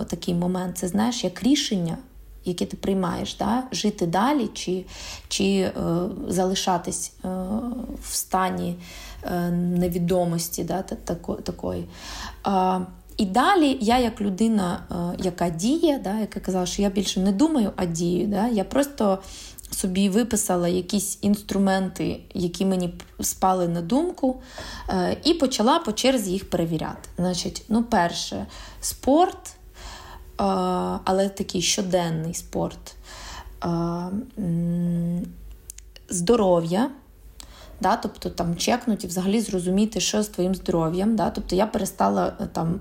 такий 0.10 0.34
момент. 0.34 0.78
Це 0.78 0.88
знаєш, 0.88 1.24
як 1.24 1.44
рішення 1.44 1.98
яке 2.46 2.66
ти 2.66 2.78
приймаєш, 2.78 3.36
да? 3.36 3.64
жити 3.72 4.08
далі 4.08 4.50
чи 4.54 4.86
чи 5.28 5.44
е, 5.46 5.72
залишатись 6.28 7.14
е, 7.26 7.28
в 8.02 8.14
стані 8.14 8.76
е, 9.24 9.50
невідомості 9.52 10.64
да, 10.64 10.82
тако, 10.82 11.36
такої. 11.36 11.86
Е, 12.48 12.80
і 13.18 13.26
далі 13.26 13.78
я, 13.82 14.00
як 14.00 14.22
людина, 14.22 14.80
е, 14.92 15.24
яка 15.24 15.50
діє, 15.50 16.00
да, 16.04 16.20
яка 16.20 16.40
казала, 16.40 16.66
що 16.66 16.82
я 16.82 16.90
більше 16.90 17.20
не 17.20 17.32
думаю, 17.32 17.72
а 17.76 17.86
дію. 17.86 18.28
Да, 18.28 18.48
Я 18.48 18.64
просто 18.64 19.20
собі 19.72 20.10
виписала 20.10 20.68
якісь 20.68 21.18
інструменти, 21.22 22.20
які 22.34 22.66
мені 22.66 22.94
спали 23.20 23.68
на 23.68 23.82
думку, 23.82 24.42
е, 24.90 25.18
і 25.24 25.34
почала 25.34 25.80
по 25.80 25.92
черзі 25.92 26.32
їх 26.32 26.50
перевіряти. 26.50 27.10
Значить, 27.18 27.64
ну, 27.70 27.84
перше, 27.84 28.46
спорт, 28.82 29.48
е, 29.48 29.54
але 31.04 31.30
такий 31.30 31.62
щоденний 31.62 32.34
спорт, 32.34 32.96
здоров'я. 36.10 36.90
Да, 37.82 37.96
Тобто 37.96 38.30
там 38.30 38.56
чекнуть 38.56 39.04
і 39.04 39.08
взагалі 39.08 39.42
зрозуміти, 39.42 40.00
що 40.00 40.24
з 40.24 40.28
твоїм 40.28 40.56
здоров'ям. 40.56 41.16
Да? 41.16 41.30
Тобто 41.30 41.56
я 41.56 41.66
перестала 41.66 42.34
е, 42.42 42.48
там 42.54 42.80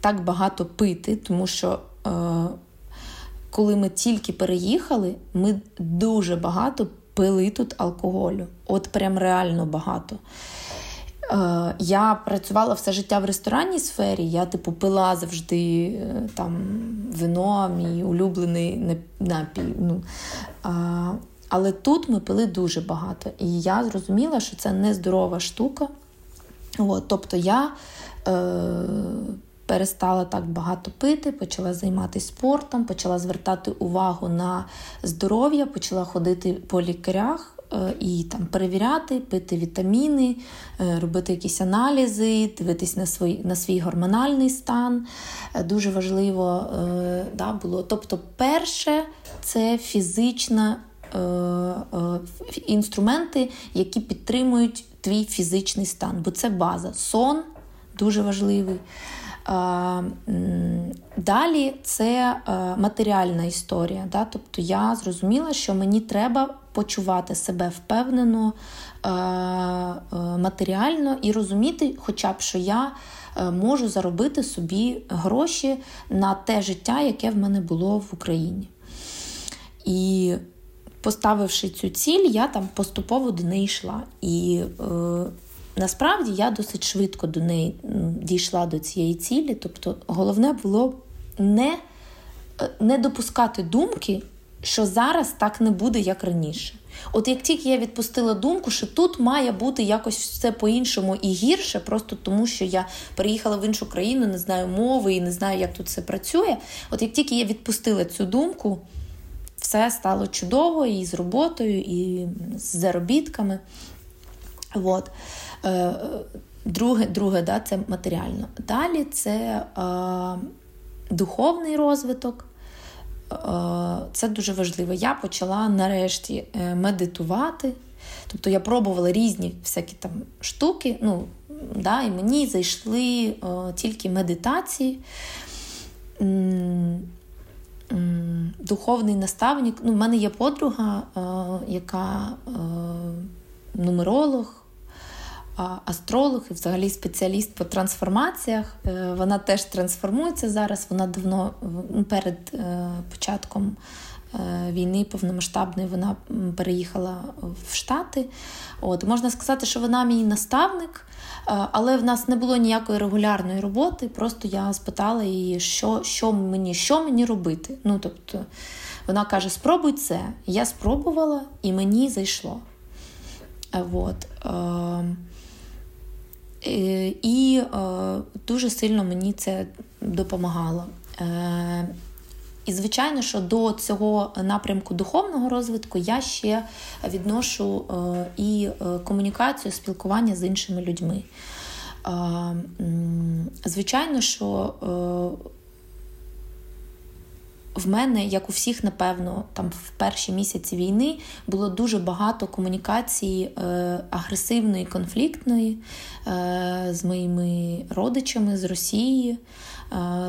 так 0.00 0.24
багато 0.24 0.64
пити, 0.64 1.16
тому 1.16 1.46
що 1.46 1.80
е, 2.06 2.10
коли 3.50 3.76
ми 3.76 3.88
тільки 3.88 4.32
переїхали, 4.32 5.14
ми 5.34 5.60
дуже 5.78 6.36
багато 6.36 6.86
пили 7.14 7.50
тут 7.50 7.74
алкоголю. 7.78 8.46
От 8.66 8.88
прям 8.88 9.18
реально 9.18 9.66
багато. 9.66 10.16
Е, 11.30 11.74
Я 11.78 12.20
працювала 12.26 12.74
все 12.74 12.92
життя 12.92 13.18
в 13.18 13.24
ресторанній 13.24 13.78
сфері, 13.78 14.30
я 14.30 14.46
типу 14.46 14.72
пила 14.72 15.16
завжди 15.16 15.84
е, 15.84 16.28
там 16.34 16.56
вино, 17.12 17.70
мій 17.76 18.02
улюблений 18.02 18.96
напій. 19.20 19.74
Ну, 19.78 20.02
але 21.48 21.72
тут 21.72 22.08
ми 22.08 22.20
пили 22.20 22.46
дуже 22.46 22.80
багато. 22.80 23.30
І 23.38 23.60
я 23.60 23.84
зрозуміла, 23.84 24.40
що 24.40 24.56
це 24.56 24.72
не 24.72 24.94
здорова 24.94 25.40
штука. 25.40 25.88
От, 26.78 27.08
Тобто 27.08 27.36
я 27.36 27.70
е, 28.28 28.84
перестала 29.66 30.24
так 30.24 30.46
багато 30.46 30.90
пити, 30.98 31.32
почала 31.32 31.74
займатися 31.74 32.28
спортом, 32.28 32.84
почала 32.84 33.18
звертати 33.18 33.70
увагу 33.70 34.28
на 34.28 34.64
здоров'я, 35.02 35.66
почала 35.66 36.04
ходити 36.04 36.52
по 36.52 36.82
лікарях. 36.82 37.58
Е, 37.72 37.94
і 38.00 38.24
там 38.24 38.46
перевіряти, 38.46 39.20
пити 39.20 39.56
вітаміни, 39.56 40.36
е, 40.80 41.00
робити 41.00 41.32
якісь 41.32 41.60
аналізи, 41.60 42.50
дивитись 42.58 42.96
на 42.96 43.06
свій 43.06 43.40
на 43.44 43.56
свій 43.56 43.80
гормональний 43.80 44.50
стан. 44.50 45.06
Е, 45.54 45.62
дуже 45.62 45.90
важливо 45.90 46.66
да, 47.34 47.52
було. 47.52 47.82
Тобто, 47.82 48.18
перше 48.36 49.04
це 49.40 49.78
фізична 49.78 50.76
інструменти, 52.66 53.50
які 53.74 54.00
підтримують 54.00 54.84
твій 55.00 55.24
фізичний 55.24 55.86
стан, 55.86 56.22
бо 56.24 56.30
це 56.30 56.50
база. 56.50 56.94
Сон 56.94 57.42
дуже 57.98 58.22
важливий. 58.22 58.76
Е, 58.76 60.02
далі 61.16 61.74
це 61.82 62.36
матеріальна 62.78 63.44
історія. 63.44 64.08
Тобто 64.32 64.62
я 64.62 64.94
зрозуміла, 64.94 65.52
що 65.52 65.74
мені 65.74 66.00
треба 66.00 66.54
почувати 66.72 67.34
себе 67.34 67.72
впевнено 67.76 68.52
матеріально 70.38 71.16
і 71.22 71.32
розуміти, 71.32 71.96
хоча 71.98 72.32
б 72.32 72.40
що 72.40 72.58
я 72.58 72.92
можу 73.52 73.88
заробити 73.88 74.42
собі 74.42 75.02
гроші 75.08 75.76
на 76.10 76.34
те 76.34 76.62
життя, 76.62 77.00
яке 77.00 77.30
в 77.30 77.36
мене 77.36 77.60
було 77.60 77.98
в 77.98 78.08
Україні. 78.12 78.68
І 79.84 80.34
поставивши 81.00 81.68
цю 81.68 81.88
ціль, 81.88 82.30
я 82.30 82.48
там 82.48 82.68
поступово 82.74 83.30
до 83.30 83.42
неї 83.42 83.64
йшла. 83.64 84.02
І 84.20 84.62
е, 84.80 84.84
насправді 85.76 86.32
я 86.32 86.50
досить 86.50 86.84
швидко 86.84 87.26
до 87.26 87.40
неї 87.40 87.74
дійшла 88.22 88.66
до 88.66 88.78
цієї 88.78 89.14
цілі. 89.14 89.54
Тобто, 89.54 89.96
головне 90.06 90.52
було 90.52 90.94
не, 91.38 91.78
е, 92.60 92.70
не 92.80 92.98
допускати 92.98 93.62
думки, 93.62 94.22
що 94.62 94.86
зараз 94.86 95.34
так 95.38 95.60
не 95.60 95.70
буде, 95.70 96.00
як 96.00 96.24
раніше. 96.24 96.74
От 97.12 97.28
як 97.28 97.42
тільки 97.42 97.68
я 97.68 97.78
відпустила 97.78 98.34
думку, 98.34 98.70
що 98.70 98.86
тут 98.86 99.20
має 99.20 99.52
бути 99.52 99.82
якось 99.82 100.16
все 100.16 100.52
по-іншому 100.52 101.16
і 101.22 101.32
гірше, 101.32 101.80
просто 101.80 102.16
тому 102.22 102.46
що 102.46 102.64
я 102.64 102.86
переїхала 103.14 103.56
в 103.56 103.64
іншу 103.64 103.88
країну, 103.88 104.26
не 104.26 104.38
знаю 104.38 104.68
мови 104.68 105.14
і 105.14 105.20
не 105.20 105.32
знаю, 105.32 105.60
як 105.60 105.74
тут 105.74 105.86
все 105.86 106.02
працює. 106.02 106.56
От 106.90 107.02
як 107.02 107.12
тільки 107.12 107.38
я 107.38 107.44
відпустила 107.44 108.04
цю 108.04 108.24
думку, 108.24 108.78
все 109.68 109.90
стало 109.90 110.26
чудово 110.26 110.86
і 110.86 111.04
з 111.04 111.14
роботою, 111.14 111.80
і 111.80 112.28
з 112.56 112.76
заробітками. 112.76 113.58
От. 114.74 115.10
Е, 115.64 115.94
друге, 116.64 117.06
друге 117.06 117.42
да, 117.42 117.60
це 117.60 117.78
матеріально. 117.88 118.48
Далі 118.58 119.04
це 119.04 119.30
е, 119.30 119.84
духовний 121.10 121.76
розвиток. 121.76 122.44
Е, 123.32 123.36
це 124.12 124.28
дуже 124.28 124.52
важливо. 124.52 124.92
Я 124.92 125.14
почала 125.14 125.68
нарешті 125.68 126.44
е, 126.54 126.74
медитувати. 126.74 127.72
Тобто 128.26 128.50
я 128.50 128.60
пробувала 128.60 129.12
різні 129.12 129.54
всякі 129.62 129.96
там 129.98 130.10
штуки, 130.40 130.98
ну, 131.02 131.24
да, 131.76 132.02
і 132.02 132.10
мені 132.10 132.46
зайшли 132.46 133.26
е, 133.26 133.72
тільки 133.74 134.10
медитації 134.10 134.98
духовний 138.58 139.14
наставник. 139.14 139.76
Ну, 139.82 139.92
в 139.92 139.96
мене 139.96 140.16
є 140.16 140.30
подруга, 140.30 141.02
е, 141.16 141.20
яка 141.72 142.28
е, 142.46 142.50
нумеролог. 143.74 144.54
Астролог 145.84 146.42
і 146.50 146.54
взагалі 146.54 146.90
спеціаліст 146.90 147.54
по 147.54 147.64
трансформаціях. 147.64 148.74
Е, 148.86 149.14
вона 149.18 149.38
теж 149.38 149.64
трансформується 149.64 150.50
зараз. 150.50 150.86
Вона 150.90 151.06
давно 151.06 151.54
ну, 151.90 152.04
перед 152.04 152.52
початком 153.10 153.76
війни 154.70 155.04
повномасштабної 155.04 155.88
вона 155.88 156.16
переїхала 156.56 157.24
в 157.70 157.74
Штати. 157.74 158.26
От 158.80 159.04
Можна 159.04 159.30
сказати, 159.30 159.66
що 159.66 159.80
вона 159.80 160.04
мій 160.04 160.24
наставник. 160.24 161.04
Але 161.44 161.96
в 161.96 162.04
нас 162.04 162.28
не 162.28 162.36
було 162.36 162.56
ніякої 162.56 162.98
регулярної 162.98 163.60
роботи. 163.60 164.08
Просто 164.08 164.48
я 164.48 164.72
спитала 164.72 165.22
її, 165.22 165.60
що 165.60 166.02
що 166.02 166.32
мені 166.32 166.74
що 166.74 167.04
мені 167.04 167.24
робити. 167.24 167.74
Ну, 167.84 167.98
тобто, 167.98 168.44
Вона 169.06 169.24
каже: 169.24 169.50
спробуй 169.50 169.92
це. 169.92 170.20
Я 170.46 170.66
спробувала 170.66 171.42
і 171.62 171.72
мені 171.72 172.08
зайшло. 172.08 172.60
От. 173.92 174.26
І 177.22 177.62
дуже 178.46 178.70
сильно 178.70 179.04
мені 179.04 179.32
це 179.32 179.66
допомагало. 180.00 180.84
Е, 182.68 182.70
і, 182.70 182.72
звичайно, 182.72 183.22
що 183.22 183.40
до 183.40 183.72
цього 183.72 184.32
напрямку 184.42 184.94
духовного 184.94 185.48
розвитку 185.48 185.98
я 185.98 186.20
ще 186.20 186.62
відношу 187.08 187.84
е, 187.90 188.26
і 188.36 188.68
е, 188.80 188.98
комунікацію, 188.98 189.72
спілкування 189.72 190.36
з 190.36 190.44
іншими 190.44 190.82
людьми. 190.82 191.22
Звичайно, 193.64 194.20
що 194.20 194.74
е, 194.82 195.58
в 197.74 197.88
мене, 197.88 198.24
як 198.24 198.48
у 198.48 198.52
всіх, 198.52 198.84
напевно, 198.84 199.44
там 199.52 199.68
в 199.68 199.90
перші 199.90 200.32
місяці 200.32 200.76
війни 200.76 201.18
було 201.46 201.68
дуже 201.68 201.98
багато 201.98 202.46
комунікації 202.46 203.44
е, 203.44 203.60
агресивної, 204.10 204.84
конфліктної 204.84 205.78
е, 206.26 206.88
з 206.90 207.04
моїми 207.04 207.78
родичами 207.90 208.56
з 208.56 208.64
Росії, 208.64 209.32
е, 209.32 209.38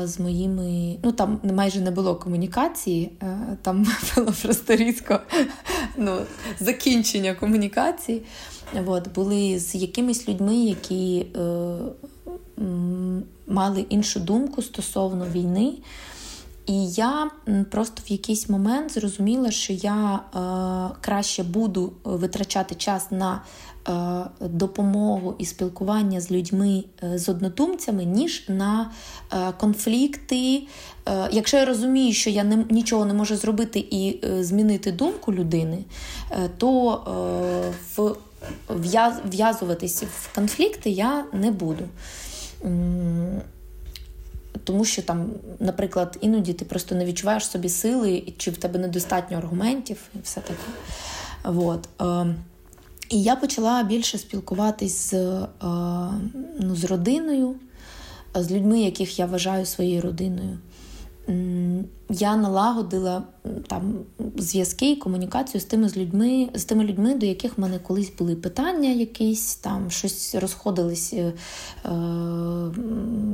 з 0.04 0.20
моїми. 0.20 0.96
Ну 1.02 1.12
там 1.12 1.40
майже 1.42 1.80
не 1.80 1.90
було 1.90 2.16
комунікації, 2.16 3.12
е, 3.22 3.56
там 3.62 3.86
було 4.16 4.32
просто 4.42 4.76
різко 4.76 5.20
ну, 5.96 6.18
закінчення 6.60 7.34
комунікації. 7.34 8.22
От, 8.86 9.14
були 9.14 9.58
з 9.58 9.74
якимись 9.74 10.28
людьми, 10.28 10.56
які 10.56 11.26
е, 11.36 11.76
мали 13.46 13.80
іншу 13.88 14.20
думку 14.20 14.62
стосовно 14.62 15.26
війни. 15.26 15.72
І 16.70 16.86
я 16.90 17.30
просто 17.70 18.02
в 18.06 18.12
якийсь 18.12 18.48
момент 18.48 18.92
зрозуміла, 18.92 19.50
що 19.50 19.72
я 19.72 20.14
е, 20.14 20.38
краще 21.00 21.42
буду 21.42 21.92
витрачати 22.04 22.74
час 22.74 23.10
на 23.10 23.42
е, 23.88 23.92
допомогу 24.40 25.34
і 25.38 25.44
спілкування 25.44 26.20
з 26.20 26.30
людьми, 26.30 26.84
е, 27.02 27.18
з 27.18 27.28
однодумцями, 27.28 28.04
ніж 28.04 28.44
на 28.48 28.90
е, 29.32 29.52
конфлікти. 29.52 30.62
Е, 31.08 31.28
якщо 31.32 31.56
я 31.56 31.64
розумію, 31.64 32.12
що 32.12 32.30
я 32.30 32.44
не, 32.44 32.64
нічого 32.70 33.04
не 33.04 33.14
можу 33.14 33.36
зробити 33.36 33.86
і 33.90 34.20
е, 34.24 34.44
змінити 34.44 34.92
думку 34.92 35.32
людини, 35.32 35.84
е, 36.30 36.50
то 36.58 37.02
в, 37.96 38.16
в'язуватись 39.24 40.02
в 40.02 40.34
конфлікти 40.34 40.90
я 40.90 41.24
не 41.32 41.50
буду. 41.50 41.84
Тому 44.70 44.84
що 44.84 45.02
там, 45.02 45.30
наприклад, 45.60 46.18
іноді 46.20 46.52
ти 46.52 46.64
просто 46.64 46.94
не 46.94 47.04
відчуваєш 47.04 47.46
собі 47.46 47.68
сили, 47.68 48.32
чи 48.36 48.50
в 48.50 48.56
тебе 48.56 48.78
недостатньо 48.78 49.36
аргументів, 49.36 49.96
і 50.14 50.18
все 50.22 50.40
таке. 50.40 50.62
От. 51.44 51.88
Е, 52.00 52.34
і 53.08 53.22
я 53.22 53.36
почала 53.36 53.82
більше 53.82 54.18
спілкуватись 54.18 55.10
з, 55.10 55.14
е, 55.14 55.46
ну, 56.60 56.76
з 56.76 56.84
родиною, 56.84 57.54
з 58.34 58.50
людьми, 58.50 58.80
яких 58.80 59.18
я 59.18 59.26
вважаю 59.26 59.66
своєю 59.66 60.02
родиною. 60.02 60.58
Я 62.10 62.36
налагодила 62.36 63.22
там 63.66 63.94
зв'язки 64.36 64.90
і 64.90 64.96
комунікацію 64.96 65.60
з 65.60 65.64
тими 65.64 65.88
з 65.88 65.96
людьми, 65.96 66.48
з 66.54 66.64
тими 66.64 66.84
людьми, 66.84 67.14
до 67.14 67.26
яких 67.26 67.58
в 67.58 67.60
мене 67.60 67.78
колись 67.78 68.12
були 68.18 68.36
питання, 68.36 68.90
якісь 68.90 69.54
там 69.54 69.90
щось 69.90 70.34
розходились, 70.34 71.12
е, 71.12 71.32
е, 71.84 71.92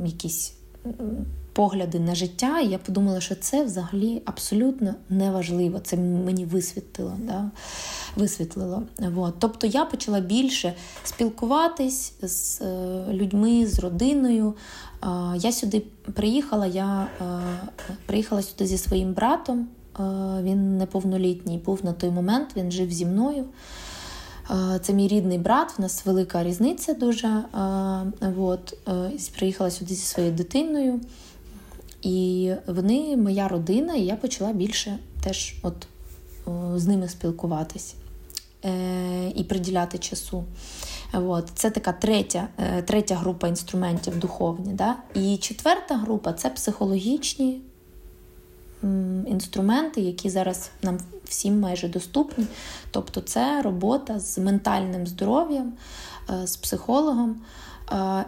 якісь 0.05 0.57
погляди 1.53 1.99
на 1.99 2.15
життя. 2.15 2.59
І 2.59 2.67
я 2.67 2.77
подумала, 2.77 3.21
що 3.21 3.35
це 3.35 3.63
взагалі 3.63 4.21
абсолютно 4.25 4.95
неважливо. 5.09 5.79
Це 5.79 5.97
мені 5.97 6.45
висвітлило. 6.45 7.13
Да? 7.19 7.51
висвітлило. 8.17 8.83
От. 9.15 9.33
Тобто 9.39 9.67
я 9.67 9.85
почала 9.85 10.19
більше 10.19 10.73
спілкуватись 11.03 12.13
з 12.21 12.61
е, 12.61 13.03
людьми, 13.11 13.67
з 13.67 13.79
родиною. 13.79 14.53
Я 15.35 15.51
сюди 15.51 15.83
приїхала, 16.13 16.65
я 16.65 17.07
е, 17.21 17.25
приїхала 18.05 18.41
сюди 18.41 18.67
зі 18.67 18.77
своїм 18.77 19.13
братом. 19.13 19.67
Е, 19.99 20.03
він 20.41 20.77
неповнолітній 20.77 21.57
був 21.57 21.85
на 21.85 21.93
той 21.93 22.09
момент, 22.09 22.49
він 22.55 22.71
жив 22.71 22.91
зі 22.91 23.05
мною. 23.05 23.45
Це 24.81 24.93
мій 24.93 25.07
рідний 25.07 25.37
брат, 25.37 25.77
в 25.77 25.81
нас 25.81 26.05
велика 26.05 26.43
різниця 26.43 26.93
дуже. 26.93 27.43
От, 28.37 28.77
Приїхала 29.37 29.71
сюди 29.71 29.93
зі 29.93 30.01
своєю 30.01 30.33
дитиною. 30.33 30.99
І 32.01 32.51
вони 32.67 33.17
моя 33.17 33.47
родина, 33.47 33.95
і 33.95 34.01
я 34.01 34.15
почала 34.15 34.53
більше 34.53 34.99
теж 35.23 35.55
от 35.61 35.87
з 36.75 36.87
ними 36.87 37.07
спілкуватись 37.07 37.95
е, 38.65 39.29
і 39.35 39.43
приділяти 39.43 39.97
часу. 39.97 40.43
От. 41.13 41.49
Це 41.53 41.69
така 41.69 41.93
третя 41.93 42.47
е, 42.57 42.81
третя 42.81 43.15
група 43.15 43.47
інструментів 43.47 44.19
духовні. 44.19 44.73
Да? 44.73 44.95
І 45.13 45.37
четверта 45.37 45.97
група 45.97 46.33
це 46.33 46.49
психологічні 46.49 47.61
інструменти, 49.27 50.01
які 50.01 50.29
зараз 50.29 50.69
нам 50.81 50.97
всім 51.29 51.59
майже 51.59 51.87
доступні. 51.87 52.45
Тобто 52.91 53.21
це 53.21 53.61
робота 53.61 54.19
з 54.19 54.37
ментальним 54.37 55.07
здоров'ям, 55.07 55.73
е, 56.29 56.47
з 56.47 56.57
психологом. 56.57 57.35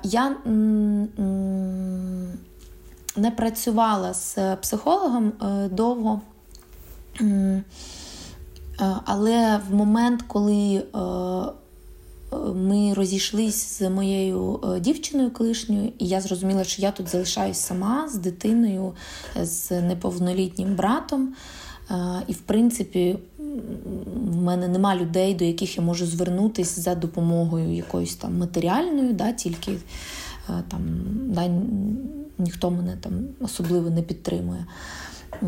Я 0.04 0.36
не 3.16 3.32
працювала 3.38 4.14
з 4.14 4.56
психологом 4.62 5.32
довго. 5.72 6.22
Але 9.06 9.60
в 9.70 9.74
момент, 9.76 10.24
коли 10.28 10.84
ми 12.56 12.94
розійшлись 12.94 13.80
з 13.80 13.90
моєю 13.90 14.60
дівчиною 14.80 15.32
колишньою, 15.32 15.92
і 15.98 16.08
я 16.08 16.22
зрозуміла, 16.22 16.64
що 16.64 16.82
я 16.82 16.92
тут 16.92 17.08
залишаюсь 17.08 17.58
сама 17.58 18.10
з 18.10 18.16
дитиною, 18.16 18.94
з 19.42 19.82
неповнолітнім 19.82 20.76
братом. 20.76 21.34
І, 22.28 22.34
в 22.34 22.40
принципі, 22.40 23.18
в 24.16 24.36
мене 24.36 24.68
нема 24.68 24.96
людей, 24.96 25.34
до 25.34 25.46
яких 25.46 25.78
я 25.78 25.84
можу 25.84 26.06
звернутися 26.06 26.82
за 26.82 26.96
допомогою 26.96 27.76
якоюсь 27.76 28.16
там 28.16 28.38
матеріальною, 28.38 29.14
да, 29.14 29.32
тільки 29.32 29.78
там 30.48 30.82
да, 31.28 31.50
ніхто 32.38 32.72
мене 32.72 32.98
там 33.02 33.14
особливо 33.42 33.90
не 33.90 34.02
підтримує. 34.02 34.66
Е, 35.44 35.46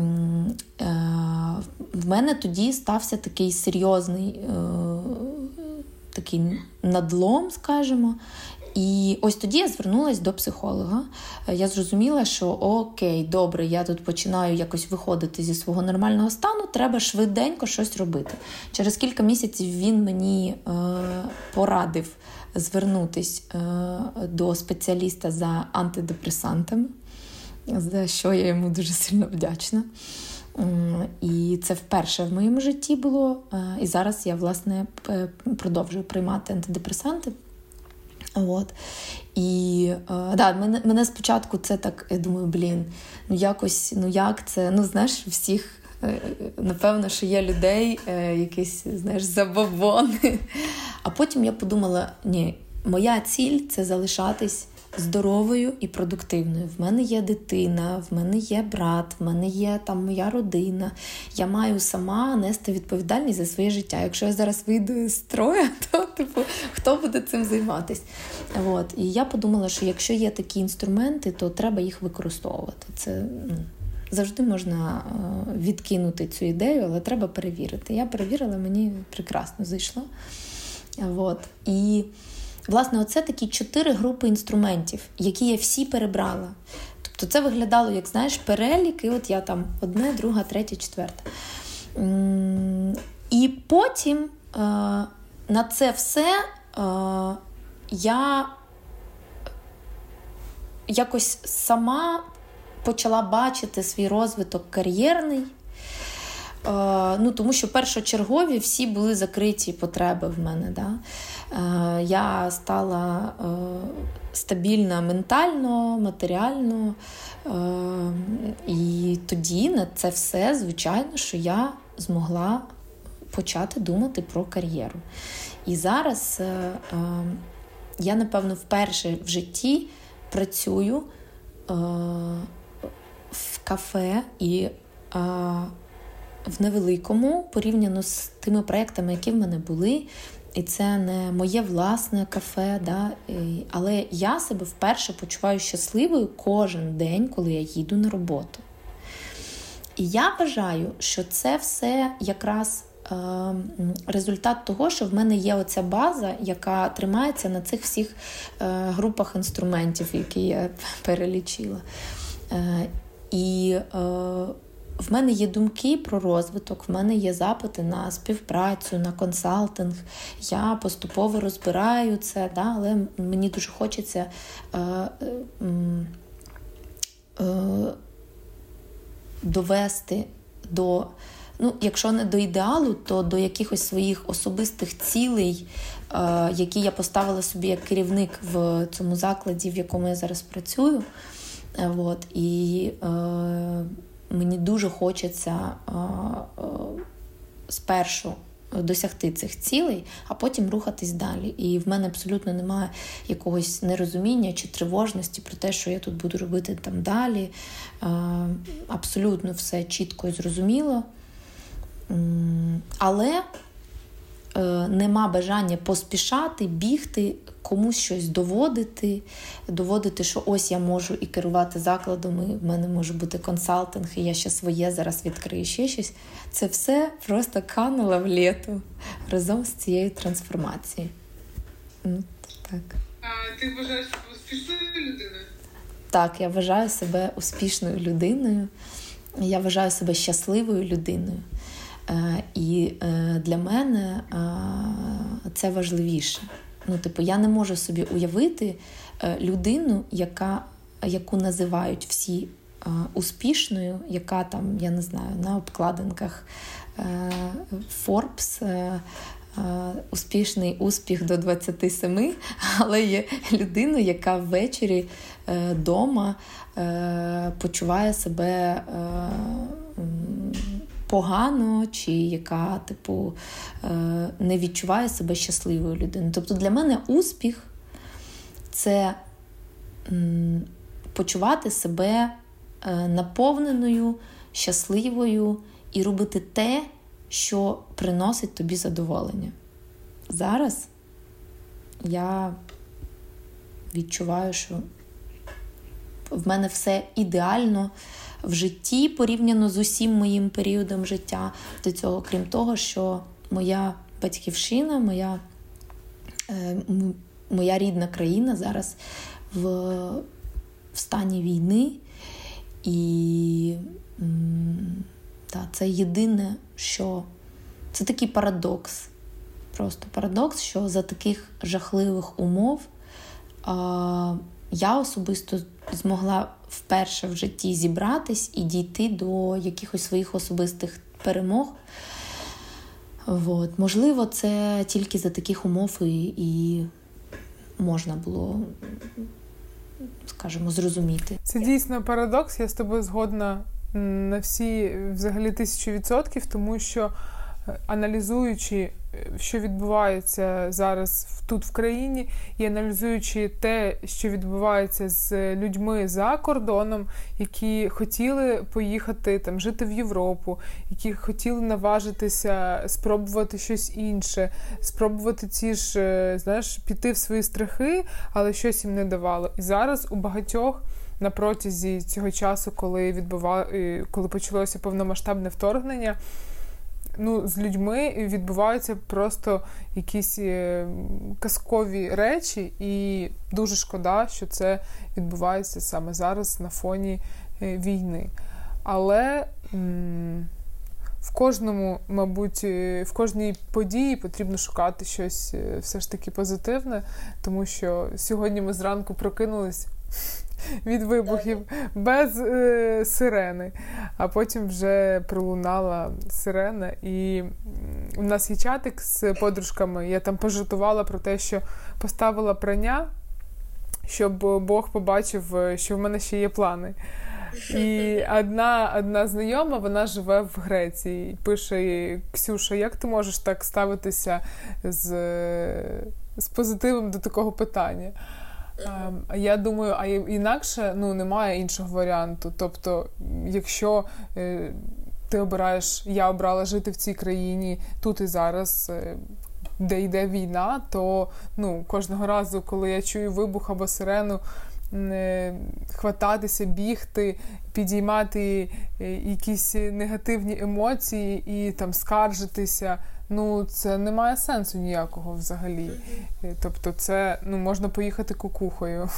в 1.94 2.08
мене 2.08 2.34
тоді 2.34 2.72
стався 2.72 3.16
такий 3.16 3.52
серйозний 3.52 4.28
е, 4.28 4.52
такий 6.10 6.42
надлом, 6.82 7.50
скажімо. 7.50 8.14
І 8.74 9.18
ось 9.22 9.34
тоді 9.34 9.58
я 9.58 9.68
звернулася 9.68 10.20
до 10.20 10.32
психолога. 10.32 11.02
Е, 11.48 11.54
я 11.54 11.68
зрозуміла, 11.68 12.24
що 12.24 12.48
окей, 12.48 13.24
добре, 13.24 13.66
я 13.66 13.84
тут 13.84 14.04
починаю 14.04 14.56
якось 14.56 14.90
виходити 14.90 15.42
зі 15.42 15.54
свого 15.54 15.82
нормального 15.82 16.30
стану, 16.30 16.66
треба 16.72 17.00
швиденько 17.00 17.66
щось 17.66 17.96
робити. 17.96 18.34
Через 18.72 18.96
кілька 18.96 19.22
місяців 19.22 19.76
він 19.76 20.04
мені 20.04 20.54
е, 20.68 20.72
порадив 21.54 22.16
звернутися 22.54 23.42
е, 23.54 24.26
до 24.26 24.54
спеціаліста 24.54 25.30
за 25.30 25.66
антидепресантами 25.72 26.84
за 27.66 28.06
що 28.06 28.32
я 28.32 28.46
йому 28.46 28.70
дуже 28.70 28.92
сильно 28.92 29.26
вдячна. 29.32 29.82
І 31.20 31.58
це 31.62 31.74
вперше 31.74 32.24
в 32.24 32.32
моєму 32.32 32.60
житті 32.60 32.96
було. 32.96 33.42
Е, 33.52 33.76
і 33.80 33.86
зараз 33.86 34.26
я, 34.26 34.34
власне, 34.34 34.86
продовжую 35.58 36.04
приймати 36.04 36.52
антидепресанти. 36.52 37.32
От. 38.34 38.74
І 39.34 39.88
е, 40.10 40.36
да, 40.36 40.52
мене 40.52 40.82
мене 40.84 41.04
спочатку 41.04 41.58
це 41.58 41.76
так, 41.76 42.06
я 42.10 42.18
думаю, 42.18 42.46
блін, 42.46 42.84
ну 43.28 43.36
якось, 43.36 43.94
ну 43.96 44.08
як 44.08 44.48
це? 44.48 44.70
Ну, 44.70 44.84
знаєш, 44.84 45.26
всіх, 45.26 45.68
е, 46.02 46.20
напевно, 46.56 47.08
що 47.08 47.26
є 47.26 47.42
людей, 47.42 47.98
якісь, 48.36 48.84
знаєш, 48.94 49.22
забобони. 49.22 50.38
А 51.02 51.10
потім 51.10 51.44
я 51.44 51.52
подумала: 51.52 52.12
ні, 52.24 52.58
моя 52.84 53.20
ціль 53.20 53.60
це 53.68 53.84
залишатись 53.84 54.66
здоровою 54.98 55.72
і 55.80 55.88
продуктивною. 55.88 56.68
В 56.78 56.80
мене 56.80 57.02
є 57.02 57.22
дитина, 57.22 58.04
в 58.10 58.14
мене 58.14 58.38
є 58.38 58.62
брат, 58.62 59.14
в 59.18 59.24
мене 59.24 59.46
є 59.46 59.80
там 59.84 60.04
моя 60.04 60.30
родина. 60.30 60.90
Я 61.36 61.46
маю 61.46 61.80
сама 61.80 62.36
нести 62.36 62.72
відповідальність 62.72 63.38
за 63.38 63.46
своє 63.46 63.70
життя. 63.70 64.02
Якщо 64.02 64.26
я 64.26 64.32
зараз 64.32 64.64
вийду 64.66 65.08
з 65.08 65.14
строя, 65.14 65.70
то 65.90 66.06
типу 66.06 66.40
хто 66.72 66.96
буде 66.96 67.20
цим 67.20 67.44
займатися? 67.44 68.02
От. 68.66 68.94
І 68.96 69.12
я 69.12 69.24
подумала, 69.24 69.68
що 69.68 69.86
якщо 69.86 70.12
є 70.12 70.30
такі 70.30 70.60
інструменти, 70.60 71.32
то 71.32 71.50
треба 71.50 71.80
їх 71.80 72.02
використовувати. 72.02 72.86
Це 72.94 73.24
ну, 73.48 73.56
Завжди 74.14 74.42
можна 74.42 75.04
е, 75.06 75.58
відкинути 75.58 76.26
цю 76.26 76.44
ідею, 76.44 76.82
але 76.84 77.00
треба 77.00 77.28
перевірити. 77.28 77.94
Я 77.94 78.06
перевірила, 78.06 78.56
мені 78.56 78.92
прекрасно 79.10 79.64
зайшло. 79.64 80.02
От. 81.16 81.38
І 81.64 82.04
Власне, 82.68 83.00
оце 83.00 83.22
такі 83.22 83.46
чотири 83.46 83.92
групи 83.92 84.28
інструментів, 84.28 85.00
які 85.18 85.48
я 85.48 85.56
всі 85.56 85.84
перебрала. 85.84 86.48
Тобто 87.02 87.26
це 87.26 87.40
виглядало, 87.40 87.90
як 87.90 88.06
знаєш, 88.06 88.36
перелік, 88.36 89.04
і 89.04 89.10
от 89.10 89.30
я 89.30 89.40
там 89.40 89.64
одне, 89.80 90.12
друга, 90.12 90.42
третя, 90.42 90.76
четверта. 90.76 91.22
І 93.30 93.48
потім 93.66 94.18
е, 94.18 94.58
на 95.48 95.64
це 95.72 95.90
все 95.90 96.26
е, 96.30 96.82
я 97.90 98.48
якось 100.88 101.38
сама 101.44 102.22
почала 102.84 103.22
бачити 103.22 103.82
свій 103.82 104.08
розвиток 104.08 104.70
кар'єрний. 104.70 105.42
Е, 106.66 107.18
ну, 107.18 107.32
Тому 107.32 107.52
що 107.52 107.72
першочергові 107.72 108.58
всі 108.58 108.86
були 108.86 109.14
закриті 109.14 109.72
потреби 109.80 110.28
в 110.28 110.38
мене. 110.38 110.70
Да? 110.70 110.90
Е, 111.98 112.02
я 112.02 112.50
стала 112.50 113.32
е, 113.40 113.44
стабільна 114.32 115.00
ментально, 115.00 115.98
матеріально. 115.98 116.94
І 118.66 119.18
тоді 119.26 119.70
на 119.70 119.86
це 119.94 120.08
все, 120.08 120.54
звичайно, 120.54 121.16
що 121.16 121.36
я 121.36 121.72
змогла 121.98 122.60
почати 123.30 123.80
думати 123.80 124.22
про 124.32 124.44
кар'єру. 124.44 125.00
І 125.66 125.76
зараз 125.76 126.40
я, 127.98 128.14
напевно, 128.14 128.54
вперше 128.54 129.16
в 129.24 129.28
житті 129.28 129.86
працюю 130.30 131.02
в 133.32 133.58
кафе 133.64 134.22
і 134.38 134.68
в 136.46 136.62
невеликому 136.62 137.48
порівняно 137.52 138.02
з 138.02 138.30
тими 138.40 138.62
проектами, 138.62 139.12
які 139.12 139.30
в 139.30 139.36
мене 139.36 139.58
були. 139.58 140.02
І 140.54 140.62
це 140.62 140.98
не 140.98 141.32
моє 141.32 141.62
власне 141.62 142.26
кафе, 142.30 142.80
да? 142.84 143.10
але 143.70 144.04
я 144.10 144.40
себе 144.40 144.64
вперше 144.64 145.12
почуваю 145.12 145.58
щасливою 145.58 146.28
кожен 146.36 146.96
день, 146.96 147.28
коли 147.28 147.52
я 147.52 147.60
їду 147.60 147.96
на 147.96 148.10
роботу. 148.10 148.60
І 149.96 150.08
я 150.08 150.36
вважаю, 150.38 150.90
що 150.98 151.24
це 151.24 151.56
все 151.56 152.12
якраз 152.20 152.84
е, 153.10 153.14
результат 154.06 154.64
того, 154.64 154.90
що 154.90 155.04
в 155.06 155.14
мене 155.14 155.36
є 155.36 155.54
оця 155.54 155.82
база, 155.82 156.34
яка 156.40 156.88
тримається 156.88 157.48
на 157.48 157.60
цих 157.60 157.82
всіх 157.82 158.10
е, 158.10 158.66
групах 158.90 159.32
інструментів, 159.36 160.08
які 160.12 160.46
я 160.46 160.70
перелічила. 161.02 161.80
Е, 162.52 162.86
і 163.30 163.76
в 165.08 165.12
мене 165.12 165.32
є 165.32 165.46
думки 165.46 165.96
про 165.96 166.20
розвиток, 166.20 166.88
в 166.88 166.92
мене 166.92 167.14
є 167.14 167.34
запити 167.34 167.82
на 167.82 168.10
співпрацю, 168.10 168.98
на 168.98 169.12
консалтинг. 169.12 169.94
Я 170.50 170.78
поступово 170.82 171.40
розбираю 171.40 172.16
це, 172.16 172.50
да, 172.54 172.74
але 172.76 172.96
мені 173.18 173.48
дуже 173.48 173.70
хочеться 173.70 174.26
е, 174.74 174.78
е, 174.78 175.08
е, 177.40 177.44
довести 179.42 180.24
до, 180.70 181.06
ну, 181.58 181.72
якщо 181.80 182.12
не 182.12 182.24
до 182.24 182.38
ідеалу, 182.38 182.94
то 182.94 183.22
до 183.22 183.38
якихось 183.38 183.82
своїх 183.82 184.22
особистих 184.26 184.98
цілей, 184.98 185.66
е, 186.14 186.50
які 186.54 186.80
я 186.80 186.90
поставила 186.90 187.42
собі 187.42 187.68
як 187.68 187.80
керівник 187.80 188.30
в 188.52 188.86
цьому 188.92 189.16
закладі, 189.16 189.70
в 189.70 189.76
якому 189.76 190.08
я 190.08 190.14
зараз 190.14 190.42
працюю. 190.42 191.02
Е, 191.78 191.90
от, 191.98 192.26
І 192.34 192.90
е, 193.02 193.06
мені 194.32 194.58
дуже 194.58 194.90
хочеться 194.90 195.72
е, 195.88 195.92
е, 195.92 196.64
спершу 197.68 198.34
досягти 198.76 199.32
цих 199.32 199.60
цілей, 199.60 200.04
а 200.28 200.34
потім 200.34 200.70
рухатись 200.70 201.12
далі. 201.12 201.48
І 201.48 201.78
в 201.78 201.88
мене 201.88 202.06
абсолютно 202.06 202.52
немає 202.52 202.90
якогось 203.28 203.82
нерозуміння 203.82 204.52
чи 204.52 204.68
тривожності 204.68 205.40
про 205.40 205.56
те, 205.56 205.72
що 205.72 205.90
я 205.90 205.98
тут 205.98 206.14
буду 206.14 206.38
робити 206.38 206.78
там 206.80 207.02
далі. 207.02 207.50
Абсолютно 208.88 209.52
все 209.52 209.84
чітко 209.84 210.28
і 210.28 210.32
зрозуміло. 210.32 211.02
Але 212.98 213.42
Е, 213.42 213.71
нема 214.88 215.28
бажання 215.28 215.76
поспішати, 215.76 216.66
бігти, 216.66 217.34
комусь 217.62 217.96
щось 217.96 218.28
доводити, 218.28 219.22
доводити, 219.68 220.24
що 220.24 220.42
ось 220.46 220.70
я 220.70 220.78
можу 220.78 221.14
і 221.14 221.26
керувати 221.26 221.78
закладом, 221.78 222.50
і 222.50 222.56
в 222.56 222.64
мене 222.64 222.88
може 222.88 223.12
бути 223.12 223.38
консалтинг, 223.38 224.06
і 224.16 224.24
я 224.24 224.34
ще 224.34 224.50
своє 224.50 224.92
зараз 224.92 225.24
відкрию 225.24 225.64
ще 225.64 225.88
щось. 225.88 226.12
Це 226.50 226.66
все 226.66 227.12
просто 227.26 227.62
кануло 227.74 228.18
в 228.18 228.26
літу 228.26 228.82
разом 229.30 229.64
з 229.64 229.72
цією 229.72 230.10
трансформацією. 230.10 231.12
Ну, 232.04 232.22
так. 232.70 232.96
А 233.20 233.60
ти 233.60 233.74
вважаєш 233.74 234.06
себе 234.06 234.22
успішною 234.34 234.80
людиною? 234.96 235.46
Так, 236.10 236.40
я 236.40 236.48
вважаю 236.48 236.88
себе 236.88 237.30
успішною 237.36 237.96
людиною. 237.96 238.68
Я 239.40 239.58
вважаю 239.58 239.90
себе 239.90 240.14
щасливою 240.14 240.84
людиною. 240.84 241.38
Е, 242.10 242.42
і 242.54 242.94
е, 243.02 243.42
для 243.44 243.56
мене 243.56 244.20
е, 244.32 245.50
це 245.54 245.70
важливіше. 245.70 246.40
Ну, 246.86 246.98
типу, 246.98 247.22
я 247.22 247.38
не 247.38 247.48
можу 247.48 247.76
собі 247.76 248.02
уявити 248.02 248.74
людину, 249.40 250.04
яка, 250.10 250.64
яку 251.06 251.36
називають 251.36 252.06
всі 252.08 252.48
успішною, 253.14 254.00
яка 254.08 254.44
там, 254.44 254.78
я 254.80 254.90
не 254.90 255.02
знаю, 255.02 255.36
на 255.44 255.56
обкладинках 255.56 256.46
Forbes. 258.06 258.62
Успішний 260.10 260.76
успіх 260.78 261.24
до 261.24 261.36
27, 261.36 262.34
але 262.78 263.02
є 263.02 263.24
людина, 263.52 263.98
яка 263.98 264.36
ввечері 264.36 265.04
вдома 265.46 266.34
почуває 267.58 268.14
себе 268.14 268.82
погано, 271.12 271.86
чи 271.86 272.12
яка, 272.12 272.78
типу, 272.78 273.32
е, 273.84 273.88
не 274.38 274.58
відчуває 274.58 275.08
себе 275.08 275.34
щасливою 275.34 275.96
людиною. 275.96 276.32
Тобто 276.34 276.54
для 276.54 276.70
мене 276.70 276.98
успіх 277.06 277.64
це 278.70 279.14
почувати 281.12 281.70
себе 281.70 282.32
е, 282.86 283.08
наповненою, 283.08 284.14
щасливою 284.52 285.58
і 285.92 286.02
робити 286.02 286.40
те, 286.40 286.82
що 287.28 287.78
приносить 287.94 288.54
тобі 288.54 288.76
задоволення. 288.76 289.52
Зараз 290.28 290.88
я 292.04 292.54
відчуваю, 293.94 294.52
що 294.52 294.74
в 296.30 296.48
мене 296.48 296.66
все 296.66 297.02
ідеально 297.14 297.90
в 298.42 298.54
житті 298.54 299.08
порівняно 299.08 299.68
з 299.68 299.78
усім 299.78 300.12
моїм 300.12 300.50
періодом 300.50 301.06
життя 301.06 301.52
до 301.84 301.92
цього, 301.92 302.22
крім 302.30 302.44
того, 302.44 302.76
що 302.76 303.20
моя 303.50 303.94
батьківщина, 304.22 304.98
моя 304.98 305.40
е, 306.50 306.76
моя 307.50 307.78
рідна 307.78 308.06
країна 308.06 308.56
зараз 308.56 308.96
в, 309.54 309.68
в 310.92 310.98
стані 310.98 311.42
війни. 311.42 311.92
І 312.84 313.76
та, 315.46 315.68
це 315.72 315.88
єдине, 315.88 316.56
що 316.76 317.22
це 317.92 318.04
такий 318.04 318.28
парадокс. 318.28 319.08
Просто 319.76 320.06
парадокс, 320.10 320.60
що 320.60 320.88
за 320.88 321.02
таких 321.02 321.48
жахливих 321.62 322.40
умов 322.40 322.80
я 324.72 324.98
особисто 324.98 325.58
змогла 325.92 326.48
вперше 326.68 327.26
в 327.26 327.36
житті 327.36 327.74
зібратись 327.74 328.50
і 328.54 328.62
дійти 328.62 329.08
до 329.08 329.56
якихось 329.56 330.02
своїх 330.02 330.34
особистих 330.34 331.00
перемог. 331.24 331.72
От. 333.26 333.78
Можливо, 333.78 334.26
це 334.26 334.84
тільки 334.86 335.18
за 335.18 335.30
таких 335.30 335.64
умов 335.64 335.98
і, 336.00 336.34
і 336.36 336.86
можна 337.78 338.14
було, 338.14 338.60
скажімо, 340.26 340.70
зрозуміти. 340.70 341.38
Це 341.42 341.60
дійсно 341.60 342.02
парадокс. 342.02 342.60
Я 342.60 342.68
з 342.68 342.74
тобою 342.74 343.02
згодна 343.02 343.64
на 343.94 344.38
всі 344.38 344.98
взагалі 345.12 345.52
тисячу 345.52 345.90
відсотків, 345.90 346.46
тому 346.46 346.78
що 346.78 347.10
аналізуючи, 347.86 348.92
що 349.38 349.58
відбувається 349.58 350.66
зараз 350.72 351.26
тут 351.46 351.64
в 351.64 351.72
країні, 351.72 352.28
і 352.58 352.66
аналізуючи 352.66 353.48
те, 353.48 353.96
що 354.04 354.28
відбувається 354.28 355.08
з 355.08 355.56
людьми 355.56 356.08
за 356.08 356.36
кордоном, 356.36 357.06
які 357.38 357.88
хотіли 357.88 358.64
поїхати 358.72 359.38
там 359.38 359.60
жити 359.60 359.84
в 359.84 359.92
Європу, 359.92 360.58
які 360.90 361.12
хотіли 361.12 361.60
наважитися, 361.60 362.84
спробувати 362.86 363.58
щось 363.58 363.96
інше, 363.96 364.52
спробувати 364.80 365.48
ці 365.48 365.74
ж, 365.74 366.00
е, 366.00 366.38
знаєш, 366.38 366.76
піти 366.76 367.12
в 367.12 367.16
свої 367.16 367.42
страхи, 367.42 368.04
але 368.32 368.52
щось 368.52 368.84
їм 368.84 368.94
не 368.94 369.04
давало. 369.04 369.50
І 369.56 369.62
зараз 369.62 370.06
у 370.10 370.16
багатьох. 370.16 370.82
На 371.20 371.30
протязі 371.30 372.00
цього 372.00 372.30
часу, 372.30 372.72
коли 372.76 373.12
відбува... 373.12 373.66
Е, 373.72 374.04
коли 374.10 374.28
почалося 374.28 374.78
повномасштабне 374.78 375.48
вторгнення, 375.48 376.16
ну, 377.18 377.48
з 377.48 377.58
людьми 377.58 378.14
відбуваються 378.16 378.96
просто 379.06 379.60
якісь 379.94 380.38
е, 380.38 380.86
казкові 381.40 382.10
речі, 382.10 382.72
і 382.78 383.28
дуже 383.52 383.76
шкода, 383.76 384.28
що 384.30 384.46
це 384.46 384.80
відбувається 385.16 385.80
саме 385.80 386.14
зараз 386.14 386.60
на 386.60 386.68
фоні 386.68 387.20
е, 387.62 387.76
війни. 387.78 388.30
Але 388.82 389.46
в 391.20 391.32
кожному, 391.32 392.00
мабуть, 392.08 392.60
е, 392.64 393.02
в 393.02 393.12
кожній 393.12 393.54
події 393.72 394.16
потрібно 394.16 394.56
шукати 394.56 395.04
щось 395.04 395.54
все 395.80 396.00
ж 396.00 396.10
таки 396.10 396.30
позитивне, 396.30 397.02
тому 397.42 397.66
що 397.66 398.08
сьогодні 398.16 398.60
ми 398.60 398.72
зранку 398.72 399.14
прокинулись 399.14 399.86
від 400.86 401.02
вибухів 401.02 401.58
без 401.94 402.40
е, 402.40 403.04
сирени. 403.04 403.72
А 404.16 404.28
потім 404.28 404.66
вже 404.66 405.20
пролунала 405.28 406.10
сирена. 406.30 406.92
І 407.02 407.42
у 408.16 408.22
нас 408.22 408.50
є 408.50 408.56
чатик 408.56 409.00
з 409.00 409.34
подружками. 409.34 410.08
Я 410.08 410.20
там 410.20 410.36
пожартувала 410.36 411.04
про 411.04 411.18
те, 411.18 411.38
що 411.38 411.60
поставила 411.98 412.54
прання, 412.54 413.06
щоб 414.06 414.32
Бог 414.64 414.92
побачив, 414.92 415.56
е, 415.56 415.76
що 415.76 415.96
в 415.96 415.98
мене 415.98 416.20
ще 416.20 416.40
є 416.40 416.48
плани. 416.48 416.94
І 417.70 418.18
одна 418.38 418.94
одна 418.98 419.26
знайома, 419.26 419.78
вона 419.78 420.06
живе 420.06 420.40
в 420.40 420.58
Греції. 420.60 421.38
Пише 421.42 422.20
Ксюша, 422.32 422.74
як 422.74 422.96
ти 422.96 423.06
можеш 423.06 423.38
так 423.38 423.64
ставитися 423.64 424.40
з, 424.84 425.06
з 426.36 426.48
позитивом 426.48 427.10
до 427.10 427.18
такого 427.18 427.52
питання? 427.52 428.10
Ем, 428.86 429.24
я 429.34 429.56
думаю, 429.56 429.94
а 429.98 430.06
інакше 430.06 430.92
ну 430.96 431.14
немає 431.14 431.60
іншого 431.60 431.88
варіанту. 431.94 432.52
Тобто, 432.56 433.06
якщо 433.46 434.04
е, 434.36 434.72
ти 435.28 435.40
обираєш, 435.40 436.02
я 436.06 436.30
обрала 436.30 436.64
жити 436.64 436.90
в 436.90 436.96
цій 436.96 437.14
країні 437.14 437.80
тут 438.00 438.20
і 438.20 438.26
зараз. 438.26 438.90
Е, 438.94 439.16
де 439.78 440.00
йде 440.00 440.26
війна, 440.26 440.82
то 440.90 441.28
ну 441.56 441.84
кожного 441.86 442.26
разу, 442.26 442.62
коли 442.62 442.90
я 442.90 443.02
чую 443.02 443.32
вибух 443.32 443.70
або 443.70 443.86
сирену, 443.86 444.40
е, 444.92 445.54
хвататися, 445.94 446.64
бігти, 446.64 447.36
підіймати 447.72 448.70
якісь 449.24 449.74
негативні 449.74 450.58
емоції 450.60 451.42
і 451.46 451.72
там 451.72 451.92
скаржитися 451.92 452.98
ну 453.32 453.64
це 453.64 453.98
не 453.98 454.12
має 454.12 454.36
сенсу 454.36 454.78
ніякого 454.78 455.32
взагалі. 455.32 455.90
Е, 456.44 456.54
тобто, 456.62 456.92
це 456.92 457.38
ну 457.42 457.58
можна 457.58 457.88
поїхати 457.88 458.34
кукухою. 458.34 459.08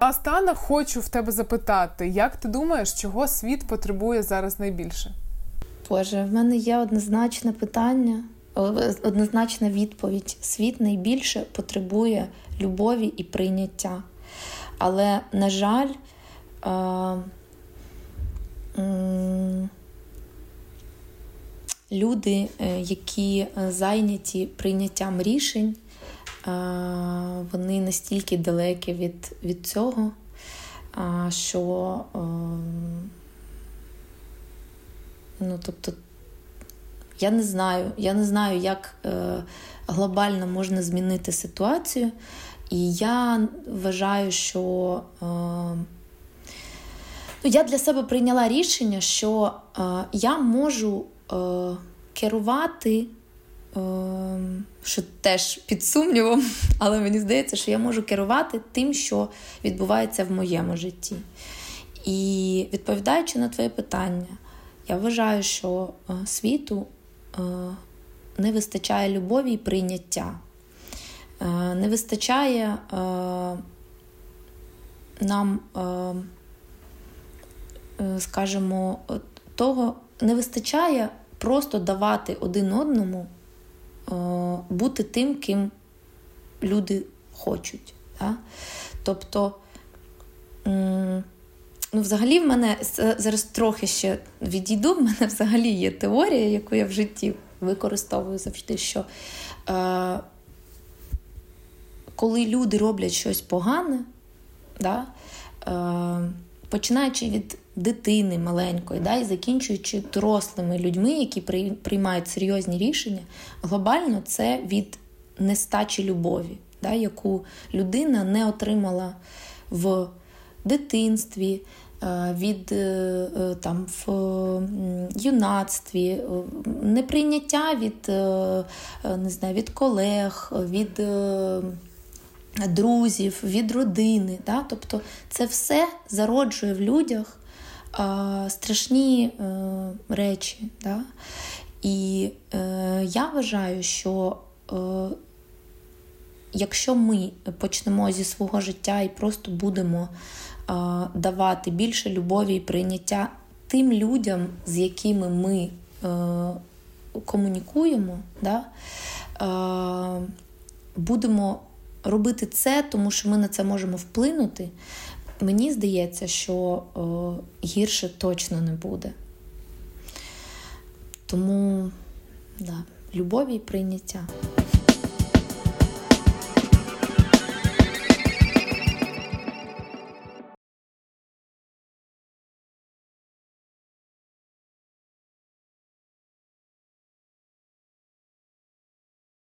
Наостанок 0.00 0.56
хочу 0.56 1.00
в 1.00 1.08
тебе 1.08 1.32
запитати, 1.32 2.08
як 2.08 2.36
ти 2.36 2.48
думаєш, 2.48 2.92
чого 2.92 3.28
світ 3.28 3.66
потребує 3.66 4.22
зараз 4.22 4.60
найбільше? 4.60 5.14
Боже, 5.88 6.24
в 6.24 6.32
мене 6.32 6.56
є 6.56 6.78
однозначне 6.78 7.52
питання. 7.52 8.24
однозначна 9.02 9.70
відповідь: 9.70 10.36
світ 10.40 10.80
найбільше 10.80 11.40
потребує 11.40 12.26
любові 12.60 13.06
і 13.06 13.24
прийняття. 13.24 14.02
Але, 14.78 15.20
на 15.32 15.50
жаль, 15.50 15.88
люди, 21.92 22.48
е, 22.60 22.80
які 22.80 23.46
зайняті 23.68 24.46
прийняттям 24.46 25.22
рішень, 25.22 25.76
вони 27.52 27.80
настільки 27.80 28.36
далекі 28.36 28.92
від, 28.92 29.36
від 29.42 29.66
цього, 29.66 30.12
що 31.28 32.04
ну, 35.40 35.60
тобто, 35.64 35.92
я 37.20 37.30
не 37.30 37.42
знаю, 37.42 37.92
я 37.96 38.14
не 38.14 38.24
знаю, 38.24 38.58
як 38.58 38.94
е, 39.04 39.42
глобально 39.86 40.46
можна 40.46 40.82
змінити 40.82 41.32
ситуацію. 41.32 42.10
І 42.70 42.94
я 42.94 43.48
вважаю, 43.66 44.32
що 44.32 45.02
е, 45.22 45.26
ну, 47.44 47.50
я 47.50 47.62
для 47.62 47.78
себе 47.78 48.02
прийняла 48.02 48.48
рішення, 48.48 49.00
що 49.00 49.52
е, 49.78 49.82
я 50.12 50.38
можу 50.38 51.04
е, 51.32 51.36
керувати, 52.12 53.06
е, 53.76 53.80
що 54.82 55.02
теж 55.20 55.56
під 55.56 55.84
сумнівом, 55.84 56.44
але 56.78 57.00
мені 57.00 57.20
здається, 57.20 57.56
що 57.56 57.70
я 57.70 57.78
можу 57.78 58.02
керувати 58.02 58.60
тим, 58.72 58.94
що 58.94 59.28
відбувається 59.64 60.24
в 60.24 60.32
моєму 60.32 60.76
житті. 60.76 61.16
І 62.04 62.66
відповідаючи 62.72 63.38
на 63.38 63.48
твоє 63.48 63.68
питання, 63.68 64.26
я 64.88 64.96
вважаю, 64.96 65.42
що 65.42 65.88
е, 66.10 66.26
світу 66.26 66.86
е, 67.38 67.40
не 68.38 68.52
вистачає 68.52 69.10
любові 69.10 69.52
і 69.52 69.56
прийняття. 69.56 70.38
Е, 71.40 71.74
не 71.74 71.88
вистачає 71.88 72.78
нам, 75.20 75.60
скажімо, 78.18 78.98
того, 79.54 79.94
не 80.20 80.34
вистачає 80.34 81.08
просто 81.38 81.78
давати 81.78 82.36
один 82.40 82.72
одному 82.72 83.26
бути 84.70 85.02
тим, 85.02 85.34
ким 85.34 85.70
люди 86.62 87.02
хочуть. 87.32 87.94
Тобто 89.02 89.54
Ну, 91.94 92.00
взагалі, 92.00 92.40
в 92.40 92.46
мене 92.46 92.76
зараз 93.18 93.42
трохи 93.42 93.86
ще 93.86 94.18
відійду. 94.42 94.94
В 94.98 95.02
мене 95.02 95.26
взагалі 95.26 95.68
є 95.68 95.90
теорія, 95.90 96.48
яку 96.48 96.74
я 96.74 96.86
в 96.86 96.90
житті 96.90 97.34
використовую 97.60 98.38
завжди, 98.38 98.76
що 98.76 99.04
е, 99.68 100.20
коли 102.16 102.46
люди 102.46 102.78
роблять 102.78 103.12
щось 103.12 103.40
погане, 103.40 104.00
да, 104.80 105.06
е, 105.66 106.30
починаючи 106.68 107.30
від 107.30 107.58
дитини 107.76 108.38
маленької, 108.38 109.00
да, 109.00 109.16
і 109.16 109.24
закінчуючи 109.24 110.02
дорослими 110.12 110.78
людьми, 110.78 111.10
які 111.10 111.40
приймають 111.82 112.28
серйозні 112.28 112.78
рішення, 112.78 113.22
глобально 113.62 114.22
це 114.24 114.60
від 114.66 114.98
нестачі 115.38 116.04
любові, 116.04 116.58
да, 116.82 116.92
яку 116.92 117.44
людина 117.74 118.24
не 118.24 118.48
отримала 118.48 119.14
в 119.70 120.06
дитинстві. 120.64 121.60
Е, 122.04 122.34
від 122.38 122.72
е, 122.72 122.76
е, 123.36 123.54
там 123.54 123.86
в 124.06 124.06
юнацтві, 125.16 126.20
неприйняття 126.82 127.74
від 127.74 128.08
не 129.18 129.30
знаю, 129.30 129.54
від 129.54 129.70
колег, 129.70 130.52
від 130.68 131.02
друзів, 132.68 133.40
від 133.44 133.72
родини. 133.72 134.38
Да? 134.46 134.64
Тобто 134.68 135.00
це 135.28 135.46
все 135.46 135.88
зароджує 136.08 136.74
в 136.74 136.80
людях 136.80 137.38
страшні 138.48 139.30
речі. 140.08 140.70
Да? 140.82 141.00
І 141.82 142.30
я 143.02 143.30
вважаю, 143.34 143.82
що 143.82 144.36
якщо 146.52 146.94
ми 146.94 147.30
почнемо 147.58 148.12
зі 148.12 148.24
свого 148.24 148.60
життя 148.60 149.00
і 149.00 149.08
просто 149.08 149.50
будемо 149.50 150.08
давати 151.14 151.70
більше 151.70 152.10
любові 152.10 152.54
і 152.54 152.60
прийняття 152.60 153.28
тим 153.66 153.92
людям, 153.92 154.46
з 154.66 154.78
якими 154.78 155.28
ми 155.28 155.68
е, 156.04 157.20
комунікуємо, 157.24 158.18
да, 158.42 158.64
е, 159.40 160.22
будемо 160.96 161.60
робити 162.04 162.46
це, 162.46 162.84
тому 162.90 163.10
що 163.10 163.28
ми 163.28 163.38
на 163.38 163.48
це 163.48 163.64
можемо 163.64 163.96
вплинути. 163.96 164.68
Мені 165.44 165.72
здається, 165.72 166.26
що 166.26 166.54
о, 166.94 167.34
гірше 167.64 168.08
точно 168.08 168.60
не 168.60 168.72
буде. 168.72 169.12
Тому 171.26 171.90
да, 172.58 172.84
любові 173.14 173.54
і 173.54 173.58
прийняття. 173.58 174.26